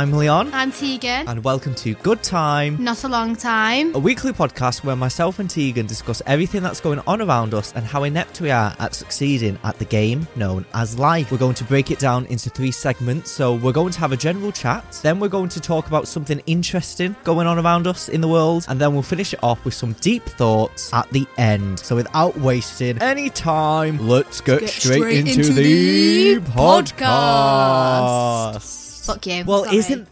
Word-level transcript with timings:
I'm 0.00 0.12
Leon, 0.12 0.48
I'm 0.54 0.72
Tegan. 0.72 1.28
and 1.28 1.44
welcome 1.44 1.74
to 1.74 1.92
Good 1.96 2.22
Time, 2.22 2.82
Not 2.82 3.04
a 3.04 3.08
long 3.08 3.36
time. 3.36 3.94
a 3.94 3.98
weekly 3.98 4.32
podcast 4.32 4.82
where 4.82 4.96
myself 4.96 5.38
and 5.38 5.50
Tegan 5.50 5.86
discuss 5.86 6.22
everything 6.24 6.62
that's 6.62 6.80
going 6.80 7.00
on 7.06 7.20
around 7.20 7.52
us 7.52 7.74
and 7.74 7.84
how 7.84 8.04
inept 8.04 8.40
we 8.40 8.50
are 8.50 8.74
at 8.78 8.94
succeeding 8.94 9.58
at 9.62 9.78
the 9.78 9.84
game 9.84 10.26
known 10.36 10.64
as 10.72 10.98
life. 10.98 11.30
We're 11.30 11.36
going 11.36 11.52
to 11.56 11.64
break 11.64 11.90
it 11.90 11.98
down 11.98 12.24
into 12.26 12.48
three 12.48 12.70
segments. 12.70 13.30
So, 13.30 13.56
we're 13.56 13.74
going 13.74 13.92
to 13.92 14.00
have 14.00 14.12
a 14.12 14.16
general 14.16 14.52
chat, 14.52 14.98
then 15.02 15.20
we're 15.20 15.28
going 15.28 15.50
to 15.50 15.60
talk 15.60 15.86
about 15.86 16.08
something 16.08 16.40
interesting 16.46 17.14
going 17.24 17.46
on 17.46 17.58
around 17.58 17.86
us 17.86 18.08
in 18.08 18.22
the 18.22 18.28
world, 18.28 18.64
and 18.70 18.80
then 18.80 18.94
we'll 18.94 19.02
finish 19.02 19.34
it 19.34 19.40
off 19.42 19.62
with 19.66 19.74
some 19.74 19.92
deep 20.00 20.22
thoughts 20.24 20.90
at 20.94 21.10
the 21.10 21.26
end. 21.36 21.78
So, 21.78 21.94
without 21.94 22.38
wasting 22.38 22.96
any 23.02 23.28
time, 23.28 23.98
let's 23.98 24.40
get, 24.40 24.60
get 24.60 24.70
straight, 24.70 24.96
straight 24.96 25.18
into, 25.18 25.40
into 25.40 25.52
the, 25.52 26.34
the 26.36 26.50
podcast. 26.52 28.54
podcast. 28.54 28.79
Fuck 29.14 29.26
you. 29.26 29.44
Well, 29.44 29.64
Sorry. 29.64 29.76
isn't. 29.76 30.08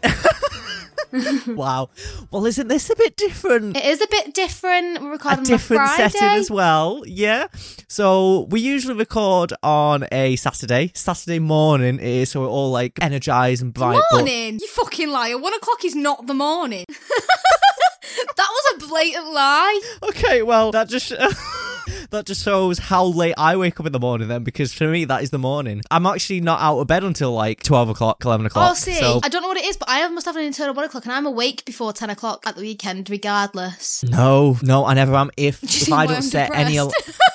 wow. 1.47 1.89
Well, 2.31 2.45
isn't 2.45 2.67
this 2.67 2.89
a 2.89 2.95
bit 2.95 3.15
different? 3.15 3.77
It 3.77 3.85
is 3.85 4.01
a 4.01 4.07
bit 4.07 4.33
different. 4.33 5.01
We're 5.01 5.07
a 5.07 5.11
recording 5.11 5.45
different 5.45 5.83
on 5.83 5.87
a 5.87 6.09
setting 6.09 6.27
as 6.39 6.51
well. 6.51 7.03
Yeah. 7.05 7.47
So 7.87 8.41
we 8.49 8.59
usually 8.59 8.95
record 8.95 9.53
on 9.63 10.05
a 10.11 10.35
Saturday. 10.35 10.91
Saturday 10.95 11.39
morning 11.39 11.95
it 11.95 12.03
is 12.03 12.31
so 12.31 12.41
we're 12.41 12.47
all 12.49 12.71
like 12.71 12.99
energized 13.01 13.61
and 13.61 13.73
bright. 13.73 14.01
but- 14.11 14.17
Morning. 14.17 14.59
You 14.59 14.67
fucking 14.67 15.09
liar. 15.09 15.37
One 15.37 15.53
o'clock 15.53 15.85
is 15.85 15.95
not 15.95 16.27
the 16.27 16.33
morning. 16.33 16.85
that 16.89 18.49
was 18.49 18.73
a 18.83 18.87
blatant 18.87 19.31
lie. 19.31 19.81
Okay, 20.03 20.43
well 20.43 20.71
that 20.71 20.89
just 20.89 21.11
that 22.11 22.25
just 22.25 22.43
shows 22.43 22.79
how 22.79 23.05
late 23.05 23.35
I 23.37 23.55
wake 23.57 23.79
up 23.79 23.85
in 23.85 23.91
the 23.91 23.99
morning 23.99 24.27
then, 24.27 24.43
because 24.43 24.73
for 24.73 24.87
me 24.87 25.05
that 25.05 25.23
is 25.23 25.29
the 25.29 25.39
morning. 25.39 25.81
I'm 25.91 26.05
actually 26.05 26.41
not 26.41 26.59
out 26.61 26.79
of 26.79 26.87
bed 26.87 27.03
until 27.03 27.31
like 27.33 27.63
twelve 27.63 27.89
o'clock, 27.89 28.23
eleven 28.25 28.45
o'clock. 28.45 28.71
Oh, 28.71 28.73
see, 28.75 28.93
So 28.95 29.19
I 29.23 29.29
don't 29.29 29.41
know 29.41 29.47
what 29.47 29.57
it 29.57 29.65
is, 29.65 29.77
but 29.77 29.87
I 29.91 30.07
must 30.09 30.25
have 30.25 30.35
an 30.35 30.43
internal 30.43 30.73
body 30.73 30.87
clock, 30.87 31.05
and 31.05 31.13
I'm 31.13 31.25
awake 31.25 31.65
before 31.65 31.93
ten 31.93 32.09
o'clock 32.09 32.43
at 32.47 32.55
the 32.55 32.61
weekend, 32.61 33.09
regardless. 33.09 34.03
no, 34.03 34.57
no, 34.61 34.85
I 34.85 34.93
never 34.93 35.15
am. 35.15 35.31
If 35.37 35.63
if 35.63 35.91
I 35.91 36.05
don't 36.05 36.17
I'm 36.17 36.21
set 36.21 36.53
any. 36.53 36.77
Al- 36.77 36.89
depressed? 36.89 37.19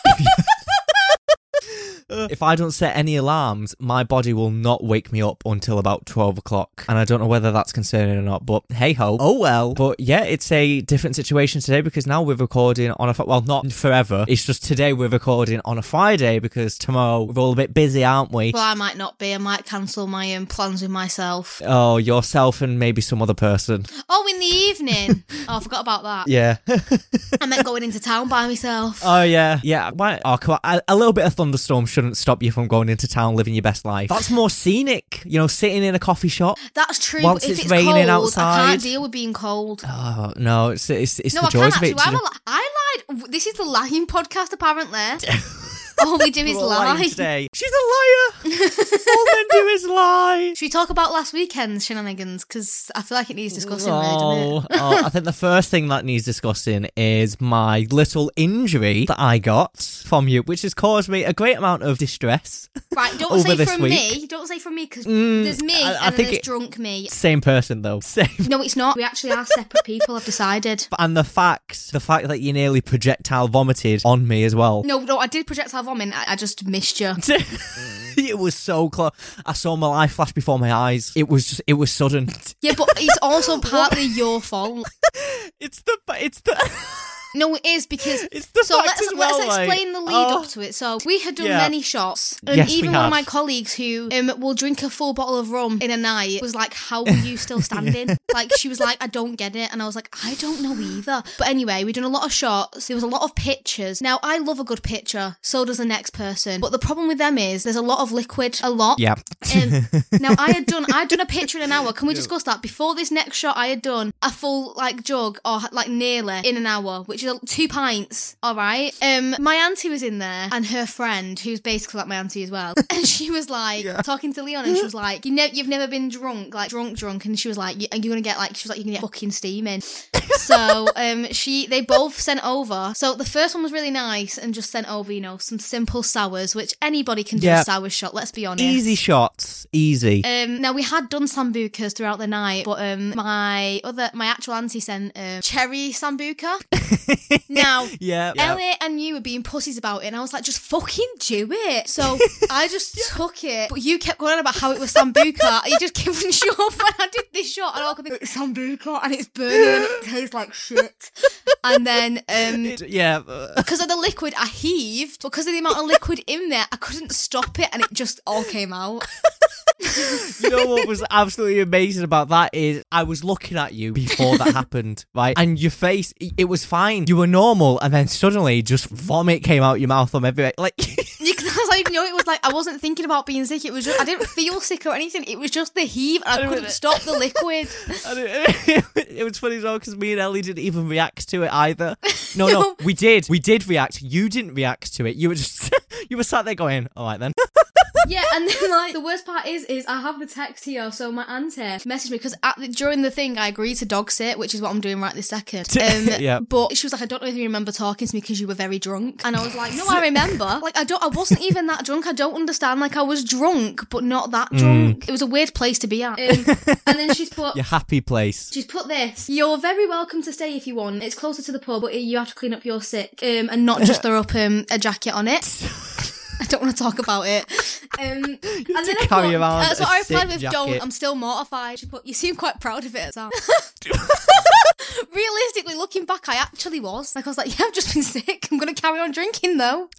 if 2.09 2.43
I 2.43 2.57
don't 2.57 2.71
set 2.71 2.97
any 2.97 3.17
alarms, 3.17 3.75
my 3.79 4.05
body 4.05 4.33
will 4.33 4.51
not 4.51 4.85
wake 4.85 5.13
me 5.13 5.23
up 5.23 5.43
until 5.47 5.79
about 5.79 6.07
12 6.07 6.39
o'clock. 6.39 6.85
And 6.89 6.99
I 6.99 7.05
don't 7.05 7.21
know 7.21 7.27
whether 7.27 7.53
that's 7.53 7.73
concerning 7.73 8.17
or 8.17 8.23
not, 8.23 8.47
but 8.47 8.65
hey 8.71 8.93
ho. 8.93 9.17
Oh 9.21 9.39
well. 9.39 9.75
But 9.75 10.01
yeah, 10.01 10.25
it's 10.25 10.51
a 10.53 10.81
different 10.83 11.17
situation 11.17 11.61
today 11.61 11.81
because 11.81 12.07
now 12.07 12.23
we're 12.23 12.35
recording 12.35 12.91
on 12.93 13.09
a, 13.09 13.25
well, 13.25 13.41
not 13.43 13.73
forever. 13.73 14.25
It's 14.29 14.45
just 14.45 14.65
today 14.65 14.93
we're 14.93 15.09
recording 15.09 15.61
on 15.65 15.79
a 15.79 15.83
Friday 15.83 16.39
because 16.39 16.79
tomorrow 16.79 17.23
we're 17.25 17.41
all 17.41 17.53
a 17.53 17.57
bit 17.57 17.75
busy, 17.75 18.05
aren't 18.05 18.33
we? 18.33 18.53
Well, 18.53 18.63
I 18.63 18.75
might 18.75 18.97
not 18.97 19.19
be. 19.19 19.35
I 19.35 19.39
might 19.39 19.65
cancel 19.65 20.07
my 20.07 20.35
um, 20.35 20.47
plans 20.47 20.83
with 20.83 20.91
myself. 20.91 21.61
Oh, 21.65 21.97
yourself 21.97 22.63
and 22.63 22.79
maybe 22.79 23.01
some 23.01 23.23
other 23.23 23.35
person. 23.35 23.85
Oh, 24.09 24.27
in 24.31 24.39
the 24.39 24.47
evening. 24.47 25.25
oh, 25.49 25.57
I 25.57 25.61
forgot 25.61 25.81
about 25.81 26.03
that. 26.03 26.29
Yeah. 26.29 26.57
I 27.41 27.47
meant 27.47 27.65
going 27.65 27.83
into 27.83 28.01
town 28.01 28.29
by 28.29 28.47
myself. 28.47 29.01
oh 29.05 29.23
yeah. 29.23 29.61
Yeah. 29.63 29.91
Why? 29.91 30.21
Oh 30.25 30.37
come 30.37 30.59
on. 30.63 30.79
A, 30.79 30.83
a 30.89 30.97
little 30.97 31.13
bit 31.13 31.27
of 31.27 31.35
thunderstorm 31.35 31.87
shouldn't 31.95 32.17
stop 32.17 32.43
you 32.43 32.53
from 32.53 32.69
going 32.69 32.89
into 32.89 33.09
town 33.09 33.37
living 33.37 33.55
your 33.55 33.63
best 33.63 33.85
life. 33.85 34.09
That's 34.09 34.31
more 34.31 34.51
scenic. 34.51 35.23
You 35.25 35.39
know, 35.39 35.47
sitting 35.47 35.83
in 35.83 35.95
a 35.95 35.99
coffee 35.99 36.29
shop. 36.29 36.59
That's 36.75 36.99
true. 36.99 37.23
Whilst 37.23 37.43
but 37.43 37.51
if 37.51 37.51
it's 37.53 37.63
it's, 37.63 37.71
raining 37.71 37.93
cold, 37.93 38.09
I 38.09 38.13
outside. 38.13 38.67
can't 38.67 38.83
deal 38.83 39.03
with 39.03 39.13
being 39.13 39.33
cold. 39.33 39.83
Oh 39.87 40.33
no, 40.37 40.71
it's 40.71 40.91
it's, 40.91 41.21
it's 41.21 41.35
no, 41.35 41.43
the 41.43 41.47
I 41.47 41.51
joys 41.51 41.63
of 41.63 41.73
actually. 41.75 41.91
it. 41.91 42.07
I'm 42.07 42.15
a 42.15 42.19
li- 42.19 42.39
I 42.47 42.71
lied. 43.09 43.31
This 43.31 43.47
is 43.47 43.55
the 43.55 43.65
lying 43.65 44.07
podcast, 44.07 44.53
apparently. 44.53 44.99
All 46.07 46.19
we 46.19 46.31
do 46.31 46.45
is 46.45 46.57
lie. 46.57 47.07
today. 47.09 47.49
She's 47.53 47.71
a 47.71 47.85
liar. 47.95 48.57
All 48.59 49.25
men 49.33 49.45
do 49.51 49.67
is 49.69 49.85
lie. 49.87 50.53
Should 50.57 50.67
we 50.67 50.69
talk 50.71 50.91
about 50.91 51.13
last 51.13 51.33
weekend's 51.33 51.85
shenanigans? 51.87 52.45
Because 52.45 52.91
I 52.95 53.03
feel 53.03 53.17
like 53.17 53.31
it 53.31 53.37
needs 53.37 53.55
discussing, 53.55 53.93
Oh, 53.93 54.65
oh, 54.71 55.03
I 55.05 55.09
think 55.09 55.25
the 55.25 55.33
first 55.33 55.71
thing 55.71 55.89
that 55.89 56.05
needs 56.05 56.25
discussing 56.25 56.89
is 56.97 57.41
my 57.41 57.87
little 57.91 58.31
injury 58.37 59.05
that 59.07 59.21
I 59.21 59.39
got 59.39 59.81
from 60.05 60.29
you, 60.29 60.43
which 60.43 60.63
has 60.63 60.75
caused 60.75 61.09
me 61.09 61.25
a 61.25 61.33
great 61.33 61.57
amount 61.57 61.83
of 61.85 61.99
distress. 61.99 62.69
Right, 62.95 63.17
don't 63.19 63.41
say 63.47 63.65
from 63.65 63.83
week. 63.83 63.93
me. 63.93 64.27
Don't 64.27 64.47
say 64.49 64.59
from 64.59 64.75
me 64.75 64.85
because 64.87 65.07
Mm, 65.07 65.45
there's 65.45 65.63
me 65.63 65.83
I- 65.83 65.93
I 65.95 66.07
and 66.09 66.15
think 66.17 66.29
there's 66.29 66.39
it- 66.39 66.45
drunk 66.45 66.79
me. 66.79 67.07
Same 67.09 67.41
person 67.41 67.83
though. 67.83 68.01
Same. 68.01 68.29
No, 68.49 68.61
it's 68.63 68.77
not. 68.77 68.97
We 68.97 69.05
actually 69.05 69.33
are 69.33 69.47
separate 69.47 69.85
people. 69.85 70.17
I've 70.17 70.25
decided. 70.25 70.87
And 70.99 71.17
the 71.17 71.25
fact, 71.25 71.93
the 71.93 72.01
fact 72.01 72.29
that 72.29 72.41
you 72.41 72.53
nearly 72.53 72.81
projectile 72.81 73.49
vomited 73.49 74.03
on 74.05 74.27
me 74.27 74.45
as 74.45 74.55
well. 74.55 74.83
No, 74.85 74.99
no, 75.01 75.19
I 75.19 75.27
did 75.29 75.47
projectile 75.47 75.83
vomit. 75.85 76.13
I, 76.15 76.33
I 76.33 76.37
just 76.37 76.67
missed 76.67 77.01
you. 77.01 77.15
it 78.17 78.39
was 78.39 78.55
so 78.55 78.89
close. 78.91 79.13
I 79.47 79.53
saw 79.53 79.77
my 79.77 79.87
life 79.87 80.13
flash 80.13 80.33
before 80.33 80.59
my 80.59 80.73
eyes. 80.73 81.13
It 81.15 81.29
was 81.29 81.47
just, 81.47 81.63
it 81.67 81.75
was 81.75 81.91
sudden. 81.91 82.29
Yeah, 82.61 82.75
but 82.77 82.89
it's 82.97 83.19
also 83.23 83.59
partly 83.61 84.05
your 84.05 84.41
fault. 84.41 84.89
It's 85.61 85.83
the, 85.83 85.99
it's 86.21 86.41
the, 86.41 86.55
No, 87.35 87.55
it 87.55 87.65
is 87.65 87.87
because 87.87 88.23
it's 88.33 88.47
the 88.47 88.65
so 88.65 88.77
let's 88.79 89.01
as 89.01 89.13
well, 89.15 89.39
let's 89.39 89.49
like, 89.49 89.69
explain 89.69 89.93
the 89.93 90.01
lead 90.01 90.15
oh. 90.15 90.43
up 90.43 90.49
to 90.49 90.61
it. 90.61 90.75
So 90.75 90.99
we 91.05 91.21
had 91.21 91.35
done 91.35 91.47
Yeah. 91.47 91.59
many 91.59 91.83
shots, 91.83 92.39
and 92.47 92.57
Yes, 92.57 92.69
we 92.69 92.75
even 92.77 92.93
one 92.93 93.07
of 93.07 93.11
my 93.11 93.23
colleagues 93.23 93.75
who 93.75 94.09
um, 94.13 94.41
will 94.41 94.55
drink 94.55 94.83
a 94.83 94.91
full 94.91 95.13
bottle 95.13 95.39
of 95.39 95.51
rum 95.51 95.79
in 95.83 95.91
a 95.91 95.97
night 95.97 96.41
was 96.41 96.55
like, 96.55 96.75
"How 96.75 97.05
are 97.05 97.11
you 97.11 97.37
still 97.37 97.61
standing?" 97.71 98.17
like 98.33 98.53
she 98.57 98.69
was 98.69 98.81
like, 98.81 99.03
"I 99.03 99.07
don't 99.07 99.35
get 99.37 99.57
it," 99.57 99.73
and 99.73 99.83
I 99.83 99.87
was 99.87 99.97
like, 99.97 100.09
"I 100.25 100.35
don't 100.35 100.63
know 100.63 100.75
either." 100.75 101.23
But 101.39 101.49
anyway, 101.49 101.85
we 101.85 101.93
done 101.93 102.05
a 102.05 102.09
lot 102.09 102.25
of 102.25 102.33
shots. 102.33 102.87
There 102.87 102.95
was 102.95 103.05
a 103.05 103.09
lot 103.09 103.23
of 103.23 103.35
pictures. 103.35 104.01
Now 104.01 104.21
I 104.23 104.39
love 104.39 104.61
a 104.61 104.65
good 104.65 104.83
picture, 104.83 105.37
so 105.43 105.65
does 105.65 105.79
the 105.79 105.85
next 105.85 106.11
person. 106.11 106.61
But 106.61 106.73
the 106.73 106.79
problem 106.79 107.09
with 107.09 107.19
them 107.19 107.39
is 107.39 107.65
there's 107.65 107.77
a 107.77 107.83
lot 107.83 108.01
of 108.01 108.13
liquid, 108.13 108.61
a 108.63 108.71
lot. 108.71 108.99
Yeah. 109.01 109.17
Um, 109.55 109.87
now 110.13 110.35
I 110.39 110.53
had 110.53 110.67
done 110.67 110.87
I 110.93 111.01
had 111.01 111.09
done 111.09 111.21
a 111.21 111.27
picture 111.27 111.59
in 111.59 111.65
an 111.65 111.73
hour. 111.73 111.93
Can 111.93 112.07
we 112.07 112.15
discuss 112.15 112.45
that? 112.45 112.63
Before 112.63 112.95
this 112.95 113.11
next 113.11 113.37
shot, 113.37 113.57
I 113.57 113.69
had 113.69 113.83
done 113.83 114.13
a 114.23 114.31
full 114.31 114.75
like 114.75 115.03
jug 115.03 115.41
or 115.45 115.61
like 115.73 115.89
nearly 115.89 116.41
in 116.45 116.57
an 116.57 116.67
hour, 116.67 117.03
which 117.03 117.24
two 117.47 117.69
pints. 117.69 118.37
All 118.43 118.55
right. 118.55 118.93
Um, 119.03 119.35
my 119.41 119.55
auntie 119.57 119.89
was 119.89 120.03
in 120.03 120.19
there 120.19 120.49
and 120.53 120.65
her 120.67 120.87
friend, 120.87 121.39
who's 121.39 121.61
basically 121.61 121.99
like 121.99 122.09
my 122.09 122.17
auntie 122.17 122.43
as 122.43 122.51
well, 122.51 122.75
and 122.91 123.07
she 123.07 123.31
was 123.31 123.51
like 123.51 123.87
talking 124.05 124.33
to 124.35 124.43
Leon, 124.43 124.65
and 124.67 124.77
she 124.77 124.83
was 124.83 124.95
like, 124.95 125.25
"You 125.27 125.33
know, 125.33 125.47
you've 125.53 125.69
never 125.69 125.87
been 125.89 126.09
drunk, 126.09 126.55
like 126.55 126.71
drunk, 126.71 126.97
drunk," 126.97 127.25
and 127.25 127.39
she 127.39 127.49
was 127.49 127.59
like, 127.59 127.81
"You- 127.81 127.89
"Are 127.93 127.99
you 127.99 128.09
gonna 128.11 128.21
get 128.21 128.39
like?" 128.39 128.57
She 128.57 128.69
was 128.69 128.71
like, 128.71 128.79
"You're 128.79 128.85
gonna 128.85 128.95
get 128.97 129.01
fucking 129.03 129.31
steaming." 129.33 129.81
so 130.37 130.89
um, 130.97 131.27
she 131.33 131.67
they 131.67 131.81
both 131.81 132.19
sent 132.21 132.45
over. 132.45 132.93
So 132.97 133.15
the 133.15 133.25
first 133.25 133.55
one 133.55 133.63
was 133.63 133.73
really 133.73 133.91
nice 133.91 134.39
and 134.39 134.55
just 134.55 134.71
sent 134.71 134.91
over, 134.91 135.13
you 135.13 135.21
know, 135.21 135.39
some 135.39 135.59
simple 135.59 136.03
sours, 136.03 136.55
which 136.55 136.75
anybody 136.83 137.25
can 137.25 137.39
do 137.39 137.47
Yeah. 137.47 137.61
a 137.61 137.65
sour 137.65 137.91
shot. 137.91 138.15
Let's 138.15 138.33
be 138.33 138.47
honest. 138.47 138.65
Easy 138.65 138.95
shots. 138.95 139.67
Easy. 139.73 140.23
Um, 140.25 140.61
now 140.61 140.73
we 140.73 140.83
had 140.83 141.09
done 141.09 141.25
sambucas 141.25 141.97
throughout 141.97 142.19
the 142.19 142.27
night, 142.27 142.65
but 142.65 142.81
um, 142.81 143.15
my 143.15 143.81
other 143.85 144.11
my 144.15 144.27
actual 144.27 144.55
auntie 144.55 144.81
sent 144.81 145.13
um, 145.17 145.41
cherry 145.41 145.91
sambuca. 145.91 146.61
now. 147.49 147.85
yeah. 148.01 148.33
yeah. 148.35 148.51
Elliot 148.51 148.77
and 148.81 149.01
you 149.01 149.15
were 149.15 149.21
being 149.21 149.43
pussies 149.43 149.79
about 149.79 150.03
it, 150.05 150.07
and 150.07 150.17
I 150.17 150.21
was 150.21 150.33
like, 150.33 150.45
just 150.45 150.59
fucking 150.61 151.09
do 151.21 151.49
it. 151.51 151.89
So 151.89 152.19
I 152.51 152.69
just 152.69 152.99
took 153.13 153.45
it, 153.45 153.71
but 153.71 153.83
you 153.83 153.99
kept 153.99 154.19
going 154.19 154.35
on 154.35 154.39
about 154.41 154.57
how 154.57 154.73
it 154.73 154.81
was 154.81 154.93
sambuca. 154.93 155.63
you 155.67 155.79
just 155.79 155.95
kept 155.95 156.17
shut 156.33 156.51
up 156.59 156.73
when 156.79 156.93
I 156.99 157.09
did 157.13 157.25
this 157.33 157.53
shot, 157.53 157.75
and 157.75 157.85
all 157.85 157.93
I 157.93 157.95
could 157.95 158.05
think, 158.07 158.23
it's 158.23 158.37
sambuca, 158.37 159.01
and 159.03 159.13
it's 159.15 159.29
burning, 159.29 159.61
and 159.75 159.85
it 159.85 160.03
tastes 160.05 160.35
like 160.35 160.53
shit. 160.55 161.11
And 161.63 161.87
then, 161.87 162.19
um, 162.29 162.65
It- 162.67 162.89
yeah. 162.89 163.21
because 163.57 163.81
of 163.81 163.89
the 163.89 163.97
liquid, 163.97 164.35
I 164.39 164.47
heaved. 164.47 165.23
Because 165.23 165.47
of 165.47 165.53
the 165.53 165.59
amount 165.59 165.79
of 165.79 165.87
liquid 165.87 166.21
in 166.27 166.49
there, 166.51 166.65
I 166.73 166.77
couldn't 166.77 167.13
stop 167.13 167.59
it, 167.59 167.69
and 167.73 167.83
it 167.83 167.93
just 167.93 168.21
all 168.27 168.45
came 168.45 168.73
out. 168.73 169.07
you 170.41 170.51
know 170.51 170.67
what 170.67 170.87
was 170.89 171.03
absolutely 171.11 171.61
amazing 171.61 172.05
about 172.05 172.29
that 172.29 172.55
is 172.55 172.83
I 172.93 173.03
was 173.03 173.25
looking 173.25 173.57
at 173.59 173.75
you 173.75 173.93
before 173.93 174.39
that 174.39 174.53
happened, 174.55 175.05
right? 175.15 175.35
And 175.39 175.59
your 175.59 175.71
face, 175.71 176.13
it- 176.21 176.33
it 176.37 176.45
was 176.45 176.65
fine. 176.65 177.04
You 177.07 177.17
were 177.17 177.27
normal, 177.27 177.79
and 177.81 177.93
then 177.93 178.09
suddenly 178.09 178.63
just 178.63 178.87
vomit 178.89 179.43
came 179.43 179.63
out 179.63 179.81
your 179.81 179.89
mouth 179.89 180.11
from 180.11 180.25
everywhere. 180.25 180.53
Like, 180.59 180.75
You, 181.21 181.35
that's 181.35 181.71
how 181.71 181.77
you 181.77 181.85
know 181.91 182.05
it 182.05 182.15
was 182.15 182.27
like 182.27 182.41
I 182.45 182.53
wasn't 182.53 182.81
thinking 182.81 183.05
about 183.07 183.25
being 183.27 183.45
sick. 183.47 183.65
It 183.65 183.73
was 183.73 183.85
just 183.85 183.99
I 184.01 184.05
didn't 184.05 184.27
feel 184.27 184.61
sick 184.61 184.85
or 184.87 184.95
anything. 184.95 185.25
It 185.25 185.39
was 185.39 185.51
just 185.51 185.75
the 185.75 185.83
heave, 185.83 186.23
and 186.27 186.45
I 186.45 186.49
couldn't 186.49 186.71
stop 186.71 187.01
the 187.01 187.13
liquid. 187.13 187.69
it, 187.89 188.85
it 189.11 189.25
was 189.25 189.39
funny 189.39 189.57
as 189.57 189.65
well 189.65 189.79
because 189.79 189.97
me 189.97 190.13
and 190.13 190.21
Ellie 190.21 190.43
didn't 190.43 190.63
even 190.63 190.89
react 190.89 191.29
to 191.31 191.43
it 191.45 191.53
either. 191.53 191.97
No, 192.37 192.49
no, 192.49 192.61
No. 192.61 192.77
we 192.85 192.95
did. 192.95 193.29
We 193.29 193.39
did 193.39 193.69
react. 193.69 194.03
You 194.03 194.29
didn't 194.29 194.55
react 194.55 194.93
to 194.97 195.07
it. 195.07 195.15
You 195.15 195.29
were 195.29 195.37
just, 195.37 195.73
you 196.11 196.17
were 196.17 196.25
sat 196.25 196.45
there 196.45 196.57
going, 196.57 196.89
all 196.97 197.07
right 197.07 197.21
then. 197.21 197.33
Yeah, 198.09 198.23
and 198.35 198.49
then 198.49 198.71
like 198.71 198.93
the 198.93 199.01
worst 199.01 199.27
part 199.27 199.47
is, 199.47 199.65
is 199.65 199.87
I 199.87 200.01
have 200.01 200.19
the 200.19 200.27
text 200.27 200.65
here. 200.65 200.91
So 200.93 201.11
my 201.13 201.25
auntie 201.25 201.61
messaged 201.61 202.11
me 202.11 202.17
because 202.19 202.35
at 202.43 202.57
the, 202.59 202.69
during 202.69 203.03
the 203.03 203.11
thing 203.11 203.39
I 203.39 203.49
agreed 203.49 203.75
to 203.77 203.87
dog 203.87 204.11
sit, 204.11 204.39
which 204.39 204.55
is 204.55 204.61
what 204.63 204.71
I'm 204.71 204.81
doing 204.81 205.01
right 205.01 205.15
this 205.15 205.29
second. 205.29 205.69
Um, 205.85 206.09
Yeah. 206.19 206.41
But 206.41 206.77
she 206.77 206.87
was 206.87 206.93
like, 206.93 207.03
I 207.03 207.07
don't 207.07 207.21
know 207.23 207.29
if 207.29 207.35
you 207.35 207.43
remember 207.43 207.71
talking 207.71 208.09
to 208.09 208.15
me 208.15 208.21
because 208.21 208.41
you 208.41 208.47
were 208.47 208.55
very 208.55 208.79
drunk, 208.79 209.21
and 209.25 209.37
I 209.37 209.45
was 209.45 209.55
like, 209.55 209.75
No, 209.75 209.85
I 209.89 210.01
remember. 210.11 210.45
Like 210.63 210.77
I 210.77 210.85
don't, 210.85 211.03
I 211.03 211.09
wasn't 211.09 211.41
even 211.43 211.67
that 211.67 211.85
drunk. 211.85 212.07
I 212.07 212.13
don't 212.13 212.35
understand. 212.35 212.81
Like 212.81 212.97
I 212.97 213.03
was 213.03 213.23
drunk, 213.25 213.89
but 213.91 214.05
not 214.05 214.31
that 214.31 214.51
drunk. 214.53 215.09
It 215.09 215.13
was 215.13 215.23
a 215.23 215.27
weird 215.27 215.55
place 215.55 215.79
to 215.81 215.87
be 215.87 216.03
at. 216.03 216.19
Um, 216.19 216.57
and 216.87 216.99
then 216.99 217.15
she's 217.15 217.29
put. 217.31 217.57
Your 217.57 217.65
happy 217.65 218.01
place. 218.01 218.51
She's 218.53 218.65
put 218.67 218.89
this. 218.89 219.29
You're 219.29 219.59
very 219.59 219.87
welcome 219.87 220.23
to 220.23 220.33
stay 220.33 220.57
if 220.57 220.67
you 220.67 220.75
want. 220.75 221.03
It's 221.03 221.15
closer 221.15 221.43
to 221.43 221.53
the 221.53 221.59
pub, 221.59 221.83
but 221.83 221.95
you 221.95 222.19
have 222.19 222.29
to 222.29 222.35
clean 222.35 222.55
up 222.55 222.65
your 222.65 222.81
sick 222.81 223.19
um, 223.23 223.49
and 223.51 223.67
not 223.67 223.83
just 223.83 224.03
throw 224.03 224.19
up 224.21 224.35
um, 224.35 224.65
a 224.71 224.79
jacket 224.79 225.13
on 225.15 225.29
it. 225.29 225.45
I 226.41 226.45
don't 226.47 226.61
want 226.63 226.77
to 226.77 226.83
talk 226.83 226.99
about 226.99 227.27
it. 227.27 227.47
Um, 227.99 228.25
and 228.25 228.39
then 228.43 228.97
I 229.01 229.07
carry 229.07 229.29
put, 229.29 229.37
around 229.37 229.63
uh, 229.63 229.75
so 229.75 229.85
a 229.85 229.87
I 229.87 229.99
replied 229.99 230.29
with 230.29 230.51
"Don't." 230.51 230.83
I'm 230.83 230.91
still 230.91 231.15
mortified. 231.15 231.79
She 231.79 231.87
put, 231.87 232.07
"You 232.07 232.15
seem 232.15 232.37
quite 232.37 232.61
proud 232.61 232.85
of 232.85 232.95
it." 232.95 233.15
So. 233.15 233.31
Realistically, 235.15 235.75
looking 235.75 236.05
back, 236.05 236.29
I 236.29 236.37
actually 236.37 236.81
was. 236.81 237.15
Like 237.15 237.27
I 237.27 237.31
was 237.31 237.39
like, 237.39 237.59
"Yeah, 237.59 237.67
I've 237.67 237.75
just 237.75 237.95
been 237.95 238.03
sick. 238.03 238.49
I'm 238.51 238.59
gonna 238.59 238.75
carry 238.75 239.01
on 239.01 239.13
drinking 239.13 239.59
though." 239.59 239.89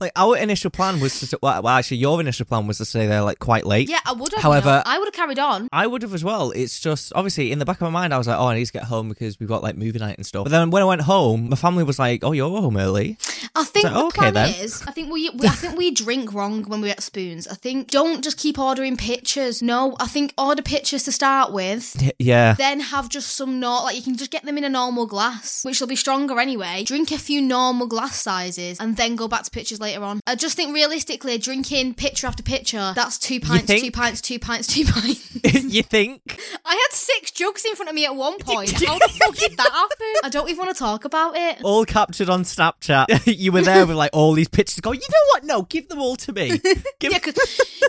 like 0.00 0.12
our 0.16 0.36
initial 0.36 0.70
plan 0.70 1.00
was 1.00 1.20
to 1.20 1.38
well, 1.42 1.62
well, 1.62 1.76
actually 1.76 1.98
your 1.98 2.20
initial 2.20 2.46
plan 2.46 2.66
was 2.66 2.78
to 2.78 2.84
stay 2.84 3.06
there 3.06 3.22
like 3.22 3.38
quite 3.38 3.66
late. 3.66 3.88
Yeah, 3.88 4.00
I 4.04 4.12
would 4.12 4.32
have. 4.32 4.42
However- 4.42 4.68
you 4.70 4.74
know. 4.76 4.82
I 4.86 4.98
would 4.98 5.06
have 5.06 5.14
carried 5.14 5.38
on. 5.38 5.68
I 5.72 5.86
would 5.86 6.02
have 6.02 6.14
as 6.14 6.24
well. 6.24 6.50
It's 6.52 6.80
just 6.80 7.12
obviously 7.14 7.52
in 7.52 7.58
the 7.58 7.64
back 7.64 7.76
of 7.76 7.82
my 7.82 7.90
mind, 7.90 8.12
I 8.14 8.18
was 8.18 8.26
like, 8.28 8.38
"Oh, 8.38 8.46
I 8.46 8.54
need 8.56 8.64
to 8.66 8.72
get 8.72 8.84
home 8.84 9.08
because 9.08 9.38
we've 9.40 9.48
got 9.48 9.62
like 9.62 9.76
movie 9.76 9.98
night 9.98 10.16
and 10.16 10.26
stuff." 10.26 10.44
But 10.44 10.50
then 10.50 10.70
when 10.70 10.82
I 10.82 10.86
went 10.86 11.02
home, 11.02 11.48
my 11.50 11.56
family 11.56 11.84
was 11.84 11.98
like, 11.98 12.22
"Oh, 12.24 12.32
you're 12.32 12.48
home 12.48 12.76
early." 12.76 13.18
I 13.54 13.64
think 13.64 13.86
So, 13.86 13.92
the 13.92 14.04
okay, 14.06 14.18
plan 14.18 14.34
then. 14.34 14.54
is, 14.64 14.82
I 14.86 14.90
think 14.92 15.10
we, 15.12 15.30
we, 15.30 15.46
I 15.46 15.52
think 15.52 15.78
we 15.78 15.90
drink 15.90 16.32
wrong 16.34 16.64
when 16.64 16.80
we 16.82 16.88
get 16.88 17.02
spoons. 17.02 17.46
I 17.48 17.54
think 17.54 17.90
don't 17.90 18.22
just 18.22 18.36
keep 18.38 18.58
ordering 18.58 18.96
pictures. 18.98 19.62
No, 19.62 19.96
I 19.98 20.06
think 20.08 20.34
order 20.36 20.62
pictures 20.62 21.04
to 21.04 21.12
start 21.12 21.52
with. 21.52 21.96
Yeah. 22.18 22.54
Then 22.54 22.80
have 22.80 23.08
just 23.08 23.34
some 23.36 23.58
not 23.60 23.84
like 23.84 23.96
you 23.96 24.02
can 24.02 24.16
just 24.16 24.30
get 24.30 24.44
them 24.44 24.58
in 24.58 24.64
a 24.64 24.68
normal 24.68 25.06
glass, 25.06 25.64
which 25.64 25.80
will 25.80 25.86
be 25.86 25.96
stronger 25.96 26.38
anyway. 26.38 26.82
Drink 26.84 27.10
a 27.12 27.18
few 27.18 27.40
normal 27.40 27.86
glass 27.86 28.20
sizes, 28.20 28.78
and 28.80 28.96
then 28.96 29.16
go 29.16 29.28
back 29.28 29.44
to 29.44 29.50
pictures 29.50 29.80
later 29.80 29.85
on. 29.94 30.20
I 30.26 30.34
just 30.34 30.56
think 30.56 30.74
realistically, 30.74 31.38
drinking 31.38 31.94
pitcher 31.94 32.26
after 32.26 32.42
pitcher, 32.42 32.92
that's 32.94 33.18
two 33.18 33.40
pints, 33.40 33.66
two 33.66 33.90
pints, 33.90 34.20
two 34.20 34.38
pints, 34.40 34.66
two 34.66 34.84
pints. 34.84 35.44
you 35.54 35.82
think? 35.82 36.40
I 36.64 36.74
had 36.74 36.92
six 36.92 37.30
jugs 37.30 37.64
in 37.64 37.74
front 37.76 37.88
of 37.88 37.94
me 37.94 38.04
at 38.04 38.14
one 38.14 38.38
point. 38.40 38.70
How 38.72 38.98
the 38.98 39.08
fuck 39.08 39.36
did 39.36 39.56
that 39.56 39.70
happen? 39.70 40.14
I 40.24 40.28
don't 40.30 40.48
even 40.48 40.64
want 40.64 40.76
to 40.76 40.78
talk 40.78 41.04
about 41.04 41.36
it. 41.36 41.58
All 41.62 41.84
captured 41.84 42.28
on 42.28 42.42
Snapchat. 42.42 43.06
you 43.26 43.52
were 43.52 43.62
there 43.62 43.86
with 43.86 43.96
like 43.96 44.10
all 44.12 44.32
these 44.32 44.48
pictures. 44.48 44.80
Go, 44.80 44.92
you 44.92 45.00
know 45.00 45.24
what? 45.32 45.44
No, 45.44 45.62
give 45.62 45.88
them 45.88 46.00
all 46.00 46.16
to 46.16 46.32
me. 46.32 46.58
Give 46.98 47.12
Yeah, 47.12 47.18
do 47.18 47.32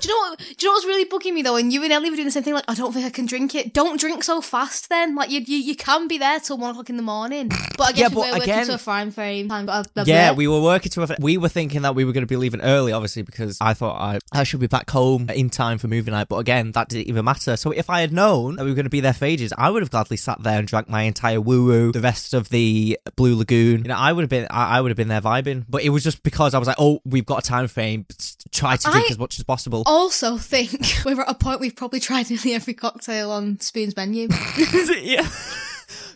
you 0.04 0.10
know 0.10 0.30
what? 0.30 0.40
Do 0.40 0.46
you 0.60 0.68
know 0.68 0.72
what's 0.74 0.86
really 0.86 1.06
bugging 1.06 1.34
me 1.34 1.42
though? 1.42 1.56
And 1.56 1.72
you 1.72 1.84
and 1.84 1.92
Ellie 1.92 2.10
were 2.10 2.16
doing 2.16 2.28
the 2.28 2.32
same 2.32 2.44
thing. 2.44 2.54
Like, 2.54 2.66
I 2.68 2.74
don't 2.74 2.94
think 2.94 3.06
I 3.06 3.10
can 3.10 3.26
drink 3.26 3.56
it. 3.56 3.74
Don't 3.74 4.00
drink 4.00 4.24
so 4.24 4.42
fast. 4.42 4.90
Then, 4.90 5.16
like, 5.16 5.30
you 5.30 5.42
you, 5.42 5.58
you 5.58 5.76
can 5.76 6.08
be 6.08 6.18
there 6.18 6.40
till 6.40 6.58
one 6.58 6.72
o'clock 6.72 6.90
in 6.90 6.98
the 6.98 7.04
morning. 7.04 7.50
But 7.78 7.82
I 7.82 7.92
guess 7.94 8.00
Yeah, 8.00 8.08
we 8.10 8.16
were 8.16 8.38
working 8.38 8.66
to 8.66 8.74
a 8.74 8.78
fine 8.78 9.12
frame 9.12 9.50
time. 9.50 9.66
But 9.66 9.88
uh, 9.96 10.04
Yeah, 10.06 10.34
we 10.34 10.48
were 10.48 10.62
working 10.62 10.92
to. 10.92 11.04
A, 11.04 11.16
we 11.20 11.38
were 11.38 11.50
thinking 11.50 11.82
that 11.84 11.87
we 11.96 12.06
were 12.06 12.12
going 12.12 12.24
to 12.24 12.28
be 12.28 12.36
leaving 12.36 12.62
early, 12.62 12.92
obviously, 12.92 13.22
because 13.22 13.58
I 13.62 13.74
thought 13.74 14.00
I 14.00 14.20
I 14.32 14.44
should 14.44 14.60
be 14.60 14.68
back 14.68 14.90
home 14.90 15.30
in 15.30 15.50
time 15.50 15.78
for 15.78 15.88
movie 15.88 16.12
night. 16.12 16.28
But 16.28 16.38
again, 16.38 16.72
that 16.74 16.90
didn't 16.90 17.08
even 17.08 17.26
matter. 17.26 17.58
So 17.58 17.72
if 17.72 17.90
I 17.90 18.02
had 18.02 18.12
known 18.14 18.56
that 18.56 18.64
we 18.64 18.72
were 18.72 18.76
going 18.76 18.86
to 18.86 18.90
be 18.90 19.00
there 19.00 19.14
for 19.14 19.26
ages, 19.26 19.54
I 19.58 19.70
would 19.70 19.82
have 19.82 19.92
gladly 19.92 20.18
sat 20.18 20.42
there 20.44 20.60
and 20.60 20.68
drank 20.68 20.90
my 20.90 21.04
entire 21.04 21.42
woo 21.42 21.66
woo, 21.66 21.92
the 21.92 22.02
rest 22.02 22.34
of 22.34 22.50
the 22.50 23.00
Blue 23.16 23.36
Lagoon. 23.36 23.84
You 23.84 23.90
know, 23.90 23.98
I 23.98 24.12
would 24.14 24.22
have 24.22 24.30
been 24.30 24.48
I, 24.50 24.78
I 24.78 24.82
would 24.82 24.90
have 24.90 24.98
been 24.98 25.08
there 25.08 25.22
vibing. 25.22 25.66
But 25.70 25.84
it 25.84 25.90
was 25.90 26.04
just 26.04 26.24
because 26.24 26.54
I 26.54 26.60
was 26.60 26.68
like, 26.68 26.78
oh, 26.80 27.00
we've 27.06 27.26
got 27.26 27.40
a 27.40 27.48
time 27.48 27.68
frame. 27.68 28.06
Try 28.52 28.78
to 28.78 28.92
drink 28.92 29.08
I- 29.08 29.12
as 29.12 29.20
much 29.20 29.38
as 29.38 29.44
possible. 29.44 29.84
also 29.86 30.38
think 30.38 30.72
we're 31.06 31.22
at 31.22 31.30
a 31.30 31.34
point 31.34 31.60
we've 31.60 31.76
probably 31.76 32.00
tried 32.00 32.30
nearly 32.30 32.54
every 32.54 32.74
cocktail 32.74 33.32
on 33.32 33.60
Spoon's 33.60 33.96
menu. 33.96 34.28
yeah. 35.02 35.28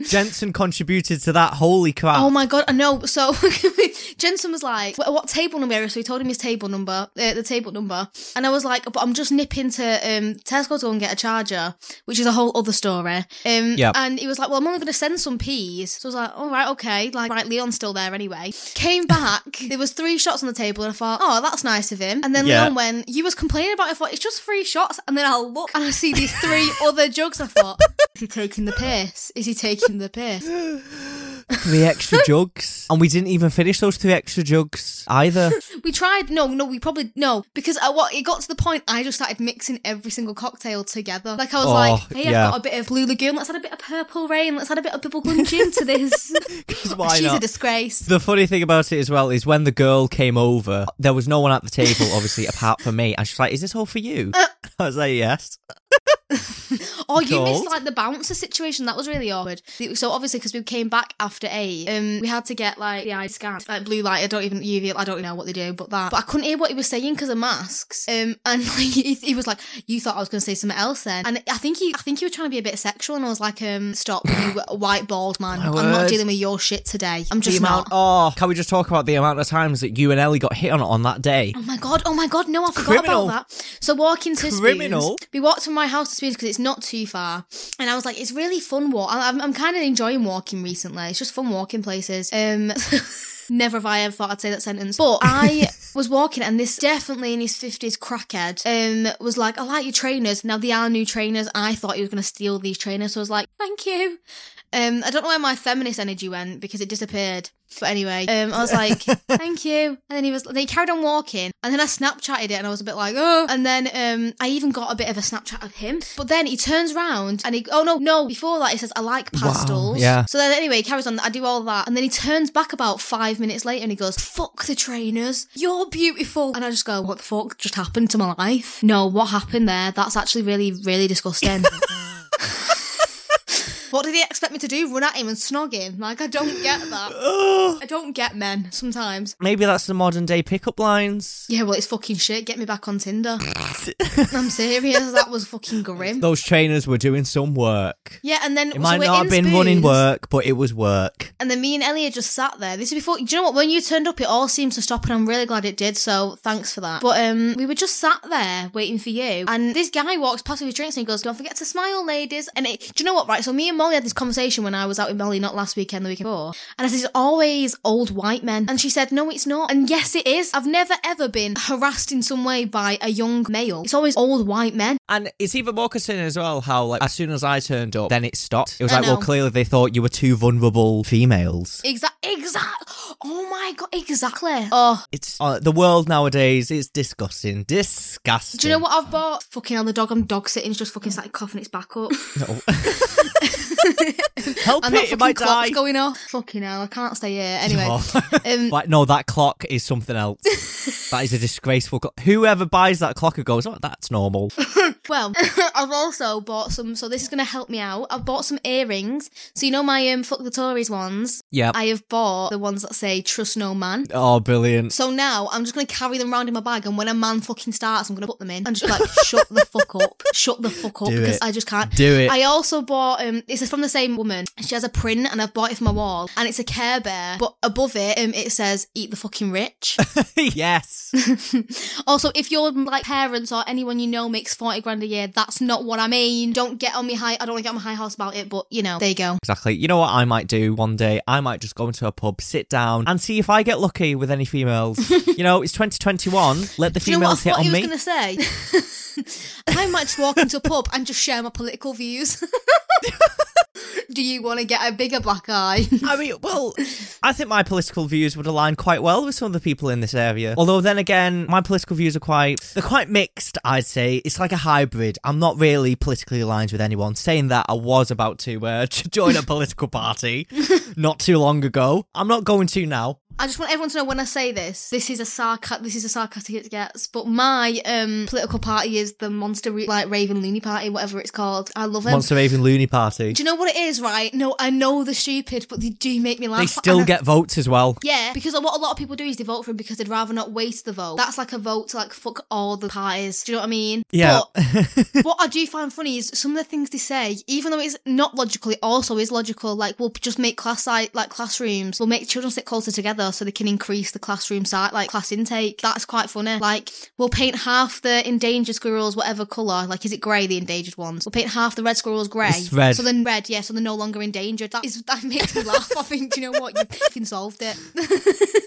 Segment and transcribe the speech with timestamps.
[0.07, 1.53] Jensen contributed to that.
[1.53, 2.19] Holy crap!
[2.19, 3.01] Oh my god, I know.
[3.05, 3.33] So
[4.17, 7.43] Jensen was like, "What, table number?" So he told him his table number, uh, the
[7.43, 10.91] table number, and I was like, "But I'm just nipping to um, Tesco to go
[10.91, 11.75] and get a charger,"
[12.05, 13.25] which is a whole other story.
[13.45, 13.93] Um, Yep.
[13.95, 16.15] And he was like, "Well, I'm only going to send some peas." So I was
[16.15, 18.51] like, "All right, okay." Like, right, Leon's still there anyway.
[18.73, 21.91] Came back, there was three shots on the table, and I thought, "Oh, that's nice
[21.91, 22.61] of him." And then Yeah.
[22.63, 25.25] Leon went, "You was complaining about it." I thought it's just three shots, and then
[25.25, 27.39] I look and I see these three other jugs.
[27.41, 27.79] I thought,
[28.15, 29.31] "Is he taking the piss?
[29.35, 30.45] Is he taking the piss?"
[31.51, 35.51] Three extra jugs, and we didn't even finish those three extra jugs either.
[35.83, 36.29] We tried.
[36.29, 38.83] No, no, we probably no because I, what it got to the point.
[38.87, 41.35] I just started mixing every single cocktail together.
[41.35, 42.45] Like I was Oh, like, "Hey, yeah.
[42.45, 43.35] I've got a bit of Blue Lagoon.
[43.35, 44.55] Let's add a bit of Purple Rain.
[44.55, 46.31] Let's add a bit of Bubblegum Gin to this."
[46.67, 47.41] 'Cause why She's a not?
[47.41, 47.99] disgrace.
[47.99, 51.27] The funny thing about it as well is when the girl came over, there was
[51.27, 53.15] no one at the table, obviously, apart from me.
[53.15, 54.45] And she's like, "Is this all for you?" Uh.
[54.79, 55.57] I was like, "Yes."
[57.15, 58.85] Oh, you missed like the bouncer situation.
[58.85, 59.61] That was really awkward.
[59.95, 63.13] So obviously, because we came back after eight, um, we had to get like the
[63.13, 64.23] eye scan, like blue light.
[64.23, 64.93] I don't even UV.
[64.95, 66.11] I don't know what they do, but that.
[66.11, 68.07] But I couldn't hear what he was saying because of masks.
[68.07, 70.77] Um, and like he, he was like, "You thought I was going to say something
[70.77, 72.77] else then?" And I think he, I think he was trying to be a bit
[72.79, 75.59] sexual, and I was like, "Um, stop, you white bald man.
[75.59, 77.25] My I'm not dealing with your shit today.
[77.31, 77.89] I'm The just amount.
[77.89, 80.39] not." Oh, can we just talk about the amount of times that you and Ellie
[80.39, 81.53] got hit on on that day?
[81.55, 82.01] Oh my god!
[82.05, 82.47] Oh my god!
[82.47, 83.25] No, I forgot Criminal.
[83.29, 83.75] about that.
[83.79, 85.01] So walking to Criminal.
[85.17, 87.45] Spoons, we walked from my house to Spoons because it's not too far,
[87.79, 89.11] and I was like, it's really fun walk.
[89.13, 91.03] I- I'm, I'm kind of enjoying walking recently.
[91.05, 92.31] It's just fun walking places.
[92.33, 92.71] Um.
[93.49, 94.95] Never have I ever thought I'd say that sentence.
[94.95, 99.63] But I was walking and this definitely in his 50s crackhead um, was like, I
[99.63, 100.45] like your trainers.
[100.45, 101.49] Now they are new trainers.
[101.53, 103.13] I thought he was going to steal these trainers.
[103.13, 104.19] So I was like, thank you.
[104.71, 107.49] Um, I don't know where my feminist energy went because it disappeared.
[107.79, 110.43] But anyway, um, I was like, "Thank you," and then he was.
[110.43, 112.95] Then he carried on walking, and then I Snapchatted it, and I was a bit
[112.95, 116.01] like, "Oh," and then um, I even got a bit of a Snapchat of him.
[116.17, 119.01] But then he turns around and he, oh no, no, before that he says, "I
[119.01, 120.25] like pastels." yeah.
[120.25, 121.19] So then anyway, he carries on.
[121.19, 123.95] I do all that, and then he turns back about five minutes later, and he
[123.95, 128.09] goes, "Fuck the trainers, you're beautiful," and I just go, "What the fuck just happened
[128.11, 129.91] to my life?" No, what happened there?
[129.91, 131.63] That's actually really, really disgusting.
[133.91, 134.93] What did he expect me to do?
[134.93, 135.99] Run at him and snog him?
[135.99, 137.11] Like, I don't get that.
[137.81, 139.35] I don't get men sometimes.
[139.39, 141.45] Maybe that's the modern day pickup lines.
[141.49, 142.45] Yeah, well, it's fucking shit.
[142.45, 143.37] Get me back on Tinder.
[144.33, 145.11] I'm serious.
[145.11, 146.21] That was fucking grim.
[146.21, 148.19] Those trainers were doing some work.
[148.23, 151.33] Yeah, and then it so might not have been running work, but it was work.
[151.39, 152.77] And then me and Elliot just sat there.
[152.77, 153.17] This is before.
[153.17, 153.55] Do you know what?
[153.55, 155.97] When you turned up, it all seemed to stop, and I'm really glad it did.
[155.97, 157.01] So thanks for that.
[157.01, 160.61] But um, we were just sat there waiting for you, and this guy walks past
[160.61, 163.05] with his drinks and he goes, "Don't forget to smile, ladies." And it, do you
[163.05, 163.27] know what?
[163.27, 163.43] Right.
[163.43, 165.75] So me and Molly had this conversation when I was out with Molly, not last
[165.75, 169.11] weekend, the weekend before, and I said, "It's always old white men," and she said,
[169.11, 170.53] "No, it's not." And yes, it is.
[170.53, 173.81] I've never ever been harassed in some way by a young male.
[173.81, 174.97] It's always old white men.
[175.09, 178.09] And it's even more concerning as well how, like, as soon as I turned up,
[178.09, 178.77] then it stopped.
[178.79, 181.81] It was I like, well, clearly they thought you were two vulnerable females.
[181.83, 182.83] Exact, exact.
[183.23, 184.67] Oh my god, exactly.
[184.71, 187.63] Oh, It's uh, the world nowadays is disgusting.
[187.63, 188.59] Disgusting.
[188.59, 189.41] do you know what I've bought?
[189.43, 190.69] Fucking hell, the dog I'm dog sitting.
[190.69, 192.11] It's just fucking started coughing its back up.
[192.39, 192.61] No.
[194.63, 195.73] Help that it, it might fucking clock's die.
[195.73, 196.17] going off.
[196.29, 197.59] Fucking hell, I can't stay here.
[197.61, 198.21] Anyway, Oh.
[198.45, 200.41] um, Like, no, that clock is something else.
[201.11, 202.19] that is a disgraceful clock.
[202.21, 204.51] Whoever buys that clock and goes, oh, that's normal.
[205.09, 205.33] Well,
[205.75, 208.07] I've also bought some, so this is going to help me out.
[208.09, 209.29] I've bought some earrings.
[209.55, 211.43] So, you know my um, Fuck the Tories ones?
[211.51, 211.71] Yeah.
[211.73, 214.05] I have bought the ones that say Trust No Man.
[214.13, 214.93] Oh, brilliant.
[214.93, 217.13] So now I'm just going to carry them around in my bag, and when a
[217.13, 219.95] man fucking starts, I'm going to put them in and just like, shut the fuck
[219.95, 220.21] up.
[220.33, 221.43] Shut the fuck up Do because it.
[221.43, 221.93] I just can't.
[221.93, 222.31] Do it.
[222.31, 224.45] I also bought, um, this is from the same woman.
[224.61, 227.01] She has a print and I've bought it for my wall, and it's a Care
[227.01, 229.97] Bear, but above it, um, it says, Eat the fucking rich.
[230.37, 231.00] yes.
[232.07, 235.61] Also, if your like parents or anyone you know makes forty grand a year, that's
[235.61, 236.53] not what I mean.
[236.53, 237.33] Don't get on me high.
[237.33, 239.09] I don't want to get on my high horse about it, but you know, there
[239.09, 239.37] you go.
[239.41, 239.75] Exactly.
[239.75, 241.21] You know what I might do one day?
[241.27, 244.15] I might just go into a pub, sit down, and see if I get lucky
[244.15, 245.09] with any females.
[245.27, 246.63] you know, it's 2021.
[246.77, 248.45] Let the Do you know what females I hit on he was going to
[249.17, 249.61] say?
[249.67, 252.43] I might just walk into a pub and just share my political views.
[254.11, 255.87] Do you want to get a bigger black eye?
[256.03, 256.73] I mean, well,
[257.23, 260.01] I think my political views would align quite well with some of the people in
[260.01, 260.53] this area.
[260.57, 264.17] Although then again, my political views are quite they're quite mixed, I'd say.
[264.25, 265.17] It's like a hybrid.
[265.23, 267.15] I'm not really politically aligned with anyone.
[267.15, 270.47] Saying that I was about to uh, join a political party
[270.97, 272.05] not too long ago.
[272.13, 273.20] I'm not going to now.
[273.39, 275.95] I just want everyone to know when I say this, this is a sarca- this
[275.95, 277.07] is a sarcastic it gets.
[277.07, 281.31] But my um political party is the Monster Re- like Raving Loony Party, whatever it's
[281.31, 281.71] called.
[281.75, 282.11] I love them.
[282.11, 283.33] Monster Raving Loony Party.
[283.33, 284.31] Do you know what it is, right?
[284.33, 286.61] No, I know they're stupid, but they do make me laugh.
[286.61, 287.97] They still I- get votes as well.
[288.03, 290.07] Yeah, because what a lot of people do is they vote for him because they'd
[290.07, 291.17] rather not waste the vote.
[291.17, 293.43] That's like a vote to like fuck all the parties.
[293.43, 294.03] Do you know what I mean?
[294.11, 294.41] Yeah.
[294.53, 297.79] But what I do find funny is some of the things they say, even though
[297.79, 299.75] it's not logical, it also is logical.
[299.75, 301.99] Like we'll just make class like classrooms.
[301.99, 305.31] We'll make children sit closer together so they can increase the classroom site like class
[305.31, 305.81] intake.
[305.81, 306.57] That's quite funny.
[306.57, 309.85] Like we'll paint half the endangered squirrels whatever colour.
[309.85, 311.25] Like is it grey the endangered ones?
[311.25, 312.49] We'll paint half the red squirrels grey.
[312.49, 312.95] It's red.
[312.95, 313.61] So then red, yeah.
[313.61, 314.71] So they're no longer endangered.
[314.71, 315.91] That is that makes me laugh.
[315.95, 317.77] I think do you know what you fucking solved it.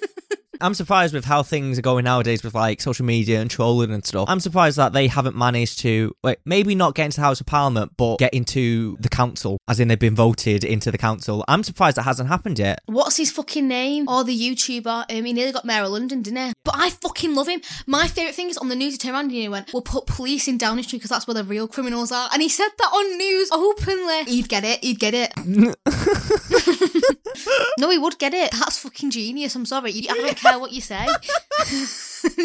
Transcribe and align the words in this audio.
I'm 0.61 0.75
surprised 0.75 1.15
with 1.15 1.25
how 1.25 1.43
things 1.43 1.79
are 1.79 1.83
going 1.83 2.05
nowadays 2.05 2.43
with 2.43 2.55
like 2.55 2.81
social 2.81 3.05
media 3.05 3.41
and 3.41 3.51
trolling 3.51 3.93
and 3.93 4.05
stuff. 4.05 4.29
I'm 4.29 4.41
surprised 4.41 4.77
that 4.77 4.93
they 4.93 5.09
haven't 5.09 5.37
managed 5.37 5.81
to, 5.81 6.15
like, 6.23 6.41
maybe 6.45 6.75
not 6.75 6.95
get 6.95 7.07
into 7.07 7.17
the 7.17 7.23
House 7.23 7.41
of 7.41 7.47
Parliament, 7.47 7.93
but 7.97 8.19
get 8.19 8.35
into 8.35 8.97
the 9.01 9.09
council, 9.09 9.59
as 9.69 9.81
in 9.81 9.89
they've 9.89 9.99
been 9.99 10.15
voted 10.15 10.65
into 10.65 10.91
the 10.91 10.99
council. 10.99 11.45
I'm 11.49 11.63
surprised 11.63 11.97
that 11.97 12.03
hasn't 12.03 12.29
happened 12.29 12.59
yet. 12.59 12.81
What's 12.87 13.17
his 13.17 13.31
fucking 13.31 13.67
name? 13.67 14.09
Or 14.09 14.25
the 14.25 14.37
YouTuber? 14.37 15.17
Um, 15.17 15.25
he 15.25 15.33
nearly 15.33 15.53
got 15.53 15.65
Mayor 15.65 15.83
of 15.83 15.91
London, 15.91 16.23
didn't 16.23 16.49
he? 16.49 16.53
But 16.65 16.75
I 16.77 16.91
fucking 16.91 17.35
love 17.35 17.49
him. 17.49 17.61
My 17.87 18.07
favourite 18.07 18.35
thing 18.35 18.51
is 18.51 18.59
on 18.59 18.69
the 18.69 18.77
news, 18.77 18.95
he 18.95 18.99
turned 18.99 19.15
around 19.15 19.25
and 19.27 19.33
he 19.33 19.49
went, 19.49 19.73
We'll 19.73 19.83
put 19.83 20.07
police 20.07 20.49
in 20.49 20.59
Downing 20.59 20.85
Street 20.85 20.99
because 20.99 21.11
that's 21.11 21.27
where 21.27 21.35
the 21.35 21.45
real 21.45 21.69
criminals 21.69 22.13
are. 22.13 22.29
And 22.33 22.43
he 22.43 22.49
said 22.49 22.69
that 22.79 22.91
on 22.93 23.19
news 23.19 23.51
openly. 23.53 24.25
He'd 24.25 24.49
get 24.49 24.65
it. 24.65 24.83
He'd 24.83 24.99
get 24.99 25.15
it. 25.15 25.33
no, 27.79 27.91
he 27.91 27.99
would 27.99 28.19
get 28.19 28.35
it. 28.35 28.53
That's 28.53 28.79
fucking 28.79 29.11
genius. 29.11 29.55
I'm 29.55 29.67
sorry. 29.67 29.93
You, 29.93 30.03
don't 30.03 30.39
care 30.45 30.59
what 30.59 30.73
you 30.73 30.81
say. 30.81 31.07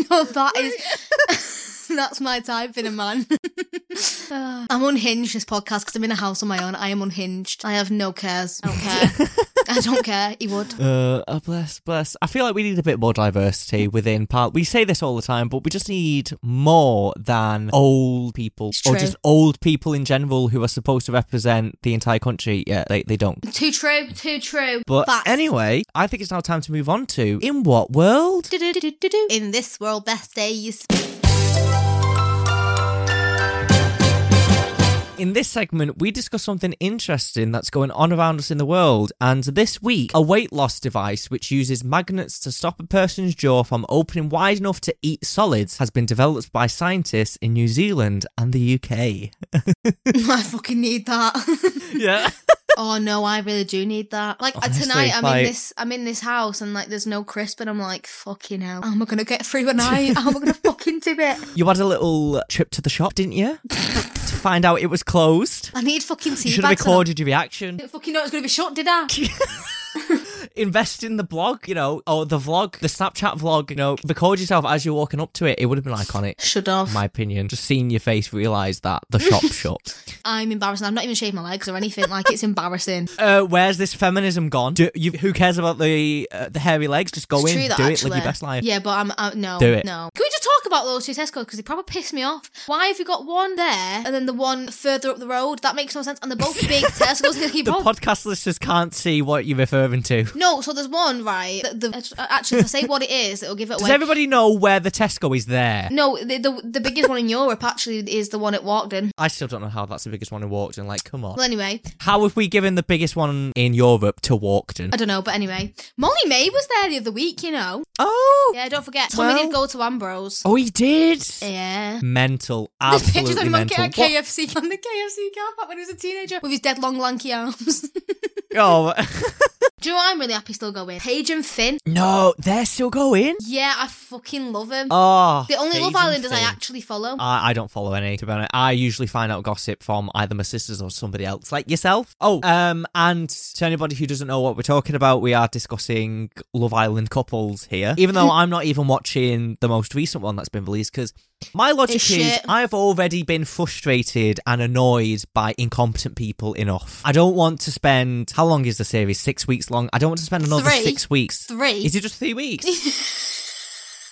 no, 0.09 0.23
that 0.23 0.53
is. 0.57 1.87
That's 1.95 2.21
my 2.21 2.39
type 2.39 2.77
in 2.77 2.85
a 2.85 2.91
man. 2.91 3.25
I'm 4.31 4.83
unhinged 4.83 5.35
this 5.35 5.45
podcast 5.45 5.81
because 5.81 5.95
I'm 5.95 6.03
in 6.03 6.11
a 6.11 6.15
house 6.15 6.43
on 6.43 6.49
my 6.49 6.63
own. 6.63 6.75
I 6.75 6.89
am 6.89 7.01
unhinged. 7.01 7.65
I 7.65 7.73
have 7.73 7.89
no 7.89 8.13
cares. 8.13 8.61
I 8.63 8.67
don't 8.67 8.77
care. 8.77 9.45
I 9.69 9.81
don't 9.81 10.03
care. 10.03 10.35
He 10.39 10.47
would. 10.47 10.73
Uh, 10.89 11.23
oh, 11.27 11.39
bless, 11.39 11.79
bless. 11.81 12.15
I 12.21 12.27
feel 12.27 12.45
like 12.45 12.55
we 12.55 12.63
need 12.63 12.79
a 12.79 12.83
bit 12.83 12.99
more 12.99 13.13
diversity 13.13 13.87
within 13.87 14.27
part. 14.27 14.53
We 14.53 14.63
say 14.63 14.85
this 14.85 15.03
all 15.03 15.15
the 15.15 15.21
time, 15.21 15.49
but 15.49 15.63
we 15.63 15.69
just 15.69 15.87
need 15.89 16.31
more 16.41 17.13
than 17.17 17.69
old 17.73 18.33
people 18.33 18.71
or 18.87 18.95
just 18.95 19.15
old 19.23 19.59
people 19.59 19.93
in 19.93 20.05
general 20.05 20.47
who 20.47 20.63
are 20.63 20.67
supposed 20.67 21.05
to 21.07 21.11
represent 21.11 21.77
the 21.83 21.93
entire 21.93 22.17
country. 22.17 22.63
Yeah, 22.65 22.85
they, 22.87 23.03
they 23.03 23.17
don't. 23.17 23.41
Too 23.53 23.71
true. 23.71 24.09
Too 24.11 24.39
true. 24.39 24.81
But 24.87 25.05
Facts. 25.05 25.29
anyway, 25.29 25.83
I 25.93 26.07
think 26.07 26.21
it's 26.21 26.31
now 26.31 26.39
time 26.39 26.61
to 26.61 26.71
move 26.71 26.89
on 26.89 27.05
to 27.07 27.39
In 27.41 27.63
What 27.63 27.91
World? 27.91 28.49
In 28.51 29.51
this 29.51 29.79
world, 29.79 30.05
best 30.05 30.33
days. 30.33 30.85
In 35.19 35.33
this 35.33 35.49
segment, 35.49 35.99
we 35.99 36.11
discuss 36.11 36.43
something 36.43 36.71
interesting 36.79 37.51
that's 37.51 37.69
going 37.69 37.91
on 37.91 38.13
around 38.13 38.39
us 38.39 38.51
in 38.51 38.57
the 38.57 38.65
world. 38.65 39.11
And 39.19 39.43
this 39.43 39.81
week, 39.81 40.11
a 40.13 40.21
weight 40.21 40.53
loss 40.53 40.79
device 40.79 41.29
which 41.29 41.51
uses 41.51 41.83
magnets 41.83 42.39
to 42.39 42.53
stop 42.53 42.79
a 42.79 42.85
person's 42.87 43.35
jaw 43.35 43.63
from 43.63 43.85
opening 43.89 44.29
wide 44.29 44.59
enough 44.59 44.79
to 44.81 44.95
eat 45.01 45.25
solids 45.25 45.77
has 45.79 45.89
been 45.89 46.05
developed 46.05 46.53
by 46.53 46.67
scientists 46.67 47.35
in 47.41 47.51
New 47.51 47.67
Zealand 47.67 48.27
and 48.37 48.53
the 48.53 48.75
UK. 48.75 49.31
I 50.07 50.41
fucking 50.41 50.79
need 50.79 51.05
that. 51.07 51.35
yeah. 51.93 52.29
oh 52.77 52.97
no, 52.97 53.25
I 53.25 53.39
really 53.39 53.65
do 53.65 53.85
need 53.85 54.11
that. 54.11 54.39
Like 54.39 54.55
uh, 54.55 54.61
Honestly, 54.63 54.83
tonight, 54.83 55.11
I'm 55.13 55.23
like- 55.23 55.39
in 55.39 55.45
this. 55.47 55.73
I'm 55.75 55.91
in 55.91 56.05
this 56.05 56.21
house, 56.21 56.61
and 56.61 56.73
like, 56.73 56.87
there's 56.87 57.05
no 57.05 57.25
crisp, 57.25 57.59
and 57.59 57.69
I'm 57.69 57.79
like, 57.79 58.07
fucking 58.07 58.61
hell. 58.61 58.83
How 58.83 58.91
am 58.93 59.01
I 59.01 59.05
gonna 59.05 59.25
get 59.25 59.45
through 59.45 59.67
a 59.67 59.73
night? 59.73 60.13
How 60.17 60.29
am 60.29 60.37
I 60.37 60.39
gonna 60.39 60.53
fucking 60.53 60.99
do 61.01 61.17
it? 61.19 61.37
You 61.55 61.65
had 61.65 61.79
a 61.79 61.85
little 61.85 62.41
trip 62.47 62.69
to 62.71 62.81
the 62.81 62.89
shop, 62.89 63.15
didn't 63.15 63.33
you? 63.33 63.59
To 64.39 64.43
find 64.43 64.65
out 64.65 64.79
it 64.81 64.87
was 64.87 65.03
closed. 65.03 65.71
I 65.73 65.81
need 65.81 66.03
fucking 66.03 66.35
tea 66.35 66.49
You 66.49 66.55
should 66.55 66.63
have 66.63 66.71
bags. 66.71 66.81
recorded 66.81 67.19
your 67.19 67.25
reaction. 67.25 67.77
didn't 67.77 67.91
fucking 67.91 68.13
know 68.13 68.21
it 68.21 68.23
was 68.23 68.31
gonna 68.31 68.41
be 68.43 68.47
shut, 68.49 68.73
did 68.73 68.87
I? 68.89 69.07
Invest 70.55 71.03
in 71.03 71.17
the 71.17 71.23
blog, 71.23 71.67
you 71.67 71.75
know, 71.75 72.01
or 72.05 72.25
the 72.25 72.37
vlog, 72.37 72.77
the 72.79 72.87
Snapchat 72.87 73.39
vlog, 73.39 73.69
you 73.69 73.75
know, 73.75 73.97
record 74.05 74.39
yourself 74.39 74.65
as 74.65 74.85
you're 74.85 74.93
walking 74.93 75.19
up 75.19 75.33
to 75.33 75.45
it. 75.45 75.57
It 75.59 75.65
would 75.65 75.77
have 75.77 75.85
been 75.85 75.93
iconic. 75.93 76.39
Should 76.41 76.67
have. 76.67 76.93
my 76.93 77.05
opinion. 77.05 77.47
Just 77.47 77.63
seeing 77.63 77.89
your 77.89 77.99
face 77.99 78.31
realise 78.33 78.79
that 78.81 79.03
the 79.09 79.19
shop's 79.19 79.53
shut. 79.55 80.15
I'm 80.25 80.51
embarrassed. 80.51 80.83
I've 80.83 80.93
not 80.93 81.03
even 81.03 81.15
shaved 81.15 81.35
my 81.35 81.41
legs 81.41 81.67
or 81.67 81.75
anything. 81.75 82.07
Like 82.09 82.29
it's 82.31 82.43
embarrassing. 82.43 83.09
Uh, 83.17 83.41
where's 83.41 83.77
this 83.77 83.93
feminism 83.93 84.49
gone? 84.49 84.73
Do, 84.73 84.89
you, 84.95 85.11
who 85.11 85.33
cares 85.33 85.57
about 85.57 85.77
the 85.79 86.27
uh, 86.31 86.49
the 86.49 86.59
hairy 86.59 86.87
legs? 86.87 87.11
Just 87.11 87.27
go 87.29 87.39
It's 87.45 87.53
in, 87.53 87.69
that 87.69 87.77
do 87.77 87.83
it, 87.83 87.91
actually. 87.93 88.11
live 88.11 88.17
your 88.19 88.25
best 88.25 88.43
life. 88.43 88.63
Yeah, 88.63 88.79
but 88.79 88.91
I'm, 88.91 89.11
i 89.17 89.33
no, 89.35 89.59
Do 89.59 89.73
it. 89.73 89.85
no. 89.85 90.09
Can 90.13 90.23
we 90.23 90.28
talk 90.39 90.65
about 90.65 90.85
those 90.85 91.05
two 91.05 91.11
Tesco 91.13 91.41
because 91.41 91.57
they 91.57 91.63
probably 91.63 91.83
piss 91.85 92.13
me 92.13 92.23
off? 92.23 92.49
Why 92.67 92.87
have 92.87 92.99
you 92.99 93.05
got 93.05 93.25
one 93.25 93.55
there 93.55 94.03
and 94.05 94.13
then 94.13 94.25
the 94.25 94.33
one 94.33 94.69
further 94.69 95.09
up 95.11 95.17
the 95.17 95.27
road? 95.27 95.59
That 95.59 95.75
makes 95.75 95.95
no 95.95 96.01
sense. 96.01 96.19
And 96.21 96.31
they're 96.31 96.37
both 96.37 96.59
big 96.67 96.83
Tesco's. 97.01 97.37
They 97.39 97.61
The 97.61 97.71
both- 97.71 97.85
podcast 97.85 98.25
listeners 98.25 98.57
can't 98.59 98.93
see 98.93 99.21
what 99.21 99.45
you're 99.45 99.57
referring 99.57 100.03
to. 100.03 100.25
no, 100.35 100.61
so 100.61 100.73
there's 100.73 100.87
one 100.87 101.23
right. 101.23 101.61
The, 101.63 101.89
the, 101.89 102.13
uh, 102.17 102.27
actually, 102.29 102.59
if 102.59 102.65
I 102.65 102.67
say 102.67 102.83
what 102.85 103.01
it 103.03 103.09
is, 103.11 103.43
it'll 103.43 103.55
give 103.55 103.71
it 103.71 103.79
Does 103.79 103.89
everybody 103.89 104.27
know 104.27 104.53
where 104.53 104.79
the 104.79 104.91
Tesco 104.91 105.35
is 105.35 105.45
there? 105.45 105.87
no, 105.91 106.17
the, 106.17 106.37
the 106.37 106.61
the 106.63 106.79
biggest 106.81 107.09
one 107.09 107.17
in 107.17 107.29
Europe 107.29 107.63
actually 107.63 107.99
is 107.99 108.29
the 108.29 108.39
one 108.39 108.53
at 108.53 108.61
Walkden. 108.63 109.11
I 109.17 109.27
still 109.27 109.47
don't 109.47 109.61
know 109.61 109.67
how 109.69 109.85
that's 109.85 110.03
the 110.03 110.09
biggest 110.09 110.31
one 110.31 110.43
in 110.43 110.49
Walkden. 110.49 110.85
Like, 110.85 111.03
come 111.03 111.23
on. 111.25 111.35
Well, 111.35 111.45
anyway, 111.45 111.81
How 111.99 112.23
have 112.23 112.35
we 112.35 112.47
given 112.47 112.75
the 112.75 112.83
biggest 112.83 113.15
one 113.15 113.51
in 113.55 113.73
Europe 113.73 114.21
to 114.21 114.37
Walkden? 114.37 114.93
I 114.93 114.97
don't 114.97 115.07
know, 115.07 115.21
but 115.21 115.33
anyway, 115.35 115.73
Molly-Mae 115.97 116.49
was 116.49 116.67
there 116.67 116.89
the 116.89 116.97
other 116.97 117.11
week. 117.11 117.43
You 117.43 117.51
know, 117.51 117.83
Oh! 117.99 118.51
yeah. 118.55 118.69
Don't 118.69 118.85
forget, 118.85 119.09
Tommy 119.09 119.33
Well- 119.33 119.43
did 119.43 119.53
go 119.53 119.65
to 119.67 119.81
Ambrose. 119.83 120.28
Oh, 120.45 120.55
he 120.55 120.69
did! 120.69 121.25
Yeah. 121.41 121.99
Mental. 122.01 122.71
There's 122.81 123.03
pictures 123.11 123.37
of 123.37 123.43
Absolutely 123.43 123.47
him 123.47 123.55
on 123.55 123.59
mental. 123.61 123.83
What- 123.85 123.93
KFC 123.93 124.55
on 124.55 124.69
the 124.69 124.77
KFC 124.77 125.35
car 125.35 125.49
park 125.57 125.69
when 125.69 125.77
he 125.77 125.81
was 125.81 125.89
a 125.89 125.95
teenager 125.97 126.39
with 126.41 126.51
his 126.51 126.59
dead 126.61 126.79
long 126.79 126.97
lanky 126.97 127.33
arms. 127.33 127.89
Oh, 128.55 128.93
Do 129.79 129.89
you 129.89 129.95
know 129.95 129.99
what 129.99 130.11
I'm 130.11 130.19
really 130.19 130.33
happy 130.33 130.53
still 130.53 130.71
going? 130.71 130.99
Paige 130.99 131.29
and 131.29 131.45
Finn. 131.45 131.77
No, 131.85 132.33
they're 132.37 132.65
still 132.65 132.89
going. 132.89 133.35
Yeah, 133.41 133.73
I 133.77 133.87
fucking 133.87 134.51
love 134.51 134.69
them. 134.69 134.87
Oh, 134.91 135.45
the 135.47 135.55
only 135.55 135.73
Paige 135.73 135.81
Love 135.83 135.95
Islanders 135.95 136.31
I 136.31 136.41
actually 136.41 136.81
follow. 136.81 137.15
I, 137.17 137.49
I 137.49 137.53
don't 137.53 137.71
follow 137.71 137.93
any, 137.93 138.17
to 138.17 138.25
be 138.25 138.31
honest. 138.31 138.49
I 138.53 138.73
usually 138.73 139.07
find 139.07 139.31
out 139.31 139.43
gossip 139.43 139.81
from 139.81 140.11
either 140.15 140.35
my 140.35 140.43
sisters 140.43 140.81
or 140.81 140.91
somebody 140.91 141.25
else, 141.25 141.51
like 141.51 141.69
yourself. 141.69 142.15
Oh, 142.19 142.41
um, 142.43 142.85
and 142.93 143.29
to 143.29 143.65
anybody 143.65 143.95
who 143.95 144.05
doesn't 144.05 144.27
know 144.27 144.41
what 144.41 144.57
we're 144.57 144.63
talking 144.63 144.95
about, 144.95 145.21
we 145.21 145.33
are 145.33 145.47
discussing 145.47 146.29
Love 146.53 146.73
Island 146.73 147.09
couples 147.09 147.65
here. 147.65 147.95
Even 147.97 148.15
though 148.15 148.29
I'm 148.31 148.49
not 148.49 148.65
even 148.65 148.87
watching 148.87 149.57
the 149.61 149.69
most 149.69 149.95
recent 149.95 150.23
one 150.23 150.35
that's 150.35 150.49
been 150.49 150.65
released, 150.65 150.91
because 150.91 151.13
my 151.53 151.71
logic 151.71 151.95
It's 151.95 152.09
is 152.09 152.17
shit. 152.17 152.41
I've 152.47 152.73
already 152.73 153.23
been 153.23 153.45
frustrated 153.45 154.39
and 154.45 154.61
annoyed 154.61 155.23
by 155.33 155.55
incompetent 155.57 156.15
people 156.15 156.53
enough. 156.53 157.01
I 157.05 157.11
don't 157.11 157.35
want 157.35 157.61
to 157.61 157.71
spend, 157.71 158.31
how 158.35 158.45
long 158.45 158.65
is 158.65 158.77
the 158.77 158.83
series? 158.83 159.19
Six 159.19 159.47
weeks 159.47 159.68
long? 159.71 159.89
I 159.93 159.97
don't 159.99 160.09
want 160.09 160.19
to 160.19 160.25
spend 160.25 160.45
another 160.45 160.63
Three. 160.69 160.83
six 160.83 161.09
weeks. 161.09 161.43
Three. 161.45 161.85
Is 161.85 161.95
it 161.95 162.01
just 162.01 162.15
three 162.15 162.33
weeks? 162.33 162.65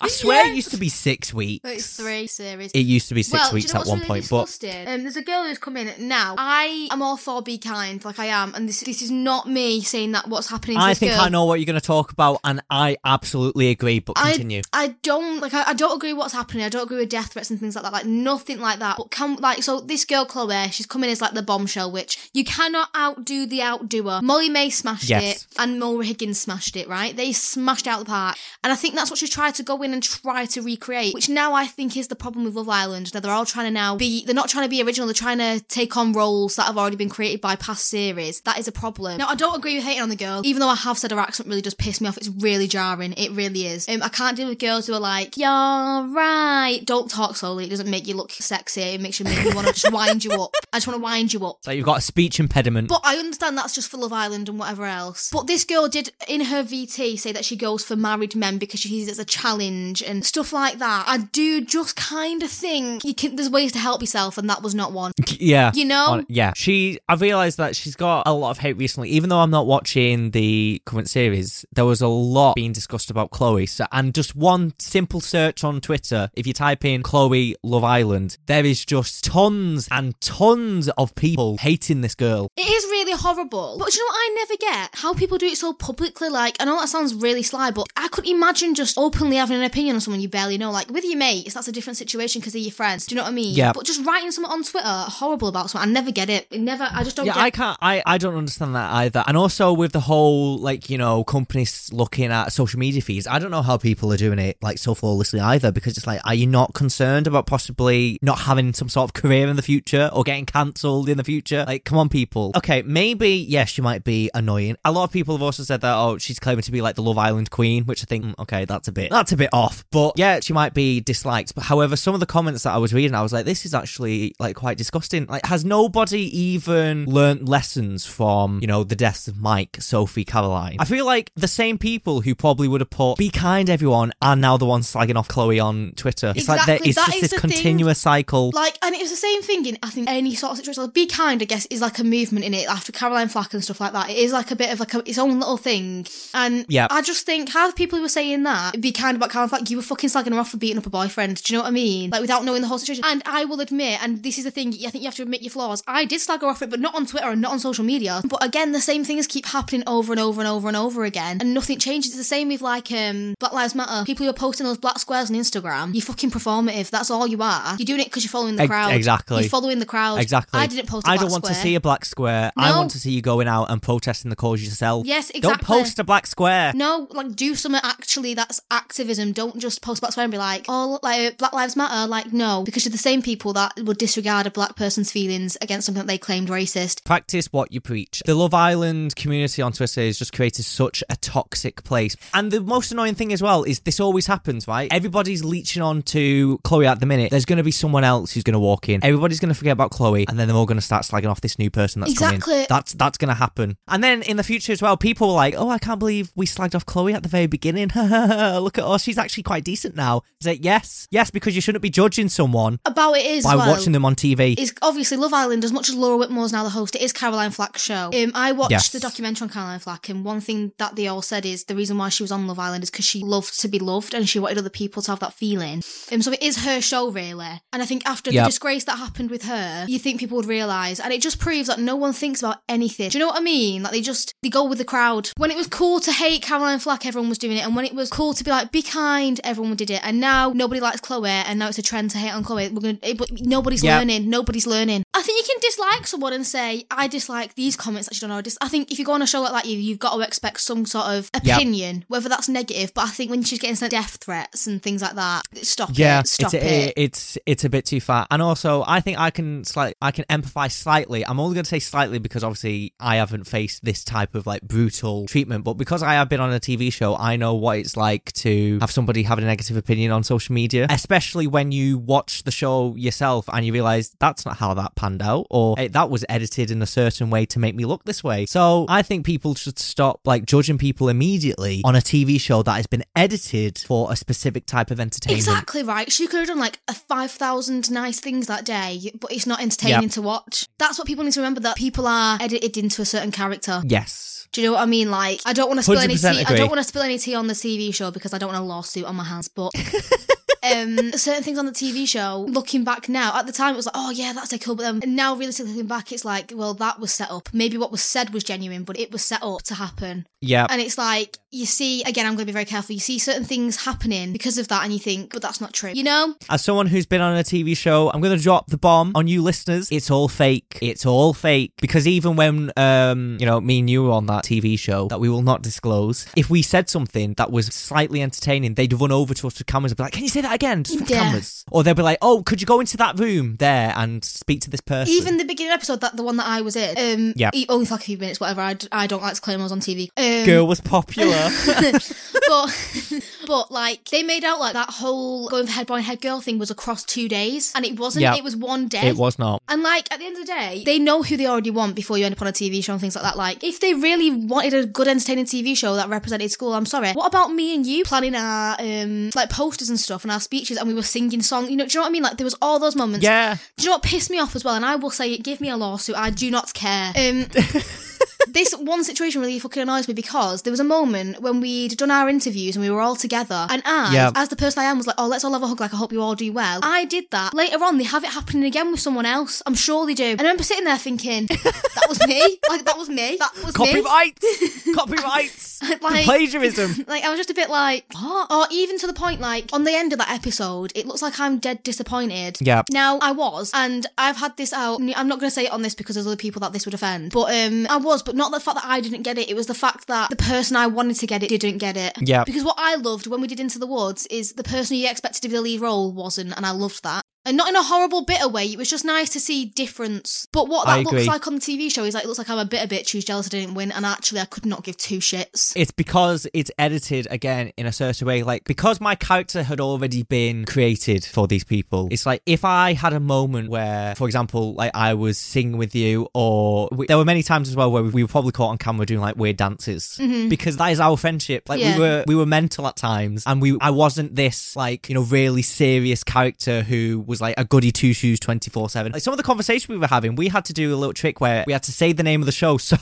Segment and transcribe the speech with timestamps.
[0.00, 1.68] I swear it used to be six weeks.
[1.68, 2.72] It's three series.
[2.72, 4.64] It used to be six well, weeks you know at one really point, but?
[4.64, 6.34] Um, there's a girl who's come in now.
[6.38, 9.80] I am all for be kind, like I am, and this this is not me
[9.80, 10.76] saying that what's happening.
[10.76, 11.20] I think girl.
[11.22, 13.98] I know what you're going to talk about, and I absolutely agree.
[13.98, 14.62] But continue.
[14.72, 15.54] I don't like.
[15.54, 16.64] I, I don't agree what's happening.
[16.64, 17.92] I don't agree with death threats and things like that.
[17.92, 18.96] Like nothing like that.
[18.98, 22.44] But can like so this girl Chloe, she's coming as like the bombshell, which you
[22.44, 24.20] cannot outdo the outdoer.
[24.22, 25.42] Molly-Mae smashed Yes.
[25.42, 26.88] it, and Maura Higgins smashed it.
[26.88, 27.16] Right?
[27.16, 29.87] They smashed out the park, and I think that's what she's tried to go in
[29.92, 31.14] and try to recreate.
[31.14, 33.08] Which now I think is the problem with Love Island.
[33.08, 34.24] That they're all trying to now be.
[34.24, 35.06] They're not trying to be original.
[35.06, 38.40] They're trying to take on roles that have already been created by past series.
[38.42, 39.18] That is a problem.
[39.18, 41.18] Now I don't agree with hating on the girl, even though I have said her
[41.18, 42.16] accent really does piss me off.
[42.16, 43.14] It's really jarring.
[43.14, 43.88] It really is.
[43.88, 47.66] Um, I can't deal with girls who are like, "You're right." Don't talk slowly.
[47.66, 48.82] It doesn't make you look sexy.
[48.82, 50.54] It makes you make me want to just wind you up.
[50.72, 51.58] I just want to wind you up.
[51.62, 52.88] So you've got a speech impediment.
[52.88, 55.30] But I understand that's just for Love Island and whatever else.
[55.32, 58.80] But this girl did, in her VT, say that she goes for married men because
[58.80, 59.58] she sees it as a challenge
[60.06, 61.04] and stuff like that.
[61.06, 63.36] I do just kind of think you can.
[63.36, 65.12] There's ways to help yourself, and that was not one.
[65.38, 65.70] yeah.
[65.74, 66.06] You know?
[66.06, 66.52] On- yeah.
[66.56, 69.10] She, I realised that she's got a lot of hate recently.
[69.10, 73.30] Even though I'm not watching the current series, there was a lot being discussed about
[73.30, 73.66] Chloe.
[73.66, 78.38] So, and just one simple search on Twitter, if you type in Chloe Love Island,
[78.46, 82.48] there is just tons and tons of people hating this girl.
[82.56, 83.76] It is really horrible.
[83.78, 84.90] But do you know what I never get?
[84.94, 86.28] How people do it so publicly.
[86.28, 89.62] Like, I know that sounds really sly, but I could imagine just openly having an
[89.68, 90.70] opinion on someone you barely know.
[90.70, 93.06] Like, with your mates, that's a different situation because they're your friends.
[93.06, 93.54] Do you know what I mean?
[93.54, 93.72] Yeah.
[93.72, 96.48] But just writing something on Twitter horrible about someone, I never get it.
[96.50, 97.78] It never, I just don't Yeah, I can't.
[97.80, 99.24] I, I don't understand that either.
[99.26, 103.38] And also with the whole like you know companies looking at social media feeds, I
[103.38, 105.70] don't know how people are doing it like so flawlessly either.
[105.70, 109.48] Because it's like, are you not concerned about possibly not having some sort of career
[109.48, 111.64] in the future or getting cancelled in the future?
[111.66, 112.52] Like, come on, people.
[112.56, 114.76] Okay, maybe yes, she might be annoying.
[114.84, 117.02] A lot of people have also said that oh, she's claiming to be like the
[117.02, 119.84] Love Island queen, which I think mm, okay, that's a bit that's a bit off.
[119.90, 121.54] But yeah, she might be disliked.
[121.54, 123.74] But however, some of the comments that I was reading, I was like, this is
[123.74, 125.26] actually like quite disgusting.
[125.26, 130.76] Like, has nobody even learnt lessons from you know the deaths of Mike, Sophie, Caroline?
[130.78, 134.36] I feel like the same people who probably would have put "be kind, everyone" are
[134.36, 136.32] now the ones slagging off Chloe on Twitter.
[136.36, 137.50] It's like there, Exactly, it's that just is this the thing.
[137.56, 138.50] continuous cycle.
[138.54, 140.82] Like, and it was the same thing in, I think, any sort of situation.
[140.84, 143.62] Like, be kind, I guess, is like a movement in it after Caroline Flack and
[143.64, 144.10] stuff like that.
[144.10, 146.06] It is like a bit of like a, its own little thing.
[146.34, 146.86] And Yeah.
[146.90, 149.68] I just think, how the people who were saying that, be kind about Caroline Flack,
[149.70, 151.42] you were fucking slagging her off for beating up a boyfriend.
[151.42, 152.10] Do you know what I mean?
[152.10, 153.04] Like, without knowing the whole situation.
[153.06, 155.42] And I will admit, and this is the thing, I think you have to admit
[155.42, 155.82] your flaws.
[155.86, 157.84] I did slag her off for it, but not on Twitter and not on social
[157.84, 158.20] media.
[158.24, 161.38] But again, the same things keep happening over and over and over and over again.
[161.40, 162.10] And nothing changes.
[162.10, 164.04] It's the same with like, um, Black Lives Matter.
[164.04, 166.90] People who are posting those black squares on Instagram, you fucking performative.
[166.90, 167.76] That's all you are.
[167.78, 168.92] You're doing it because you're following the crowd.
[168.92, 169.40] exactly.
[169.42, 170.20] You're following the crowd.
[170.20, 170.58] Exactly.
[170.60, 172.52] I didn't post a I don't want to see a black square.
[172.56, 172.62] No.
[172.64, 175.06] I want to see you going out and protesting the cause yourself.
[175.06, 175.40] Yes, exactly.
[175.40, 176.72] Don't post a black square.
[176.74, 179.27] No, like do something actually that's activism.
[179.34, 182.08] Don't just post black square and be like, oh, like Black Lives Matter.
[182.08, 185.86] Like, no, because you're the same people that would disregard a black person's feelings against
[185.86, 187.04] something that they claimed racist.
[187.04, 188.22] Practice what you preach.
[188.26, 192.16] The Love Island community on Twitter has just created such a toxic place.
[192.34, 194.92] And the most annoying thing as well is this always happens, right?
[194.92, 197.30] Everybody's leeching on to Chloe at the minute.
[197.30, 199.04] There's going to be someone else who's going to walk in.
[199.04, 201.40] Everybody's going to forget about Chloe, and then they're all going to start slagging off
[201.40, 202.36] this new person that's coming.
[202.36, 202.66] Exactly.
[202.68, 203.76] That's that's going to happen.
[203.86, 206.46] And then in the future as well, people are like, "Oh, I can't believe we
[206.46, 207.88] slagged off Chloe at the very beginning.
[207.94, 211.30] Look at us, she's actually quite decent now." Is it yes, yes?
[211.30, 214.58] Because you shouldn't be judging someone About it is by well, watching them on TV.
[214.58, 217.50] is obviously Love Island, as much as Laura Whitmore's now the host, it is Caroline
[217.50, 218.10] Flack's show.
[218.14, 218.88] Um, I watched Yes.
[218.90, 221.98] the documentary on Caroline Flack, and one thing that they all said is the reason
[221.98, 224.38] why she was on Love Island is because she loved to be loved and she
[224.38, 225.82] wanted other people to have that feeling.
[226.12, 227.60] Um, so it is her show, really.
[227.72, 228.44] And I think after Yep.
[228.44, 231.66] the disgrace that happened with her, you think people would realise, and it just proves
[231.68, 233.08] that no one thinks about anything.
[233.10, 233.82] Do you know what I mean?
[233.82, 235.30] Like they just they go with the crowd.
[235.36, 237.94] When it was cool to hate Caroline Flack, everyone was doing it, and when it
[237.94, 239.07] was cool to be like be kind,
[239.44, 240.00] everyone did it.
[240.04, 242.68] And now nobody likes Chloe, and now it's a trend to hate on Chloe.
[242.68, 243.98] We're gonna, but nobody's Yeah.
[243.98, 244.28] learning.
[244.30, 245.02] Nobody's learning.
[245.14, 248.30] I think you can dislike someone and say, I dislike these comments that she done.
[248.32, 248.68] Or I.
[248.68, 250.84] Think if you go on a show like that, you, you've got to expect some
[250.84, 251.56] sort of Yep.
[251.56, 252.92] opinion, whether that's negative.
[252.94, 256.20] But I think when she's getting sent death threats and things like that, stop Yeah,
[256.20, 256.26] it.
[256.28, 256.92] Stop it's it.
[256.96, 260.24] it's it's a bit too far, and also I think I can slight I can
[260.30, 261.24] empathise slightly.
[261.26, 264.62] I'm only going to say slightly because obviously I haven't faced this type of like
[264.62, 267.96] brutal treatment, but because I have been on a TV show, I know what it's
[267.96, 272.42] like to have somebody have a negative opinion on social media, especially when you watch
[272.42, 276.10] the show yourself and you realize that's not how that panned out or hey, that
[276.10, 278.44] was edited in a certain way to make me look this way.
[278.46, 282.72] So I think people should stop like judging people immediately on a TV show that
[282.72, 285.46] has been edited for a specific type of entertainment.
[285.46, 286.10] Exactly right.
[286.10, 290.02] She could have done like a 5,000 nice things that day, but it's not entertaining
[290.02, 290.10] Yep.
[290.12, 290.66] to watch.
[290.78, 293.80] That's what people need to remember that people are edited into a certain character.
[293.86, 294.34] Yes.
[294.50, 295.10] Do you know what I mean?
[295.10, 296.44] Like, I don't want to spill any 100% tea.
[296.46, 298.64] I don't want to spill any tea on the TV show because I don't want
[298.64, 299.48] a lawsuit on my hands.
[299.48, 299.72] But
[300.62, 303.86] um, certain things on the TV show, looking back now, at the time it was
[303.86, 304.74] like, oh yeah, that's so cool.
[304.74, 307.48] But then now, realistically looking back, it's like, well, that was set up.
[307.52, 310.26] Maybe what was said was genuine, but it was set up to happen.
[310.40, 310.66] Yeah.
[310.70, 312.92] And it's like, you see, again, I'm going to be very careful.
[312.92, 315.90] You see certain things happening because of that, and you think, but that's not true.
[315.90, 316.34] You know?
[316.48, 319.26] As someone who's been on a TV show, I'm going to drop the bomb on
[319.26, 319.88] you listeners.
[319.90, 320.78] It's all fake.
[320.80, 321.72] It's all fake.
[321.80, 325.20] Because even when, um, you know, me and you were on that TV show that
[325.20, 329.34] we will not disclose, if we said something that was slightly entertaining, they'd run over
[329.34, 330.84] to us with cameras and be like, can you say that again?
[330.84, 331.24] Just for Yeah.
[331.24, 331.64] cameras.
[331.70, 334.70] Or they'll be like, oh, could you go into that room there and speak to
[334.70, 335.12] this person?
[335.14, 337.50] Even the beginning episode, that the one that I was in, um, Yeah.
[337.68, 338.60] only for like a few minutes, whatever.
[338.62, 340.10] I, I don't like to claim I was on TV.
[340.16, 341.50] Um, Girl was popular.
[342.48, 342.84] but
[343.46, 346.40] but like they made out like that whole going for head boy and head girl
[346.40, 348.22] thing was across two days, and it wasn't.
[348.22, 348.36] Yeah.
[348.36, 349.08] It was one day.
[349.08, 349.62] it was not.
[349.68, 352.18] And like at the end of the day, they know who they already want before
[352.18, 353.36] you end up on a TV show and things like that.
[353.36, 357.12] Like if they really wanted a good entertaining TV show that represented school, I'm sorry.
[357.12, 360.76] What about me and you planning our um like posters and stuff and our speeches
[360.76, 361.70] and we were singing songs?
[361.70, 362.22] You know, do you know what I mean?
[362.22, 363.24] Like there was all those moments.
[363.24, 363.56] Yeah.
[363.76, 364.74] Do you know what pissed me off as well?
[364.74, 366.16] And I will say it, give me a lawsuit.
[366.16, 367.12] I do not care.
[367.16, 367.46] Um,
[368.46, 372.10] this one situation really fucking annoys me because there was a moment when we'd done
[372.10, 374.30] our interviews and we were all together, and I, Yeah.
[374.34, 375.80] as the person I am, was like, "Oh, let's all have a hug.
[375.80, 377.52] Like, I hope you all do well." I did that.
[377.54, 379.62] Later on, they have it happening again with someone else.
[379.66, 380.24] I'm sure they do.
[380.24, 382.58] And I remember sitting there thinking, "That was me.
[382.68, 383.36] Like, that was me.
[383.38, 384.84] That was me." Copyrights!
[384.94, 385.80] Copyrights!
[386.02, 387.04] Like- Plagiarism.
[387.06, 388.50] Like I was just a bit like, what?
[388.52, 391.38] Or even to the point, like on the end of that episode, it looks like
[391.38, 392.58] I'm dead disappointed.
[392.60, 392.82] Yeah.
[392.90, 395.00] Now I was, and I've had this out.
[395.00, 396.94] I'm not going to say it on this because there's other people that this would
[396.94, 399.50] offend, but um, I was, but not the fact that I didn't get it.
[399.50, 402.14] It was the fact that the person I wanted to get it didn't get it.
[402.20, 402.44] Yeah.
[402.44, 405.42] Because what I loved when we did Into the Woods is the person you expected
[405.42, 407.22] to be the lead role wasn't, and I loved that.
[407.48, 408.66] And not in a horrible, bitter way.
[408.66, 410.46] It was just nice to see difference.
[410.52, 412.58] But what that looks like on the TV show is like, it looks like I'm
[412.58, 415.18] a bitter bitch who's jealous I didn't win, and actually I could not give two
[415.18, 415.72] shits.
[415.74, 418.42] It's because it's edited again in a certain way.
[418.42, 422.92] Like, because my character had already been created for these people, it's like if I
[422.92, 427.16] had a moment where, for example, like I was singing with you, or we, there
[427.16, 429.56] were many times as well where we were probably caught on camera doing like weird
[429.56, 431.66] dances because that is our friendship.
[431.68, 431.88] Like, Mm-hmm.
[431.88, 431.96] Yeah.
[431.96, 435.22] we were, we were mental at times, and we, I wasn't this like, you know,
[435.22, 439.12] really serious character who was like a goody two shoes 24 7.
[439.12, 441.40] Like, some of the conversation we were having, we had to do a little trick
[441.40, 442.96] where we had to say the name of the show so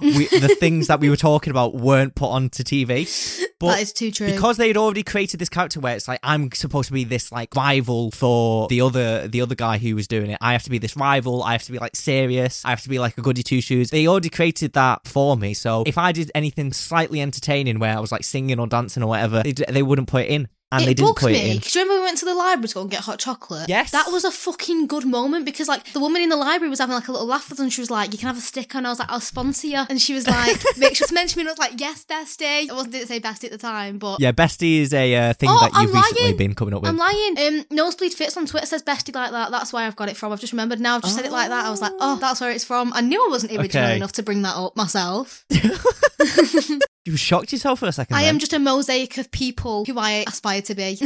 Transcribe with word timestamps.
we, 0.00 0.26
the 0.26 0.56
things 0.60 0.86
that 0.86 1.00
we 1.00 1.10
were 1.10 1.16
talking 1.16 1.50
about 1.50 1.74
weren't 1.74 2.14
put 2.14 2.28
onto 2.28 2.62
TV. 2.62 3.06
But 3.58 3.68
that 3.68 3.80
is 3.80 3.92
too 3.94 4.10
true. 4.10 4.26
because 4.26 4.58
they'd 4.58 4.76
already 4.76 5.02
created 5.02 5.40
this 5.40 5.48
character 5.48 5.80
where 5.80 5.96
it's 5.96 6.06
like 6.06 6.20
I'm 6.22 6.52
supposed 6.52 6.88
to 6.88 6.92
be 6.92 7.04
this 7.04 7.32
like 7.32 7.54
rival 7.56 8.10
for 8.10 8.68
the 8.68 8.82
other 8.82 9.28
the 9.28 9.40
other 9.40 9.54
guy 9.54 9.78
who 9.78 9.94
was 9.94 10.06
doing 10.06 10.30
it. 10.30 10.36
I 10.42 10.52
have 10.52 10.62
to 10.64 10.70
be 10.70 10.76
this 10.76 10.94
rival. 10.94 11.42
I 11.42 11.52
have 11.52 11.62
to 11.62 11.72
be 11.72 11.78
like 11.78 11.96
serious. 11.96 12.62
I 12.66 12.68
have 12.68 12.82
to 12.82 12.90
be 12.90 12.98
like 12.98 13.16
a 13.16 13.22
goody 13.22 13.42
two 13.42 13.62
shoes. 13.62 13.88
They 13.88 14.06
already 14.08 14.28
created 14.28 14.74
that 14.74 15.06
for 15.08 15.38
me. 15.38 15.54
So 15.54 15.84
if 15.86 15.96
I 15.96 16.12
did 16.12 16.30
anything 16.34 16.70
slightly 16.74 17.22
entertaining 17.22 17.78
where 17.78 17.96
I 17.96 18.00
was 18.00 18.12
like 18.12 18.24
singing 18.24 18.60
or 18.60 18.66
dancing 18.66 19.02
or 19.02 19.06
whatever, 19.06 19.42
they, 19.42 19.52
they 19.52 19.82
wouldn't 19.82 20.08
put 20.08 20.24
it 20.24 20.30
in, 20.30 20.48
and 20.72 20.82
it 20.82 20.86
they 20.86 20.94
didn't 20.94 21.16
put 21.16 21.30
me 21.32 21.38
it 21.38 21.50
in. 21.52 21.56
because 21.58 21.74
remember 21.76 21.94
we 21.94 22.00
went 22.00 22.18
to 22.18 22.24
the 22.24 22.34
library 22.34 22.66
to 22.68 22.74
go 22.74 22.80
and 22.80 22.90
get 22.90 23.00
hot 23.00 23.18
chocolate. 23.18 23.68
Yes. 23.68 23.92
that 23.92 24.06
was 24.10 24.24
a 24.24 24.30
fucking 24.32 24.86
good 24.88 25.04
moment 25.06 25.44
because 25.44 25.68
like 25.68 25.92
the 25.92 26.00
woman 26.00 26.22
in 26.22 26.28
the 26.28 26.36
library 26.36 26.68
was 26.68 26.80
having 26.80 26.94
like 26.94 27.06
a 27.08 27.12
little 27.12 27.26
laugh 27.26 27.48
with 27.48 27.58
us 27.58 27.62
and 27.62 27.72
she 27.72 27.80
was 27.80 27.90
like, 27.90 28.12
"You 28.12 28.18
can 28.18 28.26
have 28.26 28.36
a 28.38 28.40
sticker," 28.40 28.78
and 28.78 28.86
I 28.86 28.90
was 28.90 28.98
like, 28.98 29.10
"I'll 29.10 29.20
sponsor 29.20 29.68
you," 29.68 29.82
and 29.88 30.00
she 30.02 30.12
was 30.14 30.26
like, 30.26 30.56
"Make 30.76 30.96
sure 30.96 31.06
to 31.06 31.14
mention 31.14 31.38
me," 31.38 31.42
and 31.42 31.48
I 31.50 31.52
was 31.52 31.58
like, 31.58 31.80
"Yes, 31.80 32.04
bestie." 32.04 32.68
I 32.68 32.72
wasn't 32.74 32.92
didn't 32.94 33.08
say 33.08 33.20
bestie 33.20 33.44
at 33.44 33.52
the 33.52 33.58
time, 33.58 33.98
but. 33.98 34.18
Yeah, 34.20 34.32
bestie 34.32 34.80
is 34.80 34.92
a 34.92 35.14
uh, 35.14 35.32
thing 35.34 35.50
Oh, 35.50 35.58
that 35.60 35.80
you've 35.80 35.94
recently 35.94 36.32
been 36.34 36.54
coming 36.54 36.74
up 36.74 36.82
with. 36.82 36.88
I'm 36.90 36.96
lying. 36.96 37.38
Um, 37.38 37.64
Nosebleed 37.70 38.12
Fits 38.14 38.36
on 38.36 38.46
Twitter 38.46 38.66
says 38.66 38.82
bestie 38.82 39.14
like 39.14 39.30
that. 39.30 39.50
That's 39.52 39.72
why 39.72 39.86
I've 39.86 39.96
got 39.96 40.08
it 40.08 40.16
from. 40.16 40.32
I've 40.32 40.40
just 40.40 40.52
remembered 40.52 40.80
now. 40.80 40.96
I've 40.96 41.02
just 41.02 41.14
said 41.14 41.24
it 41.24 41.32
like 41.32 41.48
that. 41.48 41.64
I 41.64 41.70
was 41.70 41.80
like, 41.80 41.92
oh, 42.00 42.16
that's 42.20 42.40
where 42.40 42.50
it's 42.50 42.64
from. 42.64 42.92
I 42.92 43.00
knew 43.02 43.24
I 43.24 43.28
wasn't 43.30 43.52
original 43.52 43.84
Okay. 43.84 43.96
enough 43.96 44.12
to 44.12 44.22
bring 44.24 44.42
that 44.42 44.56
up 44.56 44.76
myself. 44.76 45.44
you 47.04 47.16
shocked 47.16 47.52
yourself 47.52 47.78
for 47.80 47.86
a 47.86 47.92
second. 47.92 48.16
I 48.16 48.22
then. 48.22 48.30
am 48.30 48.38
just 48.38 48.52
a 48.52 48.58
mosaic 48.58 49.16
of 49.18 49.30
people 49.30 49.84
who 49.84 49.98
I 49.98 50.24
aspire 50.26 50.55
to 50.62 50.74
be. 50.74 50.98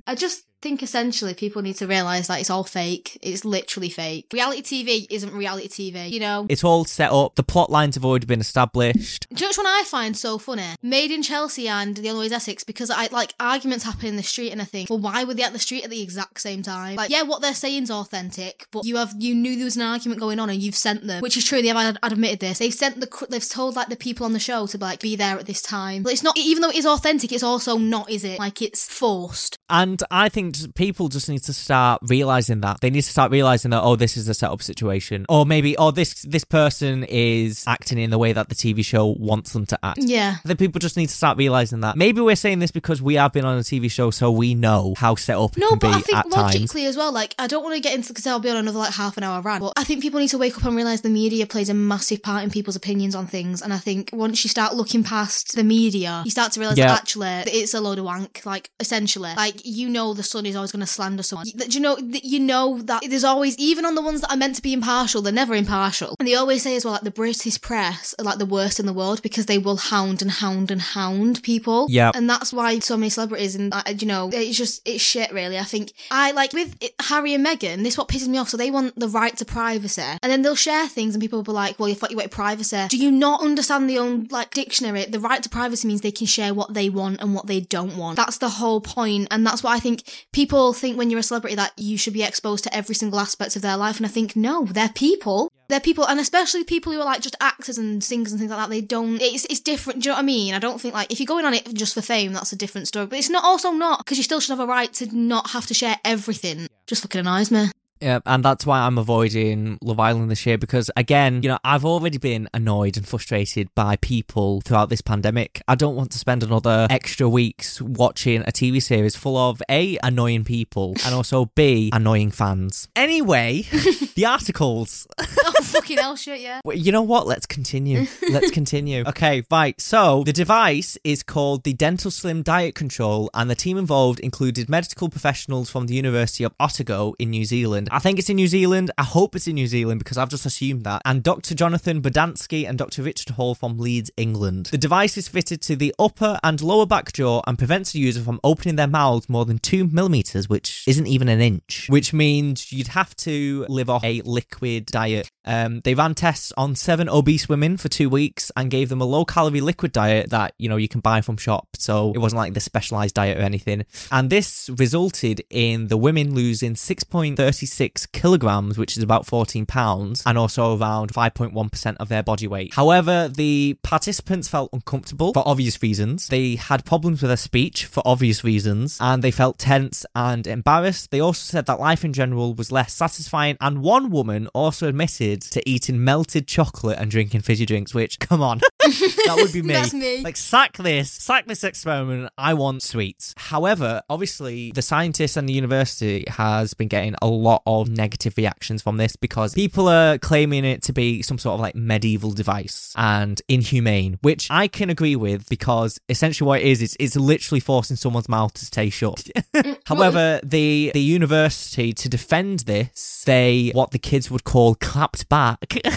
I 0.06 0.14
just 0.14 0.44
think 0.60 0.82
essentially 0.82 1.34
people 1.34 1.62
need 1.62 1.76
to 1.76 1.86
realise 1.86 2.26
that 2.28 2.40
it's 2.40 2.50
all 2.50 2.64
fake. 2.64 3.18
It's 3.22 3.44
literally 3.44 3.90
fake. 3.90 4.26
Reality 4.32 4.62
TV 4.84 5.06
isn't 5.10 5.32
reality 5.32 5.92
TV, 5.92 6.10
you 6.10 6.20
know? 6.20 6.46
It's 6.48 6.64
all 6.64 6.84
set 6.84 7.12
up. 7.12 7.36
The 7.36 7.42
plot 7.42 7.70
lines 7.70 7.94
have 7.94 8.04
already 8.04 8.26
been 8.26 8.40
established. 8.40 9.26
Do 9.30 9.36
you 9.36 9.42
know 9.42 9.48
which 9.50 9.58
one 9.58 9.66
I 9.66 9.84
find 9.86 10.16
so 10.16 10.38
funny? 10.38 10.74
Made 10.82 11.10
in 11.10 11.22
Chelsea 11.22 11.68
and 11.68 11.96
The 11.96 12.08
Only 12.10 12.20
Way 12.20 12.26
is 12.26 12.32
Essex 12.32 12.64
because 12.64 12.90
I 12.90 13.06
like 13.12 13.34
arguments 13.38 13.84
happen 13.84 14.06
in 14.06 14.16
the 14.16 14.22
street 14.22 14.50
and 14.50 14.60
I 14.60 14.64
think, 14.64 14.90
well, 14.90 14.98
why 14.98 15.24
were 15.24 15.34
they 15.34 15.42
at 15.42 15.52
the 15.52 15.58
street 15.58 15.84
at 15.84 15.90
the 15.90 16.02
exact 16.02 16.40
same 16.40 16.62
time? 16.62 16.96
Like, 16.96 17.10
yeah, 17.10 17.22
what 17.22 17.42
they're 17.42 17.54
saying's 17.54 17.90
authentic, 17.90 18.66
but 18.70 18.84
you 18.84 18.96
have 18.96 19.14
you 19.18 19.34
knew 19.34 19.56
there 19.56 19.64
was 19.64 19.76
an 19.76 19.82
argument 19.82 20.20
going 20.20 20.38
on 20.40 20.50
and 20.50 20.60
you've 20.60 20.74
sent 20.74 21.06
them, 21.06 21.20
which 21.22 21.36
is 21.36 21.44
true. 21.44 21.62
They 21.62 21.68
have 21.68 21.76
ad- 21.76 21.98
admitted 22.02 22.40
this. 22.40 22.58
They've 22.58 22.74
sent 22.74 23.00
the 23.00 23.26
they've 23.28 23.48
told 23.48 23.76
like 23.76 23.88
the 23.88 23.96
people 23.96 24.26
on 24.26 24.32
the 24.32 24.38
show 24.38 24.66
to 24.66 24.78
like 24.78 25.00
be 25.00 25.16
there 25.16 25.38
at 25.38 25.46
this 25.46 25.62
time. 25.62 26.02
But 26.02 26.12
it's 26.12 26.22
not 26.22 26.36
even 26.36 26.62
though 26.62 26.70
it 26.70 26.76
is 26.76 26.86
authentic, 26.86 27.32
it's 27.32 27.42
also 27.42 27.78
not, 27.78 28.10
is 28.10 28.24
it? 28.24 28.38
Like 28.38 28.62
it's 28.62 28.86
forced. 28.86 29.57
And 29.70 30.02
I 30.10 30.28
think 30.28 30.74
people 30.74 31.08
just 31.08 31.28
need 31.28 31.42
to 31.44 31.52
start 31.52 32.00
realizing 32.06 32.60
that 32.62 32.80
they 32.80 32.90
need 32.90 33.02
to 33.02 33.10
start 33.10 33.30
realizing 33.30 33.70
that 33.72 33.82
oh, 33.82 33.96
this 33.96 34.16
is 34.16 34.28
a 34.28 34.34
setup 34.34 34.62
situation, 34.62 35.26
or 35.28 35.44
maybe 35.46 35.76
oh, 35.76 35.90
this 35.90 36.22
this 36.22 36.44
person 36.44 37.04
is 37.04 37.64
acting 37.66 37.98
in 37.98 38.10
the 38.10 38.18
way 38.18 38.32
that 38.32 38.48
the 38.48 38.54
TV 38.54 38.84
show 38.84 39.06
wants 39.18 39.52
them 39.52 39.66
to 39.66 39.78
act. 39.82 39.98
Yeah. 40.00 40.36
I 40.44 40.46
think 40.48 40.58
people 40.58 40.78
just 40.78 40.96
need 40.96 41.08
to 41.08 41.14
start 41.14 41.36
realizing 41.38 41.80
that. 41.80 41.96
Maybe 41.96 42.20
we're 42.20 42.36
saying 42.36 42.58
this 42.60 42.70
because 42.70 43.02
we 43.02 43.14
have 43.14 43.32
been 43.32 43.44
on 43.44 43.56
a 43.58 43.60
TV 43.62 43.90
show, 43.90 44.10
so 44.10 44.30
we 44.30 44.54
know 44.54 44.94
how 44.96 45.14
set 45.14 45.36
up 45.36 45.56
it 45.56 45.60
No, 45.60 45.76
but 45.76 45.94
I 45.94 46.00
think 46.00 46.18
at 46.18 46.30
times. 46.30 46.54
logically 46.54 46.86
as 46.86 46.96
well, 46.96 47.12
like, 47.12 47.34
I 47.38 47.46
don't 47.46 47.62
want 47.62 47.74
to 47.74 47.80
get 47.80 47.94
into 47.94 48.08
because 48.08 48.26
I'll 48.26 48.40
be 48.40 48.50
on 48.50 48.56
another 48.56 48.78
like 48.78 48.94
half 48.94 49.16
an 49.16 49.22
hour 49.24 49.40
rant, 49.42 49.62
but 49.62 49.72
I 49.76 49.84
think 49.84 50.02
people 50.02 50.20
need 50.20 50.28
to 50.28 50.38
wake 50.38 50.56
up 50.56 50.64
and 50.64 50.76
realize 50.76 51.00
the 51.02 51.10
media 51.10 51.46
plays 51.46 51.68
a 51.68 51.74
massive 51.74 52.22
part 52.22 52.44
in 52.44 52.50
people's 52.50 52.76
opinions 52.76 53.14
on 53.14 53.26
things. 53.26 53.62
And 53.62 53.72
I 53.72 53.78
think 53.78 54.10
once 54.12 54.44
you 54.44 54.48
start 54.50 54.74
looking 54.74 55.04
past 55.04 55.54
the 55.56 55.64
media, 55.64 56.22
you 56.24 56.30
start 56.30 56.52
to 56.52 56.60
realize 56.60 56.78
Yeah. 56.78 56.88
that 56.88 56.98
actually 57.02 57.28
it's 57.28 57.74
a 57.74 57.80
load 57.80 57.98
of 57.98 58.04
wank, 58.04 58.42
like, 58.44 58.70
essentially. 58.80 59.32
Like, 59.36 59.57
like 59.58 59.66
you 59.66 59.88
know 59.88 60.14
the 60.14 60.22
sun 60.22 60.46
is 60.46 60.56
always 60.56 60.72
going 60.72 60.80
to 60.80 60.86
slander 60.86 61.22
someone. 61.22 61.46
You- 61.46 61.52
Do 61.54 61.66
you 61.76 61.80
know 61.80 61.96
that 61.96 62.24
you 62.24 62.40
know 62.40 62.80
that 62.82 63.02
there's 63.08 63.24
always 63.24 63.56
even 63.58 63.84
on 63.84 63.94
the 63.94 64.02
ones 64.02 64.20
that 64.22 64.30
are 64.32 64.36
meant 64.36 64.56
to 64.56 64.62
be 64.62 64.72
impartial, 64.72 65.22
they're 65.22 65.32
never 65.32 65.54
impartial. 65.54 66.14
And 66.18 66.26
they 66.28 66.34
always 66.34 66.62
say 66.62 66.76
as 66.76 66.84
well 66.84 66.92
like 66.94 67.02
the 67.02 67.10
British 67.10 67.60
press 67.60 68.14
are 68.18 68.24
like 68.24 68.38
the 68.38 68.46
worst 68.46 68.80
in 68.80 68.86
the 68.86 68.92
world 68.92 69.22
because 69.22 69.46
they 69.46 69.58
will 69.58 69.76
hound 69.76 70.22
and 70.22 70.30
hound 70.30 70.70
and 70.70 70.80
hound 70.80 71.42
people. 71.42 71.86
Yeah. 71.90 72.10
And 72.14 72.28
that's 72.28 72.52
why 72.52 72.78
so 72.78 72.96
many 72.96 73.10
celebrities 73.10 73.54
and 73.54 73.72
uh, 73.74 73.82
you 73.98 74.06
know 74.06 74.30
it's 74.32 74.56
just 74.56 74.86
it's 74.86 75.02
shit 75.02 75.32
really. 75.32 75.58
I 75.58 75.64
think 75.64 75.92
I 76.10 76.32
like 76.32 76.52
with 76.52 76.76
it, 76.80 76.94
Harry 77.00 77.34
and 77.34 77.44
Meghan. 77.46 77.82
This 77.82 77.94
is 77.94 77.98
what 77.98 78.08
pisses 78.08 78.28
me 78.28 78.38
off. 78.38 78.48
So 78.48 78.56
they 78.56 78.70
want 78.70 78.98
the 78.98 79.08
right 79.08 79.36
to 79.38 79.44
privacy, 79.44 80.02
and 80.02 80.30
then 80.32 80.42
they'll 80.42 80.54
share 80.54 80.86
things, 80.88 81.14
and 81.14 81.20
people 81.22 81.38
will 81.38 81.44
be 81.44 81.52
like, 81.52 81.78
"Well, 81.78 81.88
you 81.88 81.94
thought 81.94 82.10
you 82.10 82.16
wanted 82.16 82.30
privacy. 82.32 82.86
Do 82.88 82.96
you 82.96 83.10
not 83.10 83.40
understand 83.42 83.88
the 83.88 83.98
own 83.98 84.28
like 84.30 84.52
dictionary? 84.54 85.04
The 85.04 85.20
right 85.20 85.42
to 85.42 85.48
privacy 85.48 85.86
means 85.88 86.00
they 86.00 86.10
can 86.12 86.26
share 86.26 86.52
what 86.54 86.74
they 86.74 86.88
want 86.88 87.20
and 87.20 87.34
what 87.34 87.46
they 87.46 87.60
don't 87.60 87.96
want. 87.96 88.16
That's 88.16 88.38
the 88.38 88.48
whole 88.60 88.80
point, 88.80 89.28
and 89.30 89.46
that's 89.48 89.62
what 89.62 89.72
I 89.76 89.80
think 89.80 90.02
people 90.32 90.72
think 90.72 90.96
when 90.96 91.10
you're 91.10 91.20
a 91.20 91.22
celebrity 91.22 91.56
that 91.56 91.72
you 91.76 91.98
should 91.98 92.12
be 92.12 92.22
exposed 92.22 92.64
to 92.64 92.74
every 92.74 92.94
single 92.94 93.20
aspect 93.20 93.56
of 93.56 93.62
their 93.62 93.76
life. 93.76 93.96
And 93.96 94.06
I 94.06 94.08
think 94.08 94.36
no, 94.36 94.64
they're 94.64 94.88
people. 94.88 95.50
They're 95.68 95.80
people, 95.80 96.06
and 96.06 96.18
especially 96.18 96.64
people 96.64 96.92
who 96.92 97.00
are 97.00 97.04
like 97.04 97.20
just 97.20 97.36
actors 97.40 97.76
and 97.76 98.02
singers 98.02 98.32
and 98.32 98.40
things 98.40 98.50
like 98.50 98.58
that. 98.58 98.70
They 98.70 98.80
don't. 98.80 99.20
It's 99.20 99.44
it's 99.46 99.60
different. 99.60 100.02
Do 100.02 100.08
you 100.08 100.12
know 100.12 100.16
what 100.16 100.22
I 100.22 100.26
mean? 100.26 100.54
I 100.54 100.58
don't 100.58 100.80
think 100.80 100.94
like 100.94 101.12
if 101.12 101.20
you're 101.20 101.26
going 101.26 101.44
on 101.44 101.52
it 101.52 101.74
just 101.74 101.92
for 101.92 102.00
fame, 102.00 102.32
that's 102.32 102.52
a 102.52 102.56
different 102.56 102.88
story. 102.88 103.06
But 103.06 103.18
it's 103.18 103.28
not 103.28 103.44
also 103.44 103.72
not 103.72 103.98
because 103.98 104.16
you 104.16 104.24
still 104.24 104.40
should 104.40 104.56
have 104.56 104.60
a 104.60 104.66
right 104.66 104.92
to 104.94 105.14
not 105.14 105.50
have 105.50 105.66
to 105.66 105.74
share 105.74 105.96
everything. 106.04 106.68
Just 106.86 107.02
fucking 107.02 107.20
annoys 107.20 107.50
me. 107.50 107.70
Yeah, 108.00 108.20
and 108.26 108.44
that's 108.44 108.64
why 108.66 108.80
I'm 108.80 108.98
avoiding 108.98 109.78
Love 109.82 109.98
Island 110.00 110.30
this 110.30 110.46
year 110.46 110.58
because, 110.58 110.90
again, 110.96 111.42
you 111.42 111.48
know, 111.48 111.58
I've 111.64 111.84
already 111.84 112.18
been 112.18 112.48
annoyed 112.54 112.96
and 112.96 113.06
frustrated 113.06 113.74
by 113.74 113.96
people 113.96 114.60
throughout 114.60 114.88
this 114.88 115.00
pandemic. 115.00 115.62
I 115.66 115.74
don't 115.74 115.96
want 115.96 116.10
to 116.12 116.18
spend 116.18 116.42
another 116.42 116.86
extra 116.90 117.28
weeks 117.28 117.80
watching 117.80 118.42
a 118.42 118.52
TV 118.52 118.82
series 118.82 119.16
full 119.16 119.36
of 119.36 119.62
A, 119.70 119.98
annoying 120.02 120.44
people, 120.44 120.94
and 121.04 121.14
also 121.14 121.46
B, 121.54 121.90
annoying 121.92 122.30
fans. 122.30 122.88
Anyway, 122.94 123.62
the 124.14 124.26
articles. 124.26 125.06
oh 125.18 125.52
fucking 125.62 125.98
hell, 125.98 126.16
shit, 126.16 126.40
yeah. 126.40 126.60
Well, 126.64 126.76
You 126.76 126.92
know 126.92 127.02
what? 127.02 127.26
Let's 127.26 127.46
continue. 127.46 128.06
Let's 128.30 128.50
continue. 128.50 129.04
Okay, 129.08 129.42
right. 129.50 129.78
So 129.80 130.22
the 130.24 130.32
device 130.32 130.98
is 131.02 131.22
called 131.22 131.64
the 131.64 131.72
Dental 131.72 132.10
Slim 132.10 132.42
Diet 132.42 132.74
Control, 132.74 133.30
and 133.34 133.50
the 133.50 133.54
team 133.54 133.76
involved 133.78 134.20
included 134.20 134.68
medical 134.68 135.08
professionals 135.08 135.70
from 135.70 135.86
the 135.86 135.94
University 135.94 136.44
of 136.44 136.52
Otago 136.60 137.14
in 137.18 137.30
New 137.30 137.44
Zealand. 137.44 137.87
I 137.90 137.98
think 137.98 138.18
it's 138.18 138.28
in 138.28 138.36
New 138.36 138.46
Zealand. 138.46 138.90
I 138.98 139.04
hope 139.04 139.34
it's 139.34 139.46
in 139.46 139.54
New 139.54 139.66
Zealand 139.66 139.98
because 140.00 140.18
I've 140.18 140.28
just 140.28 140.46
assumed 140.46 140.84
that. 140.84 141.02
And 141.04 141.22
Dr. 141.22 141.54
Jonathan 141.54 142.02
Bodansky 142.02 142.68
and 142.68 142.78
Dr. 142.78 143.02
Richard 143.02 143.30
Hall 143.34 143.54
from 143.54 143.78
Leeds, 143.78 144.10
England. 144.16 144.66
The 144.66 144.78
device 144.78 145.16
is 145.16 145.28
fitted 145.28 145.62
to 145.62 145.76
the 145.76 145.94
upper 145.98 146.38
and 146.42 146.60
lower 146.60 146.86
back 146.86 147.12
jaw 147.12 147.42
and 147.46 147.58
prevents 147.58 147.92
the 147.92 148.00
user 148.00 148.20
from 148.20 148.40
opening 148.44 148.76
their 148.76 148.86
mouths 148.86 149.28
more 149.28 149.44
than 149.44 149.58
two 149.58 149.86
millimeters, 149.86 150.48
which 150.48 150.84
isn't 150.86 151.06
even 151.06 151.28
an 151.28 151.40
inch, 151.40 151.86
which 151.88 152.12
means 152.12 152.72
you'd 152.72 152.88
have 152.88 153.14
to 153.16 153.66
live 153.68 153.90
off 153.90 154.04
a 154.04 154.22
liquid 154.22 154.86
diet. 154.86 155.30
Um, 155.48 155.80
they 155.80 155.94
ran 155.94 156.14
tests 156.14 156.52
on 156.58 156.76
seven 156.76 157.08
obese 157.08 157.48
women 157.48 157.78
for 157.78 157.88
two 157.88 158.10
weeks 158.10 158.52
and 158.54 158.70
gave 158.70 158.90
them 158.90 159.00
a 159.00 159.06
low 159.06 159.24
calorie 159.24 159.62
liquid 159.62 159.92
diet 159.92 160.28
that, 160.30 160.52
you 160.58 160.68
know, 160.68 160.76
you 160.76 160.88
can 160.88 161.00
buy 161.00 161.22
from 161.22 161.38
shop. 161.38 161.66
So 161.78 162.12
it 162.14 162.18
wasn't 162.18 162.38
like 162.38 162.52
the 162.52 162.60
specialized 162.60 163.14
diet 163.14 163.38
or 163.38 163.40
anything. 163.40 163.86
And 164.12 164.28
this 164.28 164.68
resulted 164.78 165.42
in 165.48 165.88
the 165.88 165.96
women 165.96 166.34
losing 166.34 166.74
6.36 166.74 168.12
kilograms, 168.12 168.76
which 168.76 168.98
is 168.98 169.02
about 169.02 169.24
14 169.26 169.64
pounds, 169.64 170.22
and 170.26 170.36
also 170.36 170.78
around 170.78 171.14
5.1% 171.14 171.96
of 171.98 172.08
their 172.10 172.22
body 172.22 172.46
weight. 172.46 172.74
However, 172.74 173.28
the 173.28 173.78
participants 173.82 174.48
felt 174.48 174.68
uncomfortable 174.74 175.32
for 175.32 175.48
obvious 175.48 175.82
reasons. 175.82 176.28
They 176.28 176.56
had 176.56 176.84
problems 176.84 177.22
with 177.22 177.30
their 177.30 177.38
speech 177.38 177.86
for 177.86 178.02
obvious 178.04 178.44
reasons, 178.44 178.98
and 179.00 179.24
they 179.24 179.30
felt 179.30 179.58
tense 179.58 180.04
and 180.14 180.46
embarrassed. 180.46 181.10
They 181.10 181.20
also 181.20 181.40
said 181.40 181.64
that 181.66 181.80
life 181.80 182.04
in 182.04 182.12
general 182.12 182.52
was 182.52 182.70
less 182.70 182.92
satisfying, 182.92 183.56
and 183.62 183.82
one 183.82 184.10
woman 184.10 184.48
also 184.48 184.88
admitted 184.88 185.37
to 185.42 185.68
eating 185.68 186.02
melted 186.04 186.46
chocolate 186.46 186.98
and 186.98 187.10
drinking 187.10 187.42
fizzy 187.42 187.66
drinks, 187.66 187.94
which, 187.94 188.18
come 188.18 188.42
on, 188.42 188.60
that 188.80 189.34
would 189.36 189.52
be 189.52 189.62
me. 189.62 189.74
That's 189.74 189.94
me. 189.94 190.22
Like, 190.22 190.36
sack 190.36 190.76
this, 190.76 191.10
sack 191.10 191.46
this 191.46 191.64
experiment. 191.64 192.30
I 192.36 192.54
want 192.54 192.82
sweets. 192.82 193.34
However, 193.36 194.02
obviously, 194.08 194.72
the 194.72 194.82
scientists 194.82 195.36
and 195.36 195.48
the 195.48 195.52
university 195.52 196.24
has 196.28 196.74
been 196.74 196.88
getting 196.88 197.14
a 197.22 197.26
lot 197.26 197.62
of 197.66 197.88
negative 197.88 198.34
reactions 198.36 198.82
from 198.82 198.96
this 198.96 199.16
because 199.16 199.54
people 199.54 199.88
are 199.88 200.18
claiming 200.18 200.64
it 200.64 200.82
to 200.84 200.92
be 200.92 201.22
some 201.22 201.38
sort 201.38 201.54
of 201.54 201.60
like 201.60 201.74
medieval 201.74 202.30
device 202.30 202.92
and 202.96 203.40
inhumane, 203.48 204.18
which 204.22 204.48
I 204.50 204.68
can 204.68 204.90
agree 204.90 205.16
with 205.16 205.48
because 205.48 205.98
essentially 206.08 206.46
what 206.46 206.60
it 206.60 206.66
is, 206.66 206.82
is 206.82 206.96
it's 206.98 207.16
literally 207.16 207.60
forcing 207.60 207.96
someone's 207.96 208.28
mouth 208.28 208.52
to 208.54 208.64
stay 208.64 208.90
shut. 208.90 209.28
However, 209.86 210.40
the 210.42 210.90
the 210.94 211.00
university 211.00 211.92
to 211.92 212.08
defend 212.08 212.60
this, 212.60 213.22
they 213.24 213.70
what 213.74 213.90
the 213.90 213.98
kids 213.98 214.30
would 214.30 214.44
call 214.44 214.74
clapped 214.74 215.27
back. 215.28 215.78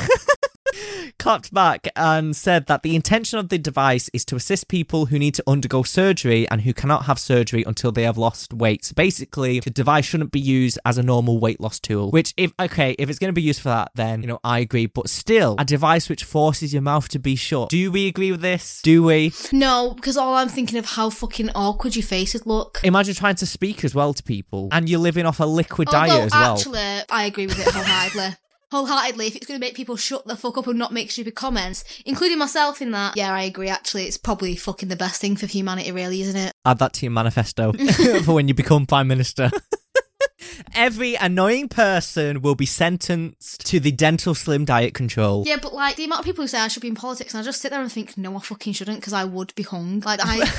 clapped 1.17 1.53
back 1.53 1.87
and 1.95 2.35
said 2.35 2.65
that 2.67 2.83
the 2.83 2.95
intention 2.95 3.37
of 3.37 3.49
the 3.49 3.57
device 3.57 4.09
is 4.13 4.25
to 4.25 4.35
assist 4.35 4.67
people 4.67 5.07
who 5.07 5.19
need 5.19 5.35
to 5.35 5.43
undergo 5.45 5.83
surgery 5.83 6.47
and 6.49 6.61
who 6.61 6.73
cannot 6.73 7.05
have 7.05 7.19
surgery 7.19 7.63
until 7.67 7.91
they 7.91 8.03
have 8.03 8.17
lost 8.17 8.53
weight. 8.53 8.85
So 8.85 8.93
basically, 8.95 9.59
the 9.59 9.69
device 9.69 10.05
shouldn't 10.05 10.31
be 10.31 10.39
used 10.39 10.79
as 10.85 10.97
a 10.97 11.03
normal 11.03 11.39
weight 11.39 11.59
loss 11.59 11.79
tool. 11.79 12.11
Which, 12.11 12.33
if 12.37 12.53
okay, 12.59 12.95
if 12.97 13.09
it's 13.09 13.19
going 13.19 13.29
to 13.29 13.33
be 13.33 13.41
used 13.41 13.61
for 13.61 13.69
that, 13.69 13.91
then 13.95 14.21
you 14.21 14.27
know 14.27 14.39
I 14.43 14.59
agree. 14.59 14.87
But 14.87 15.09
still, 15.09 15.55
a 15.59 15.65
device 15.65 16.09
which 16.09 16.23
forces 16.23 16.73
your 16.73 16.81
mouth 16.81 17.07
to 17.09 17.19
be 17.19 17.35
shut. 17.35 17.69
Do 17.69 17.91
we 17.91 18.07
agree 18.07 18.31
with 18.31 18.41
this? 18.41 18.81
Do 18.81 19.03
we? 19.03 19.33
No, 19.51 19.93
because 19.95 20.17
all 20.17 20.35
I'm 20.35 20.49
thinking 20.49 20.77
of 20.77 20.85
how 20.85 21.09
fucking 21.09 21.51
awkward 21.51 21.95
your 21.95 22.03
face 22.03 22.33
would 22.33 22.45
look. 22.45 22.79
Imagine 22.83 23.13
trying 23.13 23.35
to 23.35 23.45
speak 23.45 23.83
as 23.83 23.93
well 23.93 24.13
to 24.13 24.23
people, 24.23 24.69
and 24.71 24.89
you're 24.89 24.99
living 24.99 25.25
off 25.25 25.39
a 25.39 25.45
liquid 25.45 25.87
diet 25.89 26.23
as 26.25 26.31
well. 26.31 26.55
actually, 26.55 27.03
I 27.09 27.25
agree 27.25 27.47
with 27.47 27.59
it 27.59 27.71
wholeheartedly. 27.73 28.37
Wholeheartedly, 28.71 29.27
if 29.27 29.35
it's 29.35 29.45
going 29.45 29.59
to 29.59 29.65
make 29.65 29.75
people 29.75 29.97
shut 29.97 30.25
the 30.25 30.35
fuck 30.35 30.57
up 30.57 30.67
and 30.67 30.79
not 30.79 30.93
make 30.93 31.11
stupid 31.11 31.35
comments, 31.35 31.83
including 32.05 32.37
myself 32.37 32.81
in 32.81 32.91
that, 32.91 33.15
yeah, 33.17 33.33
I 33.33 33.43
agree. 33.43 33.69
Actually, 33.69 34.05
it's 34.05 34.17
probably 34.17 34.55
fucking 34.55 34.89
the 34.89 34.95
best 34.95 35.21
thing 35.21 35.35
for 35.35 35.45
humanity, 35.45 35.91
really, 35.91 36.21
isn't 36.21 36.35
it? 36.35 36.53
Add 36.65 36.79
that 36.79 36.93
to 36.93 37.05
your 37.05 37.11
manifesto 37.11 37.73
for 38.23 38.33
when 38.33 38.47
you 38.47 38.53
become 38.53 38.85
prime 38.85 39.07
minister. 39.07 39.51
Every 40.73 41.15
annoying 41.15 41.67
person 41.67 42.41
will 42.41 42.55
be 42.55 42.65
sentenced 42.65 43.65
to 43.67 43.79
the 43.79 43.91
dental 43.91 44.33
slim 44.33 44.65
diet 44.65 44.93
control. 44.93 45.43
Yeah, 45.45 45.57
but 45.61 45.73
like 45.73 45.97
the 45.97 46.05
amount 46.05 46.19
of 46.19 46.25
people 46.25 46.43
who 46.43 46.47
say 46.47 46.59
I 46.59 46.67
should 46.67 46.81
be 46.81 46.87
in 46.87 46.95
politics, 46.95 47.33
and 47.33 47.41
I 47.41 47.43
just 47.43 47.61
sit 47.61 47.71
there 47.71 47.81
and 47.81 47.91
think, 47.91 48.17
no, 48.17 48.35
I 48.35 48.39
fucking 48.39 48.73
shouldn't, 48.73 48.99
because 48.99 49.13
I 49.13 49.23
would 49.25 49.53
be 49.55 49.63
hung. 49.63 49.99
Like 49.99 50.19
I. 50.23 50.49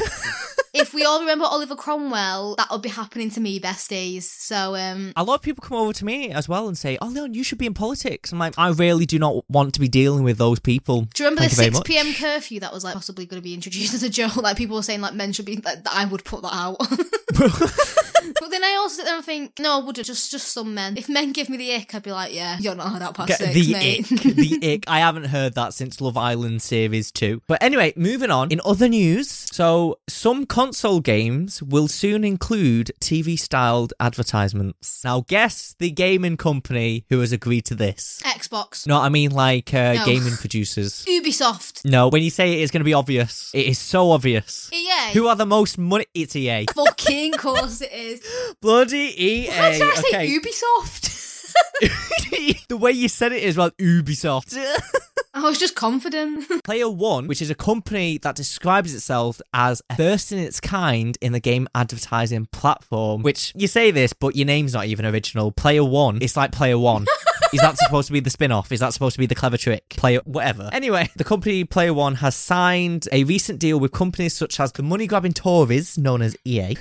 if 0.75 0.95
we 0.95 1.05
all 1.05 1.21
remember 1.21 1.45
Oliver 1.45 1.77
Cromwell, 1.77 2.55
that 2.57 2.69
would 2.71 2.83
be 2.83 2.89
happening 2.89 3.31
to 3.31 3.41
me 3.41 3.61
besties. 3.61 4.23
So, 4.23 4.75
um, 4.77 5.13
A 5.17 5.25
lot 5.25 5.35
of 5.35 5.43
people 5.43 5.63
come 5.67 5.77
over 5.77 5.93
to 5.93 6.05
me 6.05 6.31
as 6.31 6.49
well 6.49 6.67
and 6.69 6.77
say, 6.79 6.97
"Oh, 7.03 7.07
Leon, 7.09 7.35
you 7.35 7.45
should 7.45 7.59
be 7.59 7.67
in 7.67 7.75
politics." 7.75 8.33
I'm 8.33 8.39
like, 8.39 8.55
I 8.59 8.71
really 8.71 9.05
do 9.07 9.19
not 9.19 9.45
want 9.51 9.75
to 9.75 9.81
be 9.81 9.89
dealing 9.89 10.23
with 10.25 10.39
those 10.39 10.61
people. 10.61 11.03
do 11.15 11.23
you 11.23 11.29
remember 11.29 11.43
Thank 11.49 11.57
the 11.57 11.65
you 11.65 11.73
six 11.75 11.81
PM 11.87 12.15
curfew 12.15 12.61
that 12.61 12.73
was 12.73 12.85
like 12.85 12.95
possibly 12.95 13.27
going 13.27 13.41
to 13.41 13.45
be 13.45 13.55
introduced 13.55 13.95
as 13.95 14.03
a 14.03 14.09
joke? 14.11 14.37
Like 14.43 14.57
people 14.57 14.77
were 14.77 14.83
saying, 14.83 15.01
like 15.03 15.15
men 15.15 15.33
should 15.33 15.45
be. 15.47 15.57
Like, 15.57 15.79
I 15.93 16.05
would 16.07 16.25
put 16.25 16.43
that 16.43 16.53
out. 16.55 16.79
but 17.39 18.51
then 18.51 18.65
I 18.65 18.77
also 18.81 18.97
sit 18.97 19.05
there 19.05 19.17
and 19.17 19.25
think, 19.25 19.59
no, 19.59 19.81
I 19.81 19.85
wouldn't. 19.85 20.07
Just, 20.07 20.31
just 20.31 20.49
some 20.49 20.75
men. 20.75 20.97
If 20.97 21.09
men 21.09 21.33
give 21.33 21.49
me 21.49 21.57
the 21.57 21.75
ick, 21.75 21.95
I'd 21.95 22.03
be 22.03 22.13
like, 22.13 22.35
yeah, 22.35 22.59
you're 22.59 22.75
not 22.75 22.89
hard 22.89 23.03
out 23.03 23.15
past 23.15 23.29
Get 23.29 23.39
six, 23.39 23.55
the 23.55 23.73
mate. 23.73 24.13
ick, 24.13 24.23
the 24.23 24.73
ick. 24.75 24.85
I 24.89 25.01
haven't 25.01 25.25
heard 25.25 25.55
that 25.55 25.75
since 25.75 26.01
Love 26.01 26.17
Island 26.17 26.63
series 26.63 27.11
two. 27.13 27.43
But 27.47 27.63
anyway, 27.63 27.93
moving 27.97 28.31
on. 28.31 28.51
In 28.51 28.61
other 28.65 28.89
news, 28.89 29.29
so 29.31 29.99
some 30.09 30.47
console 30.63 31.01
games 31.01 31.61
will 31.61 31.89
soon 31.89 32.23
include 32.23 32.93
TV-styled 33.01 33.93
advertisements. 33.99 35.03
Now, 35.05 35.25
guess 35.27 35.75
the 35.81 35.91
gaming 35.91 36.37
company 36.37 37.05
who 37.11 37.19
has 37.19 37.33
agreed 37.33 37.65
to 37.65 37.75
this. 37.75 38.21
Xbox, 38.25 38.87
No, 38.87 39.01
I 39.01 39.09
mean 39.09 39.33
like 39.33 39.75
uh, 39.75 39.95
No. 39.95 40.05
gaming 40.05 40.35
producers. 40.37 41.05
Ubisoft, 41.09 41.85
No, 41.85 42.07
when 42.07 42.23
you 42.23 42.31
say 42.31 42.53
it, 42.53 42.63
it's 42.63 42.71
going 42.71 42.79
to 42.79 42.85
be 42.85 42.95
obvious. 42.95 43.51
It 43.53 43.67
is 43.67 43.81
so 43.81 44.13
obvious. 44.13 44.71
EA. 44.73 45.13
Who 45.15 45.27
are 45.27 45.35
the 45.35 45.47
most 45.47 45.79
money? 45.79 46.07
It's 46.15 46.37
EA. 46.37 46.67
Fucking 46.77 47.33
course 47.33 47.81
it 47.81 47.91
is. 47.93 48.21
Bloody 48.61 49.13
EA. 49.19 49.49
Why 49.49 49.73
did 49.73 49.83
I 49.83 49.95
say 49.97 50.09
okay. 50.11 50.39
Ubisoft? 50.39 51.09
the 52.69 52.77
way 52.77 52.93
you 52.93 53.09
said 53.09 53.33
it 53.33 53.43
is 53.43 53.57
well, 53.57 53.73
Ubisoft. 53.73 54.57
I 55.35 55.41
was 55.43 55.59
just 55.59 55.75
confident. 55.75 56.47
PlayerWon, 56.65 57.27
which 57.27 57.41
is 57.41 57.49
a 57.49 57.55
company 57.55 58.19
that 58.19 58.37
describes 58.37 58.95
itself 58.95 59.41
as 59.55 59.81
a 59.89 59.97
first 59.97 60.31
in 60.31 60.39
its 60.39 60.61
kind 60.61 61.17
in 61.23 61.33
the 61.33 61.41
game 61.41 61.69
advertising 61.75 62.47
platform, 62.53 63.23
which 63.23 63.53
you 63.57 63.67
say 63.67 63.91
this, 63.91 64.13
but 64.13 64.37
your 64.37 64.47
name's 64.47 64.75
not 64.75 64.87
even 64.87 65.07
original. 65.07 65.51
Player 65.51 65.85
One, 65.85 66.19
it's 66.21 66.37
like 66.37 66.53
Player 66.53 66.79
One. 66.79 67.07
Is 67.53 67.61
that 67.61 67.77
supposed 67.77 68.07
to 68.07 68.15
be 68.15 68.21
the 68.21 68.31
spin 68.31 68.51
off? 68.51 68.73
Is 68.73 68.81
that 68.81 68.95
supposed 68.95 69.15
to 69.15 69.19
be 69.19 69.27
the 69.27 69.35
clever 69.35 69.59
trick? 69.59 69.91
Player, 69.91 70.21
whatever. 70.25 70.71
Anyway, 70.73 71.11
the 71.17 71.25
company 71.25 71.65
PlayerWon 71.65 72.17
has 72.17 72.35
signed 72.35 73.09
a 73.13 73.25
recent 73.25 73.59
deal 73.59 73.79
with 73.79 73.93
companies 73.93 74.35
such 74.35 74.59
as 74.59 74.73
the 74.73 74.83
money 74.83 75.07
grabbing 75.07 75.35
Tories, 75.35 75.99
known 75.99 76.23
as 76.23 76.35
EA, 76.47 76.77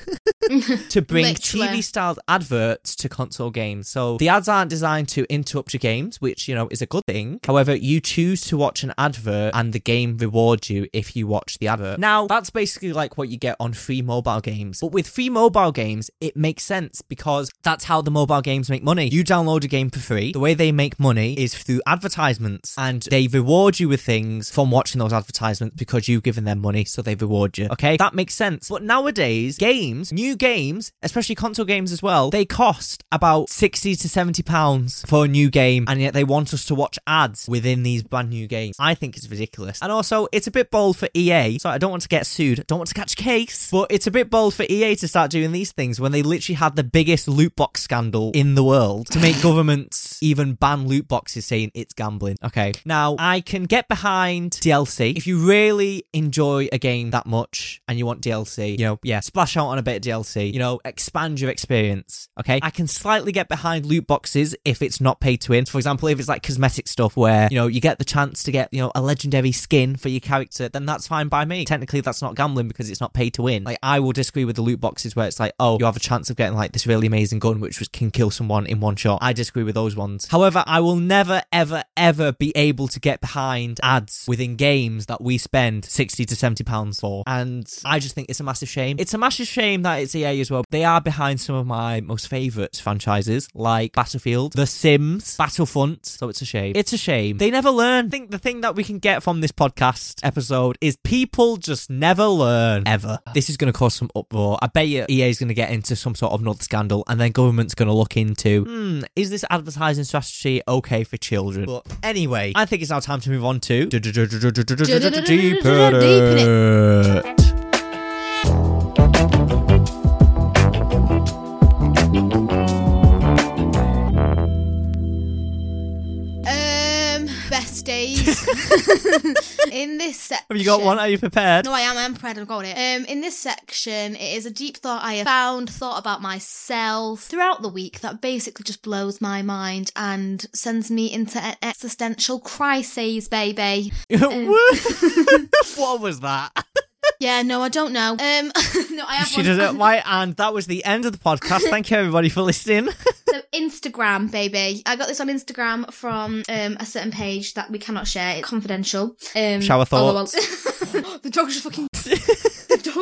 to 0.89 1.01
bring 1.01 1.25
Literally. 1.25 1.67
TV 1.67 1.84
styled 1.84 2.19
adverts 2.29 2.95
to 2.95 3.10
console 3.10 3.49
games. 3.49 3.89
So 3.89 4.17
the 4.17 4.29
ads 4.29 4.47
aren't 4.47 4.69
designed 4.69 5.10
to 5.10 5.25
interrupt 5.29 5.73
your 5.73 5.79
games, 5.79 6.21
which, 6.21 6.47
you 6.47 6.55
know, 6.55 6.69
is 6.71 6.81
a 6.81 6.86
good 6.86 7.03
thing. 7.05 7.41
However, 7.43 7.75
you 7.75 7.99
choose 7.99 8.41
to 8.45 8.55
watch 8.55 8.84
an 8.84 8.93
advert 8.97 9.53
and 9.53 9.73
the 9.73 9.79
game 9.79 10.17
rewards 10.17 10.69
you 10.69 10.88
if 10.93 11.17
you 11.17 11.27
watch 11.27 11.57
the 11.60 11.67
advert. 11.67 11.99
Now, 11.99 12.27
that's 12.27 12.49
basically 12.49 12.93
like 12.93 13.17
what 13.17 13.27
you 13.27 13.38
get 13.38 13.57
on 13.60 13.73
free 13.73 14.01
mobile 14.01 14.39
games. 14.39 14.79
But 14.79 14.93
with 14.93 15.07
free 15.07 15.29
mobile 15.29 15.73
games, 15.73 16.10
it 16.21 16.38
makes 16.38 16.63
sense 16.63 17.01
because 17.01 17.51
that's 17.62 17.84
how 17.84 18.01
the 18.01 18.12
mobile 18.12 18.41
games 18.41 18.69
make 18.69 18.84
money. 18.84 19.10
You 19.10 19.25
download 19.25 19.65
a 19.65 19.67
game 19.67 19.89
for 19.89 19.99
free. 19.99 20.31
The 20.31 20.39
way 20.39 20.53
they 20.62 20.71
make 20.71 21.00
money 21.00 21.34
is 21.34 21.56
through 21.56 21.82
advertisements 21.88 22.76
and 22.78 23.02
they 23.10 23.26
reward 23.26 23.80
you 23.80 23.89
with 23.89 24.00
things 24.00 24.52
from 24.52 24.69
watching 24.69 25.00
those 25.00 25.12
advertisements 25.12 25.76
because 25.76 26.08
you've 26.08 26.21
given 26.21 26.43
them 26.43 26.62
money, 26.62 26.86
so 26.86 27.02
they 27.02 27.15
reward 27.15 27.58
you. 27.58 27.67
Okay, 27.71 27.97
that 27.97 28.13
makes 28.13 28.36
sense. 28.36 28.69
But 28.69 28.84
nowadays, 28.84 29.58
games, 29.58 30.13
new 30.13 30.36
games, 30.36 30.91
especially 31.02 31.34
console 31.34 31.65
games 31.65 31.91
as 31.91 32.04
well, 32.04 32.30
they 32.30 32.45
cost 32.45 33.04
about 33.12 33.50
60 33.50 33.95
to 33.95 34.08
70 34.08 34.43
pounds 34.43 35.04
for 35.08 35.26
a 35.26 35.28
new 35.28 35.50
game, 35.50 35.86
and 35.88 36.00
yet 36.00 36.13
they 36.13 36.24
want 36.24 36.54
us 36.54 36.63
to 36.65 36.76
watch 36.76 37.00
ads 37.08 37.47
within 37.50 37.82
these 37.82 38.04
brand 38.04 38.30
new 38.30 38.45
games. 38.45 38.76
I 38.78 38.93
think 38.93 39.17
it's 39.17 39.28
ridiculous. 39.28 39.82
And 39.82 39.91
also, 39.91 40.28
it's 40.32 40.45
a 40.45 40.52
bit 40.52 40.69
bold 40.69 40.95
for 40.95 41.10
EA, 41.15 41.58
so 41.58 41.71
I 41.71 41.80
don't 41.80 41.89
want 41.89 42.04
to 42.04 42.08
get 42.08 42.28
sued, 42.28 42.67
don't 42.67 42.78
want 42.78 42.89
to 42.89 42.93
catch 42.93 43.15
case, 43.15 43.71
but 43.71 43.88
it's 43.89 44.06
a 44.06 44.12
bit 44.12 44.30
bold 44.30 44.54
for 44.54 44.67
EA 44.69 44.95
to 44.97 45.08
start 45.08 45.32
doing 45.32 45.54
these 45.54 45.71
things 45.71 46.00
when 46.00 46.12
they 46.12 46.21
literally 46.21 46.58
had 46.58 46.76
the 46.76 46.84
biggest 46.84 47.28
loot 47.28 47.56
box 47.56 47.82
scandal 47.82 48.30
in 48.36 48.54
the 48.54 48.63
world 48.63 49.08
to 49.08 49.19
make 49.19 49.41
governments 49.41 50.19
even 50.21 50.51
ban 50.60 50.88
loot 50.88 51.08
boxes 51.08 51.46
saying 51.46 51.72
it's 51.74 51.94
gambling. 51.94 52.38
Okay. 52.44 52.74
Now, 52.86 53.16
I 53.20 53.42
can 53.42 53.66
get 53.66 53.88
behind 53.88 54.52
DLC. 54.54 55.16
If 55.16 55.28
you 55.28 55.48
really 55.48 56.06
enjoy 56.14 56.68
a 56.72 56.78
game 56.78 57.12
that 57.12 57.26
much 57.26 57.82
and 57.88 57.98
you 57.98 58.06
want 58.06 58.22
DLC, 58.22 58.78
you 58.78 58.86
know, 58.86 59.00
yeah, 59.04 59.20
splash 59.20 59.58
out 59.58 59.68
on 59.68 59.78
a 59.78 59.84
bit 59.84 59.98
of 59.98 60.02
DLC, 60.02 60.52
you 60.52 60.60
know, 60.60 60.80
expand 60.86 61.40
your 61.40 61.50
experience. 61.50 62.30
Okay. 62.40 62.60
I 62.62 62.70
can 62.70 62.88
slightly 62.88 63.32
get 63.32 63.50
behind 63.50 63.86
loot 63.86 64.08
boxes 64.08 64.56
if 64.66 64.82
it's 64.82 65.02
not 65.02 65.20
pay 65.20 65.38
to 65.38 65.52
win. 65.52 65.66
For 65.66 65.78
example, 65.78 66.08
if 66.10 66.20
it's 66.20 66.30
like 66.30 66.44
cosmetic 66.44 66.88
stuff 66.88 67.16
where, 67.16 67.48
you 67.52 67.56
know, 67.56 67.68
you 67.68 67.82
get 67.82 68.00
the 68.00 68.06
chance 68.06 68.44
to 68.44 68.52
get, 68.52 68.70
you 68.72 68.82
know, 68.82 68.92
a 68.96 69.02
legendary 69.02 69.52
skin 69.52 69.96
for 69.96 70.10
your 70.10 70.20
character, 70.20 70.70
then 70.70 70.86
that's 70.86 71.08
fine 71.08 71.28
by 71.28 71.46
me. 71.46 71.66
Technically, 71.66 72.02
that's 72.02 72.22
not 72.22 72.36
gambling 72.36 72.68
because 72.68 72.90
it's 72.90 73.02
not 73.02 73.14
pay 73.14 73.30
to 73.32 73.42
win. 73.44 73.64
Like, 73.64 73.80
I 73.84 74.00
will 74.00 74.12
disagree 74.12 74.46
with 74.46 74.56
the 74.56 74.62
loot 74.62 74.80
boxes 74.80 75.16
where 75.16 75.28
it's 75.28 75.40
like, 75.40 75.54
oh, 75.60 75.78
you 75.80 75.86
have 75.86 75.96
a 75.96 76.02
chance 76.02 76.30
of 76.30 76.36
getting 76.36 76.56
like 76.56 76.72
this 76.72 76.88
really 76.88 77.08
amazing 77.08 77.40
gun 77.40 77.60
which 77.60 77.80
was, 77.80 77.88
can 77.88 78.12
kill 78.12 78.32
someone 78.32 78.66
in 78.66 78.80
one 78.80 78.96
shot. 78.96 79.20
I 79.22 79.34
disagree 79.34 79.64
with 79.64 79.76
those 79.76 79.96
ones. 79.96 80.28
However, 80.28 80.40
I 80.43 80.80
will 80.80 80.95
never, 80.95 81.43
ever, 81.51 81.84
ever 81.95 82.32
be 82.32 82.51
able 82.56 82.88
to 82.88 82.99
get 82.99 83.21
behind 83.21 83.80
ads 83.84 84.25
within 84.27 84.56
games 84.56 85.06
that 85.06 85.21
we 85.21 85.38
spend 85.38 85.86
60 85.86 86.25
to 86.25 86.36
70 86.36 86.63
pounds 86.63 86.99
for. 86.99 87.23
And 87.27 87.71
I 87.86 87.99
just 87.99 88.15
think 88.15 88.30
it's 88.30 88.39
a 88.39 88.43
massive 88.43 88.67
shame. 88.67 88.97
It's 88.99 89.13
a 89.13 89.19
massive 89.19 89.47
shame 89.47 89.84
that 89.84 89.97
it's 89.97 90.15
EA 90.15 90.41
as 90.41 90.49
well. 90.49 90.63
They 90.71 90.84
are 90.84 90.99
behind 90.99 91.39
some 91.41 91.56
of 91.56 91.67
my 91.67 92.01
most 92.01 92.27
favourite 92.27 92.75
franchises 92.75 93.49
like 93.54 93.93
Battlefield, 93.93 94.54
The 94.54 94.65
Sims, 94.65 95.38
Battlefront. 95.38 96.08
So 96.08 96.27
it's 96.30 96.41
a 96.41 96.45
shame. 96.45 96.73
It's 96.75 96.91
a 96.91 96.97
shame. 96.97 97.38
They 97.38 97.51
never 97.51 97.69
learn. 97.69 98.08
I 98.08 98.10
think 98.10 98.32
the 98.32 98.39
thing 98.39 98.62
that 98.62 98.75
we 98.75 98.84
can 98.84 98.97
get 98.97 99.21
from 99.21 99.41
this 99.41 99.51
podcast 99.51 100.21
episode 100.23 100.77
is 100.82 100.97
people 101.04 101.58
just 101.58 101.91
never 101.91 102.25
learn 102.25 102.84
ever. 102.88 103.19
This 103.36 103.49
is 103.49 103.58
going 103.58 103.71
to 103.71 103.77
cause 103.77 103.93
some 103.93 104.10
uproar. 104.15 104.58
I 104.60 104.67
bet 104.67 104.88
you 104.88 105.06
EA 105.08 105.30
is 105.30 105.38
going 105.38 105.49
to 105.49 105.54
get 105.54 105.69
into 105.69 105.95
some 105.95 106.15
sort 106.15 106.34
of 106.34 106.41
another 106.41 106.63
scandal 106.63 107.04
and 107.08 107.21
then 107.21 107.32
government's 107.32 107.75
going 107.75 107.89
to 107.89 107.93
look 107.93 108.17
into, 108.17 108.63
hmm, 108.63 109.01
is 109.15 109.30
this 109.30 109.45
advertising 109.51 110.04
strategy 110.04 110.31
okay 110.67 111.04
for 111.04 111.17
children? 111.17 111.65
But 111.65 111.86
anyway, 112.04 112.54
I 112.56 112.65
think 112.65 112.82
it's 112.82 112.91
now 112.91 113.00
time 113.00 113.20
to 113.22 113.30
move 113.30 113.46
on 113.46 113.60
to 113.62 113.88
Deep 115.26 115.62
in 129.72 129.98
this 129.98 130.18
section. 130.18 130.46
Have 130.50 130.58
you 130.58 130.66
got 130.66 130.82
one? 130.82 131.00
Are 131.00 131.08
you 131.08 131.18
prepared? 131.18 131.66
No, 131.66 131.74
I 131.74 131.82
am. 131.82 131.98
I'm 131.98 132.14
prepared. 132.14 132.38
I've 132.38 132.48
got 132.48 132.66
it. 132.66 132.76
Um, 132.76 133.06
in 133.06 133.22
this 133.22 133.38
section, 133.38 134.16
it 134.16 134.36
is 134.36 134.46
a 134.46 134.52
deep 134.52 134.78
thought 134.78 135.04
I 135.04 135.16
have 135.16 135.28
found, 135.28 135.70
thought 135.70 136.00
about 136.00 136.22
myself 136.22 137.24
throughout 137.24 137.62
the 137.62 137.70
week 137.70 138.02
that 138.02 138.22
basically 138.22 138.64
just 138.64 138.82
blows 138.82 139.22
my 139.22 139.42
mind 139.42 139.92
and 139.96 140.46
sends 140.54 140.92
me 140.92 141.12
into 141.12 141.40
an 141.40 141.56
existential 141.62 142.40
crisis, 142.40 143.28
baby. 143.28 143.92
what 144.10 146.02
was 146.02 146.20
that? 146.20 146.52
Yeah, 147.20 147.42
no, 147.44 147.62
I 147.62 147.70
don't 147.70 147.94
know. 147.94 148.12
Um, 148.12 148.18
no, 148.92 149.06
I 149.06 149.16
have 149.16 149.28
She 149.28 149.38
one. 149.38 149.46
does 149.46 149.58
it 149.58 149.78
right, 149.78 150.02
and 150.06 150.36
that 150.38 150.54
was 150.54 150.68
the 150.68 150.84
end 150.84 151.06
of 151.06 151.12
the 151.12 151.18
podcast. 151.18 151.62
Thank 151.70 151.92
you, 151.92 151.98
everybody, 151.98 152.30
for 152.30 152.42
listening. 152.42 152.90
So 153.32 153.40
Instagram, 153.54 154.30
baby. 154.30 154.84
I 154.86 154.98
got 154.98 155.08
this 155.08 155.22
on 155.22 155.30
Instagram 155.30 155.90
from 155.94 156.44
um, 156.50 156.76
a 156.82 156.86
certain 156.86 157.12
page 157.12 157.54
that 157.54 157.72
we 157.72 157.80
cannot 157.80 158.06
share. 158.06 158.36
It's 158.36 158.46
confidential. 158.46 159.16
Um, 159.34 159.62
Shower 159.62 159.86
although 159.90 160.26
thoughts. 160.26 160.34
The 161.22 161.30
dog 161.30 161.50
just 161.50 161.64
fucking. 161.64 161.88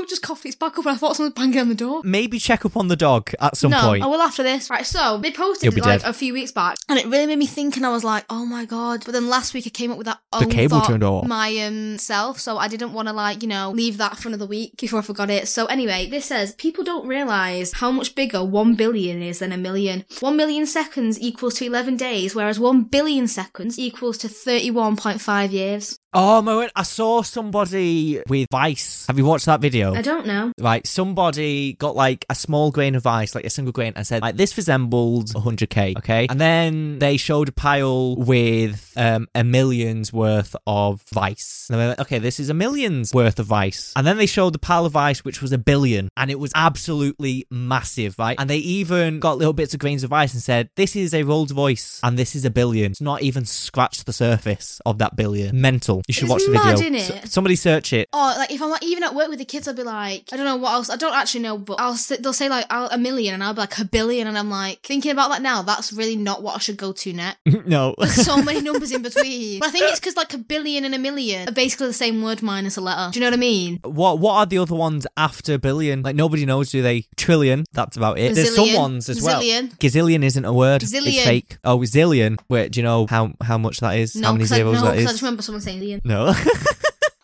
Just 0.05 0.21
coughed 0.21 0.45
its 0.45 0.55
back 0.55 0.77
up, 0.77 0.85
and 0.85 0.95
I 0.95 0.95
thought 0.95 1.15
someone 1.15 1.33
was 1.35 1.43
banging 1.43 1.59
on 1.59 1.69
the 1.69 1.75
door. 1.75 2.01
Maybe 2.03 2.39
check 2.39 2.65
up 2.65 2.77
on 2.77 2.87
the 2.87 2.95
dog 2.95 3.31
at 3.39 3.57
some 3.57 3.71
no, 3.71 3.81
point. 3.81 4.03
I 4.03 4.07
will 4.07 4.21
after 4.21 4.43
this. 4.43 4.69
Right, 4.69 4.85
so 4.85 5.17
they 5.17 5.31
posted 5.31 5.73
it 5.73 5.81
like 5.81 6.01
dead. 6.01 6.09
a 6.09 6.13
few 6.13 6.33
weeks 6.33 6.51
back, 6.51 6.77
and 6.87 6.99
it 6.99 7.05
really 7.05 7.27
made 7.27 7.39
me 7.39 7.45
think, 7.45 7.77
and 7.77 7.85
I 7.85 7.89
was 7.89 8.03
like, 8.03 8.25
oh 8.29 8.45
my 8.45 8.65
god. 8.65 9.03
But 9.05 9.13
then 9.13 9.27
last 9.29 9.53
week 9.53 9.65
I 9.67 9.69
came 9.69 9.91
up 9.91 9.97
with 9.97 10.05
that 10.05 10.19
The 10.37 10.45
cable 10.45 10.81
turned 10.81 11.03
off. 11.03 11.27
my 11.27 11.55
um 11.57 11.97
self, 11.97 12.39
so 12.39 12.57
I 12.57 12.67
didn't 12.67 12.93
want 12.93 13.07
to 13.07 13.13
like 13.13 13.41
you 13.41 13.49
know 13.49 13.71
leave 13.71 13.97
that 13.97 14.17
for 14.17 14.27
another 14.27 14.45
week 14.45 14.77
before 14.77 14.99
I 14.99 15.01
forgot 15.01 15.29
it. 15.29 15.47
So 15.47 15.65
anyway, 15.65 16.07
this 16.09 16.25
says 16.25 16.53
people 16.53 16.83
don't 16.83 17.07
realize 17.07 17.73
how 17.73 17.91
much 17.91 18.15
bigger 18.15 18.43
one 18.43 18.75
billion 18.75 19.21
is 19.21 19.39
than 19.39 19.51
a 19.51 19.57
million. 19.57 20.05
One 20.19 20.37
million 20.37 20.65
seconds 20.65 21.19
equals 21.19 21.55
to 21.55 21.65
eleven 21.65 21.97
days, 21.97 22.35
whereas 22.35 22.59
one 22.59 22.83
billion 22.83 23.27
seconds 23.27 23.77
equals 23.79 24.17
to 24.19 24.29
thirty-one 24.29 24.95
point 24.95 25.21
five 25.21 25.51
years. 25.51 25.97
Oh 26.11 26.41
my 26.41 26.55
word! 26.55 26.71
I 26.75 26.83
saw 26.83 27.21
somebody 27.21 28.21
with 28.27 28.47
Vice. 28.51 29.05
Have 29.07 29.19
you 29.19 29.25
watched 29.25 29.45
that 29.45 29.61
video? 29.61 29.88
I 29.95 30.01
don't 30.01 30.25
know. 30.25 30.51
Right, 30.59 30.85
somebody 30.87 31.73
got 31.73 31.95
like 31.95 32.25
a 32.29 32.35
small 32.35 32.71
grain 32.71 32.95
of 32.95 33.05
ice, 33.07 33.35
like 33.35 33.45
a 33.45 33.49
single 33.49 33.71
grain, 33.71 33.93
and 33.95 34.05
said 34.05 34.21
like 34.21 34.35
this 34.37 34.55
resembles 34.57 35.33
100k, 35.33 35.97
okay? 35.97 36.27
And 36.29 36.39
then 36.39 36.99
they 36.99 37.17
showed 37.17 37.49
a 37.49 37.51
pile 37.51 38.15
with 38.15 38.93
um, 38.97 39.27
a 39.35 39.43
million's 39.43 40.11
worth 40.13 40.55
of 40.67 41.03
ice. 41.17 41.67
And 41.69 41.79
they 41.79 41.83
were 41.83 41.89
like, 41.89 41.99
okay, 42.01 42.19
this 42.19 42.39
is 42.39 42.49
a 42.49 42.53
million's 42.53 43.13
worth 43.13 43.39
of 43.39 43.51
ice. 43.51 43.93
And 43.95 44.05
then 44.05 44.17
they 44.17 44.25
showed 44.25 44.53
the 44.53 44.59
pile 44.59 44.85
of 44.85 44.95
ice, 44.95 45.23
which 45.25 45.41
was 45.41 45.51
a 45.51 45.57
billion, 45.57 46.09
and 46.17 46.29
it 46.31 46.39
was 46.39 46.51
absolutely 46.55 47.45
massive, 47.51 48.17
right? 48.17 48.37
And 48.39 48.49
they 48.49 48.57
even 48.57 49.19
got 49.19 49.37
little 49.37 49.53
bits 49.53 49.73
of 49.73 49.79
grains 49.79 50.03
of 50.03 50.13
ice 50.13 50.33
and 50.33 50.41
said, 50.41 50.69
this 50.75 50.95
is 50.95 51.13
a 51.13 51.23
Rolls 51.23 51.51
Royce, 51.53 51.99
and 52.03 52.17
this 52.17 52.35
is 52.35 52.45
a 52.45 52.49
billion. 52.49 52.91
It's 52.91 53.01
not 53.01 53.21
even 53.21 53.45
scratched 53.45 54.05
the 54.05 54.13
surface 54.13 54.81
of 54.85 54.97
that 54.99 55.15
billion. 55.15 55.59
Mental. 55.59 56.01
You 56.07 56.13
should 56.13 56.23
It's 56.25 56.31
watch 56.31 56.43
the 56.45 56.51
mad, 56.51 56.77
video. 56.79 56.99
innit? 56.99 57.23
S- 57.23 57.31
somebody 57.31 57.55
search 57.55 57.93
it. 57.93 58.09
Oh, 58.13 58.33
like 58.37 58.51
if 58.51 58.61
I'm 58.61 58.69
like, 58.69 58.83
even 58.83 59.03
at 59.03 59.13
work 59.15 59.29
with 59.29 59.39
the 59.39 59.45
kids, 59.45 59.67
I'll 59.67 59.73
be 59.79 59.85
like, 59.85 60.29
I 60.31 60.37
don't 60.37 60.45
know 60.45 60.57
what 60.57 60.73
else. 60.73 60.89
I 60.89 60.95
don't 60.95 61.13
actually 61.13 61.41
know, 61.41 61.57
but 61.57 61.79
I'll 61.79 61.97
they'll 62.19 62.33
say 62.33 62.49
like 62.49 62.65
I'll, 62.69 62.87
a 62.89 62.97
million, 62.97 63.33
and 63.33 63.43
I'll 63.43 63.53
be 63.53 63.61
like 63.61 63.77
a 63.77 63.85
billion, 63.85 64.27
and 64.27 64.37
I'm 64.37 64.49
like 64.49 64.81
thinking 64.81 65.11
about 65.11 65.29
that 65.29 65.41
now. 65.41 65.61
That's 65.61 65.91
really 65.93 66.15
not 66.15 66.43
what 66.43 66.55
I 66.55 66.59
should 66.59 66.77
go 66.77 66.91
to 66.91 67.13
next. 67.13 67.39
no. 67.65 67.95
There's 67.99 68.25
so 68.25 68.41
many 68.41 68.61
numbers 68.69 68.91
in 68.91 69.01
between. 69.01 69.59
But 69.59 69.69
I 69.69 69.71
think 69.71 69.85
it's 69.85 69.99
because 69.99 70.15
like 70.15 70.33
a 70.33 70.37
billion 70.37 70.85
and 70.85 70.93
a 70.95 70.99
million 70.99 71.47
are 71.49 71.51
basically 71.51 71.87
the 71.87 71.93
same 71.93 72.21
word 72.21 72.41
minus 72.41 72.77
a 72.77 72.81
letter. 72.81 73.11
Do 73.11 73.19
you 73.19 73.21
know 73.21 73.27
what 73.27 73.37
I 73.37 73.39
mean? 73.39 73.79
What 73.83 74.19
what 74.19 74.35
are 74.35 74.45
the 74.45 74.59
other 74.59 74.75
ones 74.75 75.05
after 75.17 75.57
billion? 75.57 76.01
Like 76.03 76.15
nobody 76.15 76.45
knows, 76.45 76.71
do 76.71 76.81
they? 76.81 77.05
Trillion. 77.17 77.65
That's 77.73 77.97
about 77.97 78.19
it. 78.19 78.35
There's 78.35 78.55
some 78.55 78.73
ones 78.73 79.09
as 79.09 79.21
well. 79.21 79.41
Zillion. 79.41 79.77
Gazillion 79.77 80.23
isn't 80.23 80.45
a 80.45 80.53
word. 80.53 80.83
It's 80.83 80.91
fake. 81.23 81.57
Oh, 81.63 81.79
zillion. 81.79 82.39
Wait, 82.49 82.71
do 82.71 82.79
you 82.79 82.83
know 82.83 83.07
how 83.09 83.33
how 83.41 83.57
much 83.57 83.79
that 83.79 83.97
is? 83.97 84.13
how 84.19 84.31
many 84.31 84.43
because 84.43 84.51
I, 84.51 84.55
zeros 84.57 84.73
no, 84.75 84.81
that 84.81 84.95
'cause 84.95 85.05
I 85.05 85.11
just 85.11 85.21
remember 85.21 85.41
someone 85.41 85.61
saying 85.61 85.79
billion. 85.79 86.01
No. 86.03 86.33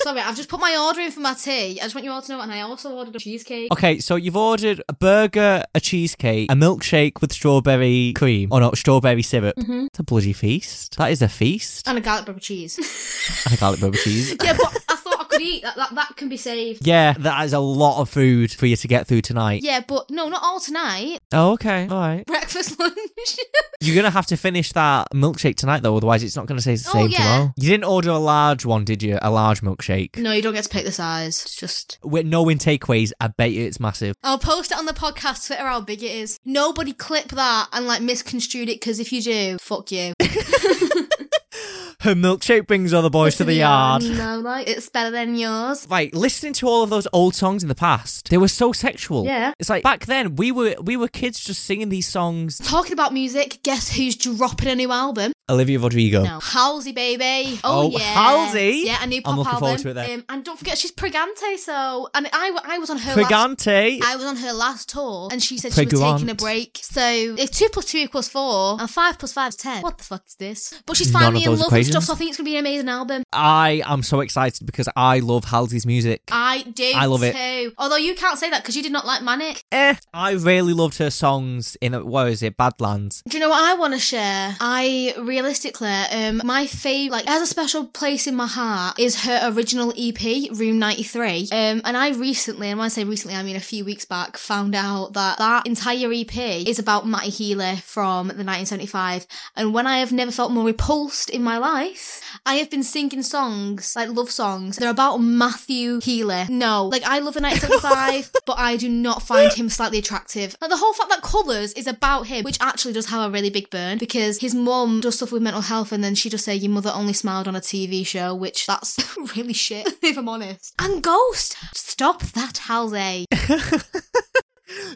Sorry, 0.06 0.22
I've 0.22 0.36
just 0.36 0.50
put 0.50 0.60
my 0.60 0.78
order 0.78 1.02
in 1.02 1.10
for 1.10 1.20
my 1.20 1.34
tea. 1.34 1.80
I 1.82 1.86
just 1.86 1.96
want 1.96 2.06
you 2.06 2.12
all 2.12 2.22
to 2.22 2.32
know, 2.32 2.40
and 2.40 2.52
I 2.52 2.62
also 2.62 2.92
ordered 2.96 3.16
a 3.16 3.20
cheesecake. 3.20 3.72
okay, 3.72 3.98
so 3.98 4.16
you've 4.18 4.36
ordered 4.38 4.80
a 4.88 4.94
burger, 4.94 5.64
a 5.74 5.80
cheesecake, 5.80 6.52
a 6.52 6.54
milkshake 6.54 7.22
with 7.22 7.34
strawberry 7.34 8.14
cream. 8.16 8.50
Oh 8.52 8.60
no, 8.60 8.72
strawberry 8.74 9.24
syrup. 9.24 9.56
Mhm. 9.56 9.88
It's 9.88 9.98
a 9.98 10.04
bloody 10.04 10.32
feast. 10.34 10.96
That 10.98 11.10
is 11.12 11.24
a 11.24 11.28
feast. 11.28 11.88
And 11.88 11.98
a 11.98 12.02
garlic 12.02 12.28
with 12.28 12.40
cheese. 12.42 12.78
and 13.46 13.56
a 13.56 13.58
garlic 13.58 13.82
rubber 13.82 13.98
cheese. 13.98 14.36
yeah, 14.44 14.56
but 14.56 14.78
I 15.36 15.38
thought 15.38 15.38
I 15.38 15.38
could 15.38 15.42
eat 15.42 15.64
that. 15.64 15.76
That, 15.76 15.96
that 15.96 16.16
can 16.18 16.30
be 16.30 16.38
saved. 16.38 16.86
Yeah, 16.88 17.14
that 17.20 17.46
is 17.46 17.54
a 17.54 17.60
lot 17.60 18.02
of 18.02 18.10
food 18.10 18.52
for 18.52 18.66
you 18.66 18.76
to 18.76 18.88
get 18.88 19.08
through 19.08 19.22
tonight. 19.22 19.62
Yeah, 19.64 19.82
but 19.88 20.10
no, 20.10 20.28
not 20.30 20.42
all 20.44 20.60
tonight. 20.60 21.20
Oh, 21.32 21.52
okay. 21.54 21.88
All 21.90 21.98
right. 22.00 22.26
Breakfast, 22.26 22.80
lunch. 22.80 22.96
You're 23.82 23.96
gonna 23.96 24.10
have 24.12 24.26
to 24.28 24.38
finish 24.38 24.72
that 24.74 25.08
milkshake 25.14 25.56
tonight, 25.56 25.82
though. 25.84 25.96
Otherwise, 25.98 26.24
it's 26.24 26.36
not 26.36 26.46
gonna 26.46 26.62
stay 26.62 26.76
the 26.76 26.90
Oh, 26.90 26.94
same 26.94 27.10
yeah. 27.10 27.18
tomorrow. 27.18 27.54
You 27.58 27.70
didn't 27.70 27.84
order 27.86 28.10
a 28.12 28.18
large 28.18 28.66
one, 28.66 28.86
did 28.86 29.04
you? 29.04 29.18
A 29.22 29.30
large 29.32 29.62
milkshake. 29.62 30.18
no, 30.18 30.32
you 30.32 30.42
don't 30.42 30.54
get 30.54 30.64
to 30.64 30.70
pick 30.70 30.86
the 30.86 30.92
size. 30.92 31.42
It's 31.44 31.56
just. 31.56 32.00
With 32.04 32.26
no 32.26 32.48
in 32.50 32.58
takeaways, 32.58 33.12
I 33.20 33.28
bet 33.28 33.52
you 33.52 33.66
it's 33.66 33.80
massive. 33.80 34.16
I'll 34.24 34.38
post 34.40 34.72
it 34.72 34.78
on 34.78 34.86
the 34.86 34.94
podcast 34.94 35.48
Twitter 35.48 35.64
how 35.64 35.82
big 35.82 36.02
it 36.04 36.12
is. 36.12 36.40
Nobody 36.46 36.94
clip 36.94 37.30
that 37.30 37.68
and 37.74 37.86
like 37.88 38.02
misconstrued 38.02 38.70
it 38.70 38.80
because 38.80 39.00
if 39.00 39.12
you 39.12 39.22
do, 39.22 39.58
fuck 39.60 39.92
you. 39.92 40.14
Her 42.06 42.14
milkshake 42.14 42.68
brings 42.68 42.94
other 42.94 43.06
the 43.06 43.10
boys 43.12 43.38
to 43.38 43.44
the 43.44 43.54
yard. 43.54 44.02
No, 44.04 44.40
like 44.40 44.68
it's 44.68 44.90
better 44.90 45.12
than 45.12 45.36
yours. 45.36 45.88
Like 45.90 46.16
listening 46.16 46.54
to 46.54 46.68
all 46.68 46.84
of 46.84 46.90
those 46.90 47.08
old 47.14 47.36
songs 47.36 47.64
in 47.64 47.70
the 47.70 47.76
past, 47.76 48.30
they 48.30 48.38
were 48.38 48.48
so 48.48 48.72
sexual. 48.72 49.26
Yeah. 49.26 49.54
It's 49.60 49.70
like 49.70 49.84
back 49.84 50.06
then 50.08 50.36
we 50.36 50.52
were 50.52 50.76
we 50.80 50.98
were 50.98 51.08
kids 51.08 51.44
just 51.44 51.64
singing 51.64 51.90
these 51.90 52.08
songs. 52.08 52.60
Talking 52.60 52.94
about 52.94 53.14
music, 53.14 53.60
guess 53.64 53.96
who's 53.96 54.16
dropping 54.16 54.70
a 54.70 54.76
new 54.76 54.92
album? 54.92 55.34
Olivia 55.50 55.78
Rodrigo. 55.80 56.24
No, 56.24 56.40
Halsey, 56.40 56.92
baby. 56.92 57.60
Oh, 57.64 57.86
Oh, 57.86 57.90
yeah, 57.92 58.00
Halsey? 58.00 58.84
Yeah, 58.86 59.04
a 59.04 59.08
new 59.08 59.22
pop 59.22 59.34
I'm 59.34 59.38
looking 59.38 59.54
album. 59.54 59.60
forward 59.68 59.80
to 59.82 59.90
it 59.90 59.94
then. 59.94 60.20
Um, 60.20 60.26
and 60.30 60.44
don't 60.44 60.58
forget, 60.58 60.78
she's 60.78 60.92
Pregante. 60.92 61.58
So, 61.58 62.10
and 62.16 62.28
I, 62.34 62.58
I 62.66 62.80
was 62.80 62.90
on 62.90 62.98
her. 62.98 63.16
Last, 63.16 63.30
Pregante. 63.32 64.00
I 64.04 64.16
was 64.16 64.26
on 64.26 64.38
her 64.38 64.54
last 64.54 64.90
tour, 64.90 65.30
and 65.32 65.42
she 65.44 65.58
said 65.60 65.74
she 65.74 65.86
was 65.86 66.00
taking 66.00 66.30
a 66.30 66.36
break. 66.36 66.80
So, 66.82 67.02
if 67.04 67.52
two 67.52 67.68
plus 67.72 67.86
two 67.86 68.00
equals 68.00 68.28
four, 68.28 68.78
and 68.80 68.90
five 68.90 69.20
plus 69.20 69.34
five 69.34 69.50
is 69.50 69.56
ten, 69.56 69.84
what 69.84 69.98
the 70.00 70.04
fuck 70.04 70.24
is 70.28 70.36
this? 70.36 70.82
But 70.88 70.98
she's 70.98 71.12
finally 71.12 71.44
in 71.44 71.56
love 71.58 71.72
and 71.72 71.86
stuff, 71.86 72.06
so 72.06 72.14
I 72.14 72.16
think 72.16 72.30
it's 72.30 72.38
gonna 72.38 72.46
be 72.46 72.56
an 72.56 72.62
amazing 72.66 72.90
album. 72.90 73.24
I 73.32 73.84
am 73.86 74.02
so 74.02 74.22
excited 74.22 74.66
because 74.66 74.90
I 74.96 75.20
love 75.20 75.46
Halsey's 75.46 75.86
music. 75.86 76.24
I 76.32 76.64
do. 76.64 76.92
I 76.96 77.06
love 77.06 77.22
it. 77.24 77.74
Although 77.78 77.98
you 77.98 78.16
can't 78.16 78.40
say 78.40 78.50
that 78.50 78.64
because 78.64 78.76
you 78.76 78.82
did 78.82 78.92
not 78.92 79.06
like 79.06 79.22
Manic. 79.22 79.64
Eh, 79.72 79.94
I 80.14 80.32
really 80.32 80.74
loved 80.74 80.98
her 80.98 81.12
songs 81.12 81.78
in 81.82 81.94
what 81.94 82.30
is 82.30 82.42
it, 82.42 82.58
Badlands. 82.58 83.22
Do 83.30 83.38
you 83.38 83.42
know 83.42 83.50
what 83.50 83.62
I 83.64 83.76
want 83.76 83.94
to 83.94 84.00
share? 84.00 84.56
I 84.60 85.14
realistically, 85.36 85.90
um, 85.90 86.42
my 86.46 86.66
favorite, 86.66 87.12
like, 87.12 87.28
has 87.28 87.42
a 87.42 87.46
special 87.46 87.86
place 87.86 88.26
in 88.26 88.36
my 88.36 88.48
heart 88.48 88.98
is 88.98 89.26
her 89.26 89.52
original 89.52 89.92
EP, 89.98 90.50
Room 90.52 90.80
93. 90.80 91.50
Um, 91.52 91.82
and 91.84 91.98
I 91.98 92.12
recently, 92.12 92.70
and 92.70 92.80
when 92.80 92.86
I 92.86 92.90
say 92.90 93.04
recently, 93.04 93.36
I 93.36 93.44
mean 93.44 93.58
a 93.58 93.60
few 93.60 93.84
weeks 93.84 94.06
back, 94.06 94.38
found 94.38 94.76
out 94.76 95.12
that 95.14 95.38
that 95.40 95.68
entire 95.68 96.12
EP 96.14 96.38
is 96.38 96.80
about 96.80 97.06
Matty 97.06 97.32
Healy 97.32 97.76
from 97.78 98.28
the 98.28 98.46
1975. 98.46 99.28
And 99.58 99.74
when 99.74 99.86
I 99.86 99.98
have 99.98 100.14
never 100.14 100.32
felt 100.32 100.54
more 100.54 100.64
repulsed 100.66 101.30
in 101.30 101.44
my 101.44 101.58
life, 101.58 102.22
I 102.46 102.56
have 102.56 102.70
been 102.70 102.84
singing 102.84 103.22
songs, 103.22 103.94
like 103.94 104.10
love 104.10 104.32
songs. 104.32 104.78
They're 104.78 104.90
about 104.90 105.18
Matthew 105.18 106.00
Healy. 106.00 106.46
No, 106.48 106.86
like 106.86 107.04
I 107.04 107.20
love 107.20 107.34
the 107.34 107.42
1975, 107.42 108.32
but 108.46 108.58
I 108.58 108.78
do 108.78 108.88
not 108.88 109.22
find 109.22 109.52
him 109.52 109.68
slightly 109.68 109.98
attractive. 109.98 110.56
Like 110.62 110.70
the 110.70 110.78
whole 110.78 110.94
fact 110.94 111.10
that 111.10 111.22
Colours 111.22 111.74
is 111.74 111.88
about 111.88 112.28
him, 112.28 112.46
which 112.46 112.58
actually 112.62 112.94
does 112.94 113.08
have 113.08 113.30
a 113.30 113.34
really 113.34 113.50
big 113.50 113.70
burn 113.70 113.98
because 113.98 114.40
his 114.40 114.56
mum 114.56 115.02
does 115.02 115.18
stuff 115.26 115.34
with 115.34 115.42
mental 115.42 115.62
health 115.62 115.92
and 115.92 116.04
then 116.04 116.14
she 116.14 116.30
just 116.30 116.46
say 116.46 116.56
your 116.56 116.72
mother 116.72 116.92
only 116.94 117.14
smiled 117.14 117.48
on 117.48 117.56
a 117.56 117.60
TV 117.60 118.06
show, 118.06 118.36
which 118.36 118.68
that's 118.68 119.18
really 119.36 119.54
shit, 119.54 119.88
if 120.04 120.18
I'm 120.18 120.30
honest. 120.30 120.74
And 120.78 121.02
Ghost, 121.02 121.56
stop 121.74 122.22
that, 122.22 122.60
Halsey. 122.60 123.26
Eh? 123.32 123.80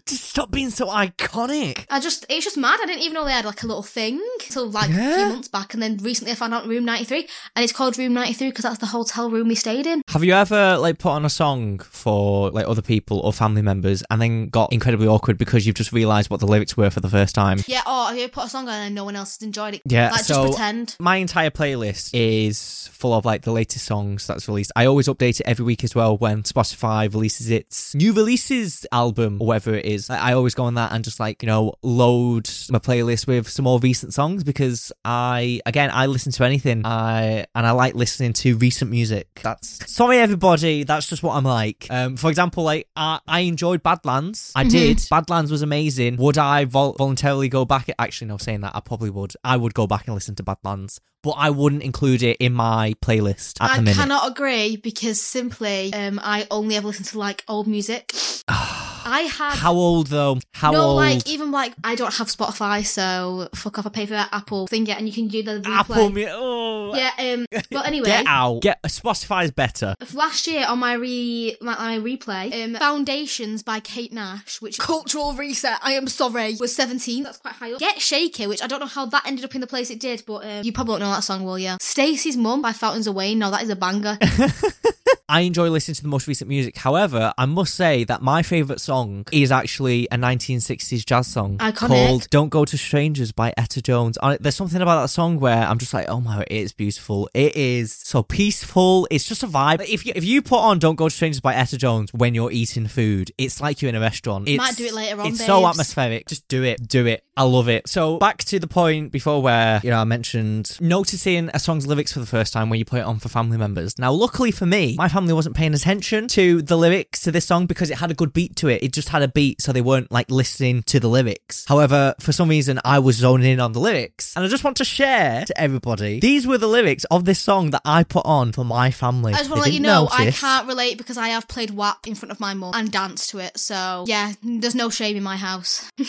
Just 0.05 0.25
stop 0.25 0.51
being 0.51 0.69
so 0.69 0.87
iconic. 0.87 1.85
I 1.89 1.99
just, 1.99 2.25
it's 2.29 2.45
just 2.45 2.57
mad. 2.57 2.79
I 2.81 2.85
didn't 2.85 3.01
even 3.03 3.13
know 3.13 3.25
they 3.25 3.31
had 3.31 3.45
like 3.45 3.63
a 3.63 3.67
little 3.67 3.83
thing 3.83 4.21
till 4.39 4.69
like 4.69 4.89
a 4.89 4.93
few 4.93 5.25
months 5.27 5.47
back, 5.47 5.73
and 5.73 5.83
then 5.83 5.97
recently 5.97 6.31
I 6.31 6.35
found 6.35 6.53
out 6.53 6.67
Room 6.67 6.85
93, 6.85 7.27
and 7.55 7.63
it's 7.63 7.73
called 7.73 7.97
Room 7.97 8.13
93 8.13 8.49
because 8.49 8.63
that's 8.63 8.79
the 8.79 8.87
hotel 8.87 9.29
room 9.29 9.47
we 9.47 9.55
stayed 9.55 9.85
in. 9.85 10.01
Have 10.09 10.23
you 10.23 10.33
ever 10.33 10.77
like 10.77 10.97
put 10.97 11.09
on 11.09 11.25
a 11.25 11.29
song 11.29 11.79
for 11.79 12.49
like 12.51 12.67
other 12.67 12.81
people 12.81 13.19
or 13.19 13.33
family 13.33 13.61
members 13.61 14.03
and 14.09 14.21
then 14.21 14.47
got 14.49 14.73
incredibly 14.73 15.07
awkward 15.07 15.37
because 15.37 15.65
you've 15.67 15.75
just 15.75 15.91
realised 15.91 16.29
what 16.29 16.39
the 16.39 16.47
lyrics 16.47 16.75
were 16.75 16.89
for 16.89 16.99
the 16.99 17.09
first 17.09 17.35
time? 17.35 17.59
Yeah, 17.67 17.81
or 17.85 18.07
have 18.07 18.17
you 18.17 18.27
put 18.29 18.45
a 18.45 18.49
song 18.49 18.67
on 18.67 18.75
and 18.75 18.95
no 18.95 19.03
one 19.05 19.15
else 19.15 19.37
has 19.37 19.45
enjoyed 19.45 19.75
it. 19.75 19.81
Yeah, 19.85 20.11
like 20.11 20.21
so 20.21 20.45
just 20.45 20.57
pretend. 20.57 20.95
my 20.99 21.17
entire 21.17 21.49
playlist 21.49 22.11
is 22.13 22.89
full 22.91 23.13
of 23.13 23.25
like 23.25 23.43
the 23.43 23.51
latest 23.51 23.85
songs 23.85 24.25
that's 24.25 24.47
released. 24.47 24.71
I 24.75 24.85
always 24.85 25.07
update 25.07 25.39
it 25.39 25.45
every 25.45 25.65
week 25.65 25.83
as 25.83 25.93
well 25.93 26.17
when 26.17 26.43
Spotify 26.43 27.11
releases 27.11 27.49
its 27.49 27.93
new 27.93 28.13
releases 28.13 28.85
album 28.91 29.37
or 29.39 29.47
whatever 29.47 29.58
it 29.67 29.85
is. 29.85 30.09
I 30.09 30.33
always 30.33 30.55
go 30.55 30.63
on 30.63 30.75
that 30.75 30.91
and 30.91 31.03
just 31.03 31.19
like, 31.19 31.41
you 31.43 31.47
know, 31.47 31.73
load 31.83 32.49
my 32.69 32.79
playlist 32.79 33.27
with 33.27 33.47
some 33.49 33.63
more 33.63 33.79
recent 33.79 34.13
songs 34.13 34.43
because 34.43 34.91
I 35.03 35.61
again 35.65 35.89
I 35.93 36.05
listen 36.05 36.31
to 36.33 36.43
anything. 36.43 36.85
I 36.85 37.45
and 37.55 37.65
I 37.67 37.71
like 37.71 37.95
listening 37.95 38.33
to 38.33 38.57
recent 38.57 38.91
music. 38.91 39.39
That's 39.43 39.91
sorry 39.91 40.17
everybody, 40.19 40.83
that's 40.83 41.07
just 41.07 41.23
what 41.23 41.35
I'm 41.35 41.43
like. 41.43 41.87
Um 41.89 42.17
for 42.17 42.29
example, 42.29 42.63
like 42.63 42.87
I, 42.95 43.19
I 43.27 43.41
enjoyed 43.41 43.83
Badlands. 43.83 44.51
I 44.55 44.63
did. 44.63 45.01
Badlands 45.09 45.51
was 45.51 45.61
amazing. 45.61 46.17
Would 46.17 46.37
I 46.37 46.65
vol- 46.65 46.93
voluntarily 46.93 47.49
go 47.49 47.65
back? 47.65 47.89
Actually, 47.97 48.27
no, 48.27 48.37
saying 48.37 48.61
that 48.61 48.75
I 48.75 48.79
probably 48.79 49.09
would. 49.09 49.33
I 49.43 49.57
would 49.57 49.73
go 49.73 49.87
back 49.87 50.07
and 50.07 50.13
listen 50.15 50.35
to 50.35 50.43
Badlands, 50.43 51.01
but 51.23 51.31
I 51.31 51.49
wouldn't 51.49 51.83
include 51.83 52.23
it 52.23 52.37
in 52.39 52.53
my 52.53 52.93
playlist 53.01 53.57
at 53.61 53.71
I 53.71 53.75
the 53.77 53.81
minute. 53.83 53.97
cannot 53.97 54.29
agree 54.31 54.77
because 54.77 55.19
simply 55.21 55.93
um, 55.93 56.19
I 56.23 56.47
only 56.51 56.75
ever 56.75 56.87
listen 56.87 57.05
to 57.05 57.19
like 57.19 57.43
old 57.47 57.67
music. 57.67 58.13
I 59.09 59.21
had 59.21 59.55
How 59.55 59.73
old 59.73 60.07
though? 60.07 60.39
How 60.53 60.69
old? 60.69 60.75
no, 60.75 60.83
old? 60.89 60.95
like 60.97 61.27
even 61.27 61.51
like 61.51 61.73
I 61.83 61.95
don't 61.95 62.13
have 62.13 62.27
Spotify, 62.27 62.85
so 62.85 63.49
fuck 63.55 63.79
off. 63.79 63.85
I 63.85 63.89
pay 63.89 64.05
for 64.05 64.13
that 64.13 64.29
Apple 64.31 64.67
thing, 64.67 64.85
yeah, 64.85 64.97
and 64.97 65.07
you 65.07 65.13
can 65.13 65.27
do 65.27 65.41
the 65.43 65.59
replay. 65.61 65.79
Apple 65.79 66.09
Music. 66.09 66.33
Oh. 66.35 66.95
Yeah. 66.95 67.11
Um. 67.33 67.45
But 67.71 67.85
anyway, 67.85 68.05
Get 68.05 68.25
out. 68.25 68.61
Get 68.61 68.81
Spotify's 68.83 69.51
better. 69.51 69.95
Last 70.13 70.47
year 70.47 70.65
on 70.67 70.79
my 70.79 70.93
re 70.93 71.55
my, 71.61 71.75
my 71.75 71.99
replay, 71.99 72.63
um, 72.63 72.75
Foundations 72.75 73.63
by 73.63 73.79
Kate 73.79 74.11
Nash, 74.11 74.61
which 74.61 74.79
cultural 74.79 75.33
reset. 75.33 75.79
I 75.83 75.93
am 75.93 76.07
sorry, 76.07 76.55
was 76.59 76.75
seventeen. 76.75 77.23
That's 77.23 77.37
quite 77.37 77.55
high 77.55 77.73
up. 77.73 77.79
Get 77.79 78.01
Shaky, 78.01 78.47
which 78.47 78.61
I 78.63 78.67
don't 78.67 78.79
know 78.79 78.85
how 78.87 79.05
that 79.07 79.25
ended 79.25 79.45
up 79.45 79.55
in 79.55 79.61
the 79.61 79.67
place 79.67 79.89
it 79.89 79.99
did, 79.99 80.23
but 80.25 80.45
um, 80.45 80.63
you 80.63 80.71
probably 80.71 80.93
won't 80.93 81.01
know 81.01 81.11
that 81.11 81.23
song, 81.23 81.43
will 81.43 81.59
you? 81.59 81.77
Stacey's 81.79 82.37
Mum 82.37 82.61
by 82.61 82.71
Fountains 82.71 83.07
of 83.07 83.15
Wayne. 83.15 83.39
No, 83.39 83.51
that 83.51 83.61
is 83.61 83.69
a 83.69 83.75
banger. 83.75 84.17
I 85.29 85.41
enjoy 85.41 85.69
listening 85.69 85.93
to 85.93 86.01
the 86.01 86.07
most 86.07 86.25
recent 86.27 86.49
music. 86.49 86.75
However, 86.75 87.31
I 87.37 87.45
must 87.45 87.75
say 87.75 88.03
that 88.05 88.23
my 88.23 88.41
favourite 88.41 88.81
song 88.81 89.25
is 89.31 89.51
actually 89.51 90.07
a 90.11 90.15
1960s 90.15 91.05
jazz 91.05 91.27
song 91.27 91.59
Iconic. 91.59 91.87
called 91.87 92.29
Don't 92.31 92.49
Go 92.49 92.65
to 92.65 92.75
Strangers 92.79 93.31
by 93.31 93.53
Etta 93.55 93.79
Jones. 93.83 94.17
I, 94.23 94.37
there's 94.37 94.55
something 94.55 94.81
about 94.81 95.03
that 95.03 95.09
song 95.09 95.39
where 95.39 95.63
I'm 95.63 95.77
just 95.77 95.93
like, 95.93 96.09
oh 96.09 96.19
my, 96.19 96.41
it 96.41 96.51
is 96.51 96.73
beautiful. 96.73 97.29
It 97.35 97.55
is 97.55 97.93
so 97.93 98.23
peaceful. 98.23 99.07
It's 99.11 99.27
just 99.27 99.43
a 99.43 99.47
vibe. 99.47 99.87
If 99.87 100.03
you, 100.03 100.13
if 100.15 100.23
you 100.23 100.41
put 100.41 100.61
on 100.61 100.79
Don't 100.79 100.95
Go 100.95 101.09
to 101.09 101.15
Strangers 101.15 101.41
by 101.41 101.53
Etta 101.53 101.77
Jones 101.77 102.11
when 102.11 102.33
you're 102.33 102.51
eating 102.51 102.87
food, 102.87 103.31
it's 103.37 103.61
like 103.61 103.83
you're 103.83 103.89
in 103.89 103.95
a 103.95 103.99
restaurant. 103.99 104.49
It's, 104.49 104.57
Might 104.57 104.77
do 104.77 104.85
it 104.85 104.93
later 104.95 105.21
on, 105.21 105.27
It's 105.27 105.45
so 105.45 105.67
atmospheric. 105.67 106.27
Just 106.27 106.47
do 106.47 106.63
it. 106.63 106.87
Do 106.87 107.05
it. 107.05 107.23
I 107.37 107.43
love 107.43 107.69
it. 107.69 107.87
So 107.87 108.17
back 108.17 108.39
to 108.45 108.57
the 108.57 108.67
point 108.67 109.11
before 109.11 109.43
where, 109.43 109.79
you 109.83 109.91
know, 109.91 109.99
I 109.99 110.05
mentioned 110.05 110.75
noticing 110.81 111.51
a 111.53 111.59
song's 111.59 111.85
lyrics 111.85 112.13
for 112.13 112.19
the 112.19 112.25
first 112.25 112.51
time 112.51 112.71
when 112.71 112.79
you 112.79 112.85
put 112.85 112.97
it 112.99 113.05
on 113.05 113.19
for 113.19 113.29
family 113.29 113.57
members. 113.57 113.99
Now, 113.99 114.11
luckily 114.11 114.49
for 114.49 114.65
me, 114.65 114.95
my 114.97 115.07
family 115.07 115.18
wasn't 115.27 115.55
paying 115.55 115.73
attention 115.73 116.27
to 116.29 116.61
the 116.61 116.77
lyrics 116.77 117.21
to 117.21 117.31
this 117.31 117.45
song 117.45 117.65
because 117.65 117.89
it 117.89 117.97
had 117.97 118.11
a 118.11 118.13
good 118.13 118.33
beat 118.33 118.55
to 118.57 118.67
it. 118.67 118.83
It 118.83 118.93
just 118.93 119.09
had 119.09 119.21
a 119.21 119.27
beat, 119.27 119.61
so 119.61 119.71
they 119.71 119.81
weren't 119.81 120.11
like 120.11 120.29
listening 120.31 120.83
to 120.83 120.99
the 120.99 121.07
lyrics. 121.07 121.65
However, 121.67 122.15
for 122.19 122.31
some 122.31 122.49
reason, 122.49 122.79
I 122.85 122.99
was 122.99 123.17
zoning 123.17 123.51
in 123.51 123.59
on 123.59 123.73
the 123.73 123.79
lyrics. 123.79 124.35
And 124.35 124.45
I 124.45 124.47
just 124.47 124.63
want 124.63 124.77
to 124.77 124.85
share 124.85 125.45
to 125.45 125.61
everybody, 125.61 126.19
these 126.19 126.47
were 126.47 126.57
the 126.57 126.67
lyrics 126.67 127.05
of 127.05 127.25
this 127.25 127.39
song 127.39 127.71
that 127.71 127.81
I 127.85 128.03
put 128.03 128.25
on 128.25 128.51
for 128.51 128.63
my 128.63 128.91
family. 128.91 129.33
I 129.33 129.37
just 129.37 129.49
want 129.49 129.63
to 129.63 129.69
let 129.69 129.73
you 129.73 129.79
know 129.79 130.07
I 130.11 130.31
can't 130.31 130.67
relate 130.67 130.97
because 130.97 131.17
I 131.17 131.29
have 131.29 131.47
played 131.47 131.71
WAP 131.71 132.07
in 132.07 132.15
front 132.15 132.31
of 132.31 132.39
my 132.39 132.53
mum 132.53 132.73
and 132.75 132.91
danced 132.91 133.29
to 133.31 133.39
it. 133.39 133.57
So 133.57 134.05
yeah, 134.07 134.33
there's 134.43 134.75
no 134.75 134.89
shame 134.89 135.17
in 135.17 135.23
my 135.23 135.37
house. 135.37 135.89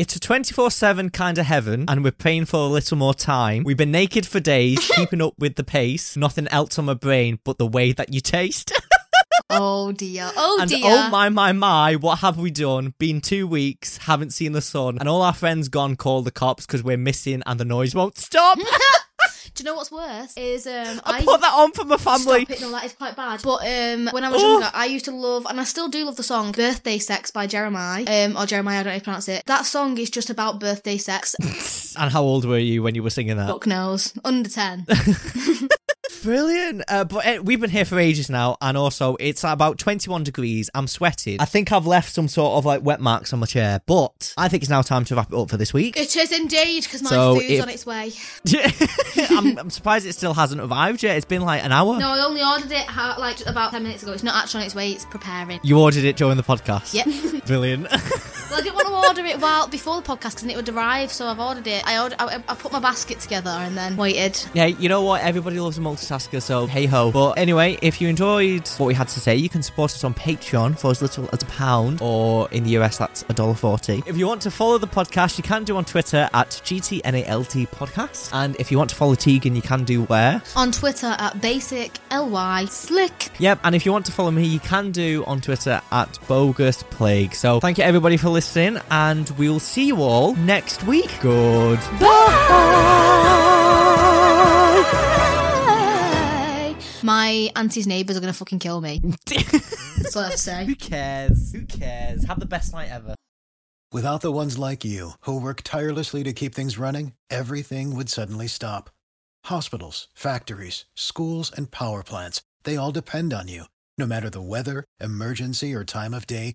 It's 0.00 0.16
a 0.16 0.18
24 0.18 0.70
7 0.70 1.10
kind 1.10 1.36
of 1.36 1.44
heaven, 1.44 1.84
and 1.86 2.02
we're 2.02 2.10
praying 2.10 2.46
for 2.46 2.56
a 2.56 2.68
little 2.68 2.96
more 2.96 3.12
time. 3.12 3.64
We've 3.64 3.76
been 3.76 3.90
naked 3.90 4.26
for 4.26 4.40
days, 4.40 4.78
keeping 4.96 5.20
up 5.20 5.34
with 5.38 5.56
the 5.56 5.62
pace. 5.62 6.16
Nothing 6.16 6.48
else 6.48 6.78
on 6.78 6.86
my 6.86 6.94
brain 6.94 7.38
but 7.44 7.58
the 7.58 7.66
way 7.66 7.92
that 7.92 8.10
you 8.10 8.22
taste. 8.22 8.72
oh 9.50 9.92
dear. 9.92 10.30
Oh 10.34 10.56
and 10.58 10.70
dear. 10.70 10.80
oh 10.84 11.10
my, 11.10 11.28
my, 11.28 11.52
my, 11.52 11.96
what 11.96 12.20
have 12.20 12.38
we 12.38 12.50
done? 12.50 12.94
Been 12.98 13.20
two 13.20 13.46
weeks, 13.46 13.98
haven't 13.98 14.32
seen 14.32 14.52
the 14.52 14.62
sun, 14.62 14.96
and 14.98 15.06
all 15.06 15.20
our 15.20 15.34
friends 15.34 15.68
gone 15.68 15.96
call 15.96 16.22
the 16.22 16.30
cops 16.30 16.64
because 16.64 16.82
we're 16.82 16.96
missing 16.96 17.42
and 17.44 17.60
the 17.60 17.66
noise 17.66 17.94
won't 17.94 18.16
stop. 18.16 18.56
Do 19.54 19.62
you 19.62 19.64
know 19.64 19.74
what's 19.74 19.90
worse? 19.90 20.36
Is 20.36 20.66
um 20.66 21.00
I 21.04 21.24
put 21.24 21.40
that 21.40 21.52
on 21.54 21.72
for 21.72 21.84
my 21.84 21.96
family. 21.96 22.44
Stop 22.44 22.50
it, 22.56 22.60
no, 22.60 22.70
that 22.70 22.84
is 22.84 22.92
quite 22.92 23.16
bad. 23.16 23.40
But 23.42 23.60
um, 23.66 24.08
when 24.12 24.24
I 24.24 24.30
was 24.30 24.40
Oh. 24.42 24.52
younger, 24.52 24.70
I 24.72 24.86
used 24.86 25.04
to 25.06 25.10
love, 25.10 25.44
and 25.46 25.60
I 25.60 25.64
still 25.64 25.88
do 25.88 26.04
love 26.04 26.16
the 26.16 26.22
song 26.22 26.52
"Birthday 26.52 26.98
Sex" 26.98 27.30
by 27.30 27.46
Jeremiah, 27.46 28.04
um, 28.06 28.36
or 28.36 28.46
Jeremiah. 28.46 28.80
I 28.80 28.82
don't 28.82 28.86
know 28.86 28.92
how 28.92 28.98
to 28.98 29.04
pronounce 29.04 29.28
it. 29.28 29.42
That 29.46 29.66
song 29.66 29.98
is 29.98 30.08
just 30.10 30.30
about 30.30 30.60
birthday 30.60 30.96
sex. 30.98 31.34
And 31.98 32.12
how 32.12 32.22
old 32.22 32.44
were 32.44 32.56
you 32.58 32.84
when 32.84 32.94
you 32.94 33.02
were 33.02 33.10
singing 33.10 33.36
that? 33.36 33.48
Fuck 33.48 33.66
knows, 33.66 34.14
under 34.24 34.48
ten. 34.48 34.86
Brilliant. 36.22 36.82
Uh, 36.88 37.04
but 37.04 37.26
uh, 37.26 37.42
we've 37.42 37.60
been 37.60 37.70
here 37.70 37.84
for 37.84 37.98
ages 37.98 38.28
now, 38.30 38.56
and 38.60 38.76
also 38.76 39.16
it's 39.20 39.42
about 39.44 39.78
21 39.78 40.24
degrees. 40.24 40.70
I'm 40.74 40.86
sweating. 40.86 41.38
I 41.40 41.44
think 41.44 41.72
I've 41.72 41.86
left 41.86 42.12
some 42.12 42.28
sort 42.28 42.58
of 42.58 42.64
like 42.64 42.82
wet 42.84 43.00
marks 43.00 43.32
on 43.32 43.38
my 43.40 43.46
chair, 43.46 43.80
but 43.86 44.34
I 44.36 44.48
think 44.48 44.62
it's 44.62 44.70
now 44.70 44.82
time 44.82 45.04
to 45.06 45.14
wrap 45.16 45.32
it 45.32 45.36
up 45.36 45.50
for 45.50 45.56
this 45.56 45.72
week. 45.72 45.96
it 45.96 46.14
is 46.16 46.32
indeed 46.32 46.84
because 46.84 47.02
my 47.02 47.10
So 47.10 47.34
food's 47.36 47.50
if- 47.50 47.62
on 47.62 47.68
its 47.68 47.86
way. 47.86 48.12
I'm, 49.36 49.58
I'm 49.58 49.70
surprised 49.70 50.06
it 50.06 50.12
still 50.14 50.34
hasn't 50.34 50.60
arrived 50.60 51.02
yet. 51.02 51.16
It's 51.16 51.26
been 51.26 51.42
like 51.42 51.64
an 51.64 51.72
hour. 51.72 51.98
No, 51.98 52.08
I 52.10 52.24
only 52.24 52.42
ordered 52.42 52.72
it 52.72 52.84
ha- 52.86 53.16
like 53.18 53.46
about 53.46 53.70
ten 53.72 53.82
minutes 53.82 54.02
ago. 54.02 54.12
It's 54.12 54.22
not 54.22 54.42
actually 54.42 54.60
on 54.60 54.66
its 54.66 54.74
way. 54.74 54.90
It's 54.92 55.04
preparing. 55.06 55.60
You 55.62 55.78
ordered 55.78 56.04
it 56.04 56.16
during 56.16 56.36
the 56.36 56.42
podcast. 56.42 56.92
Yep. 56.94 57.46
Brilliant. 57.46 57.86
well, 58.50 58.60
I 58.60 58.62
didn't 58.62 58.74
want 58.74 58.88
to 58.88 59.08
order 59.08 59.24
it 59.26 59.40
while 59.40 59.68
before 59.68 60.00
the 60.00 60.06
podcast 60.06 60.36
because 60.36 60.44
it 60.44 60.56
would 60.56 60.68
arrive. 60.68 61.12
So 61.12 61.26
I've 61.26 61.38
ordered 61.38 61.66
it. 61.66 61.86
I 61.86 62.02
ordered. 62.02 62.16
I, 62.20 62.42
I 62.48 62.54
put 62.54 62.72
my 62.72 62.80
basket 62.80 63.20
together 63.20 63.50
and 63.50 63.76
then 63.76 63.96
waited. 63.96 64.42
Yeah, 64.54 64.66
you 64.66 64.88
know 64.88 65.02
what? 65.02 65.22
Everybody 65.22 65.60
loves 65.60 65.78
a 65.78 65.80
multitasker, 65.80 66.42
so 66.42 66.66
hey 66.66 66.86
ho. 66.86 67.10
But 67.12 67.32
anyway, 67.38 67.78
if 67.82 68.00
you 68.00 68.08
enjoyed 68.08 68.66
what 68.78 68.86
we 68.86 68.94
had 68.94 69.08
to 69.08 69.20
say, 69.20 69.36
you 69.36 69.48
can 69.48 69.62
support 69.62 69.92
us 69.92 70.04
on 70.04 70.14
Patreon 70.14 70.78
for 70.78 70.90
as 70.90 71.02
little 71.02 71.28
as 71.32 71.42
a 71.42 71.46
pound, 71.46 72.00
or 72.02 72.48
in 72.50 72.64
the 72.64 72.76
US, 72.78 72.98
that's 72.98 73.24
a 73.28 73.32
dollar 73.32 73.54
forty. 73.54 74.02
If 74.06 74.16
you 74.16 74.26
want 74.26 74.42
to 74.42 74.50
follow 74.50 74.78
the 74.78 74.86
podcast, 74.86 75.38
you 75.38 75.44
can 75.44 75.64
do 75.64 75.76
on 75.76 75.84
Twitter 75.84 76.28
at 76.32 76.50
GTNALT 76.50 77.68
Podcast. 77.68 78.30
And 78.32 78.56
if 78.56 78.70
you 78.70 78.78
want 78.78 78.90
to 78.90 78.96
follow 78.96 79.14
Tegan, 79.14 79.54
you 79.56 79.62
can 79.62 79.84
do 79.84 80.02
where? 80.04 80.42
On 80.56 80.72
Twitter 80.72 81.14
at 81.18 81.40
basic 81.40 81.98
ly 82.10 82.64
slick. 82.66 83.30
Yep, 83.38 83.60
and 83.64 83.74
if 83.74 83.86
you 83.86 83.92
want 83.92 84.06
to 84.06 84.12
follow 84.12 84.30
me, 84.30 84.44
you 84.44 84.60
can 84.60 84.90
do 84.90 85.24
on 85.26 85.40
Twitter 85.40 85.80
at 85.92 86.18
bogus 86.28 86.82
plague. 86.84 87.34
So 87.34 87.60
thank 87.60 87.78
you 87.78 87.84
everybody 87.84 88.16
for 88.16 88.28
listening, 88.28 88.39
and 88.90 89.30
we'll 89.38 89.60
see 89.60 89.86
you 89.86 90.02
all 90.02 90.34
next 90.36 90.84
week. 90.84 91.10
Good. 91.20 91.78
Bye. 91.98 92.20
My 97.02 97.50
auntie's 97.56 97.86
neighbours 97.86 98.16
are 98.16 98.20
gonna 98.20 98.32
fucking 98.32 98.58
kill 98.58 98.80
me. 98.80 99.00
That's 99.26 100.14
all 100.16 100.22
I 100.22 100.26
have 100.26 100.32
to 100.32 100.38
say. 100.38 100.64
Who 100.66 100.74
cares? 100.74 101.52
Who 101.52 101.66
cares? 101.66 102.24
Have 102.24 102.40
the 102.40 102.46
best 102.46 102.72
night 102.72 102.90
ever. 102.90 103.14
Without 103.92 104.20
the 104.20 104.30
ones 104.30 104.56
like 104.56 104.84
you, 104.84 105.12
who 105.22 105.40
work 105.40 105.62
tirelessly 105.64 106.22
to 106.22 106.32
keep 106.32 106.54
things 106.54 106.78
running, 106.78 107.14
everything 107.28 107.96
would 107.96 108.08
suddenly 108.08 108.46
stop. 108.46 108.90
Hospitals, 109.46 110.06
factories, 110.14 110.84
schools, 110.94 111.50
and 111.50 111.70
power 111.72 112.02
plants, 112.04 112.42
they 112.62 112.76
all 112.76 112.92
depend 112.92 113.32
on 113.32 113.48
you. 113.48 113.64
No 113.98 114.06
matter 114.06 114.30
the 114.30 114.40
weather, 114.40 114.84
emergency, 115.00 115.74
or 115.74 115.84
time 115.84 116.14
of 116.14 116.26
day, 116.26 116.54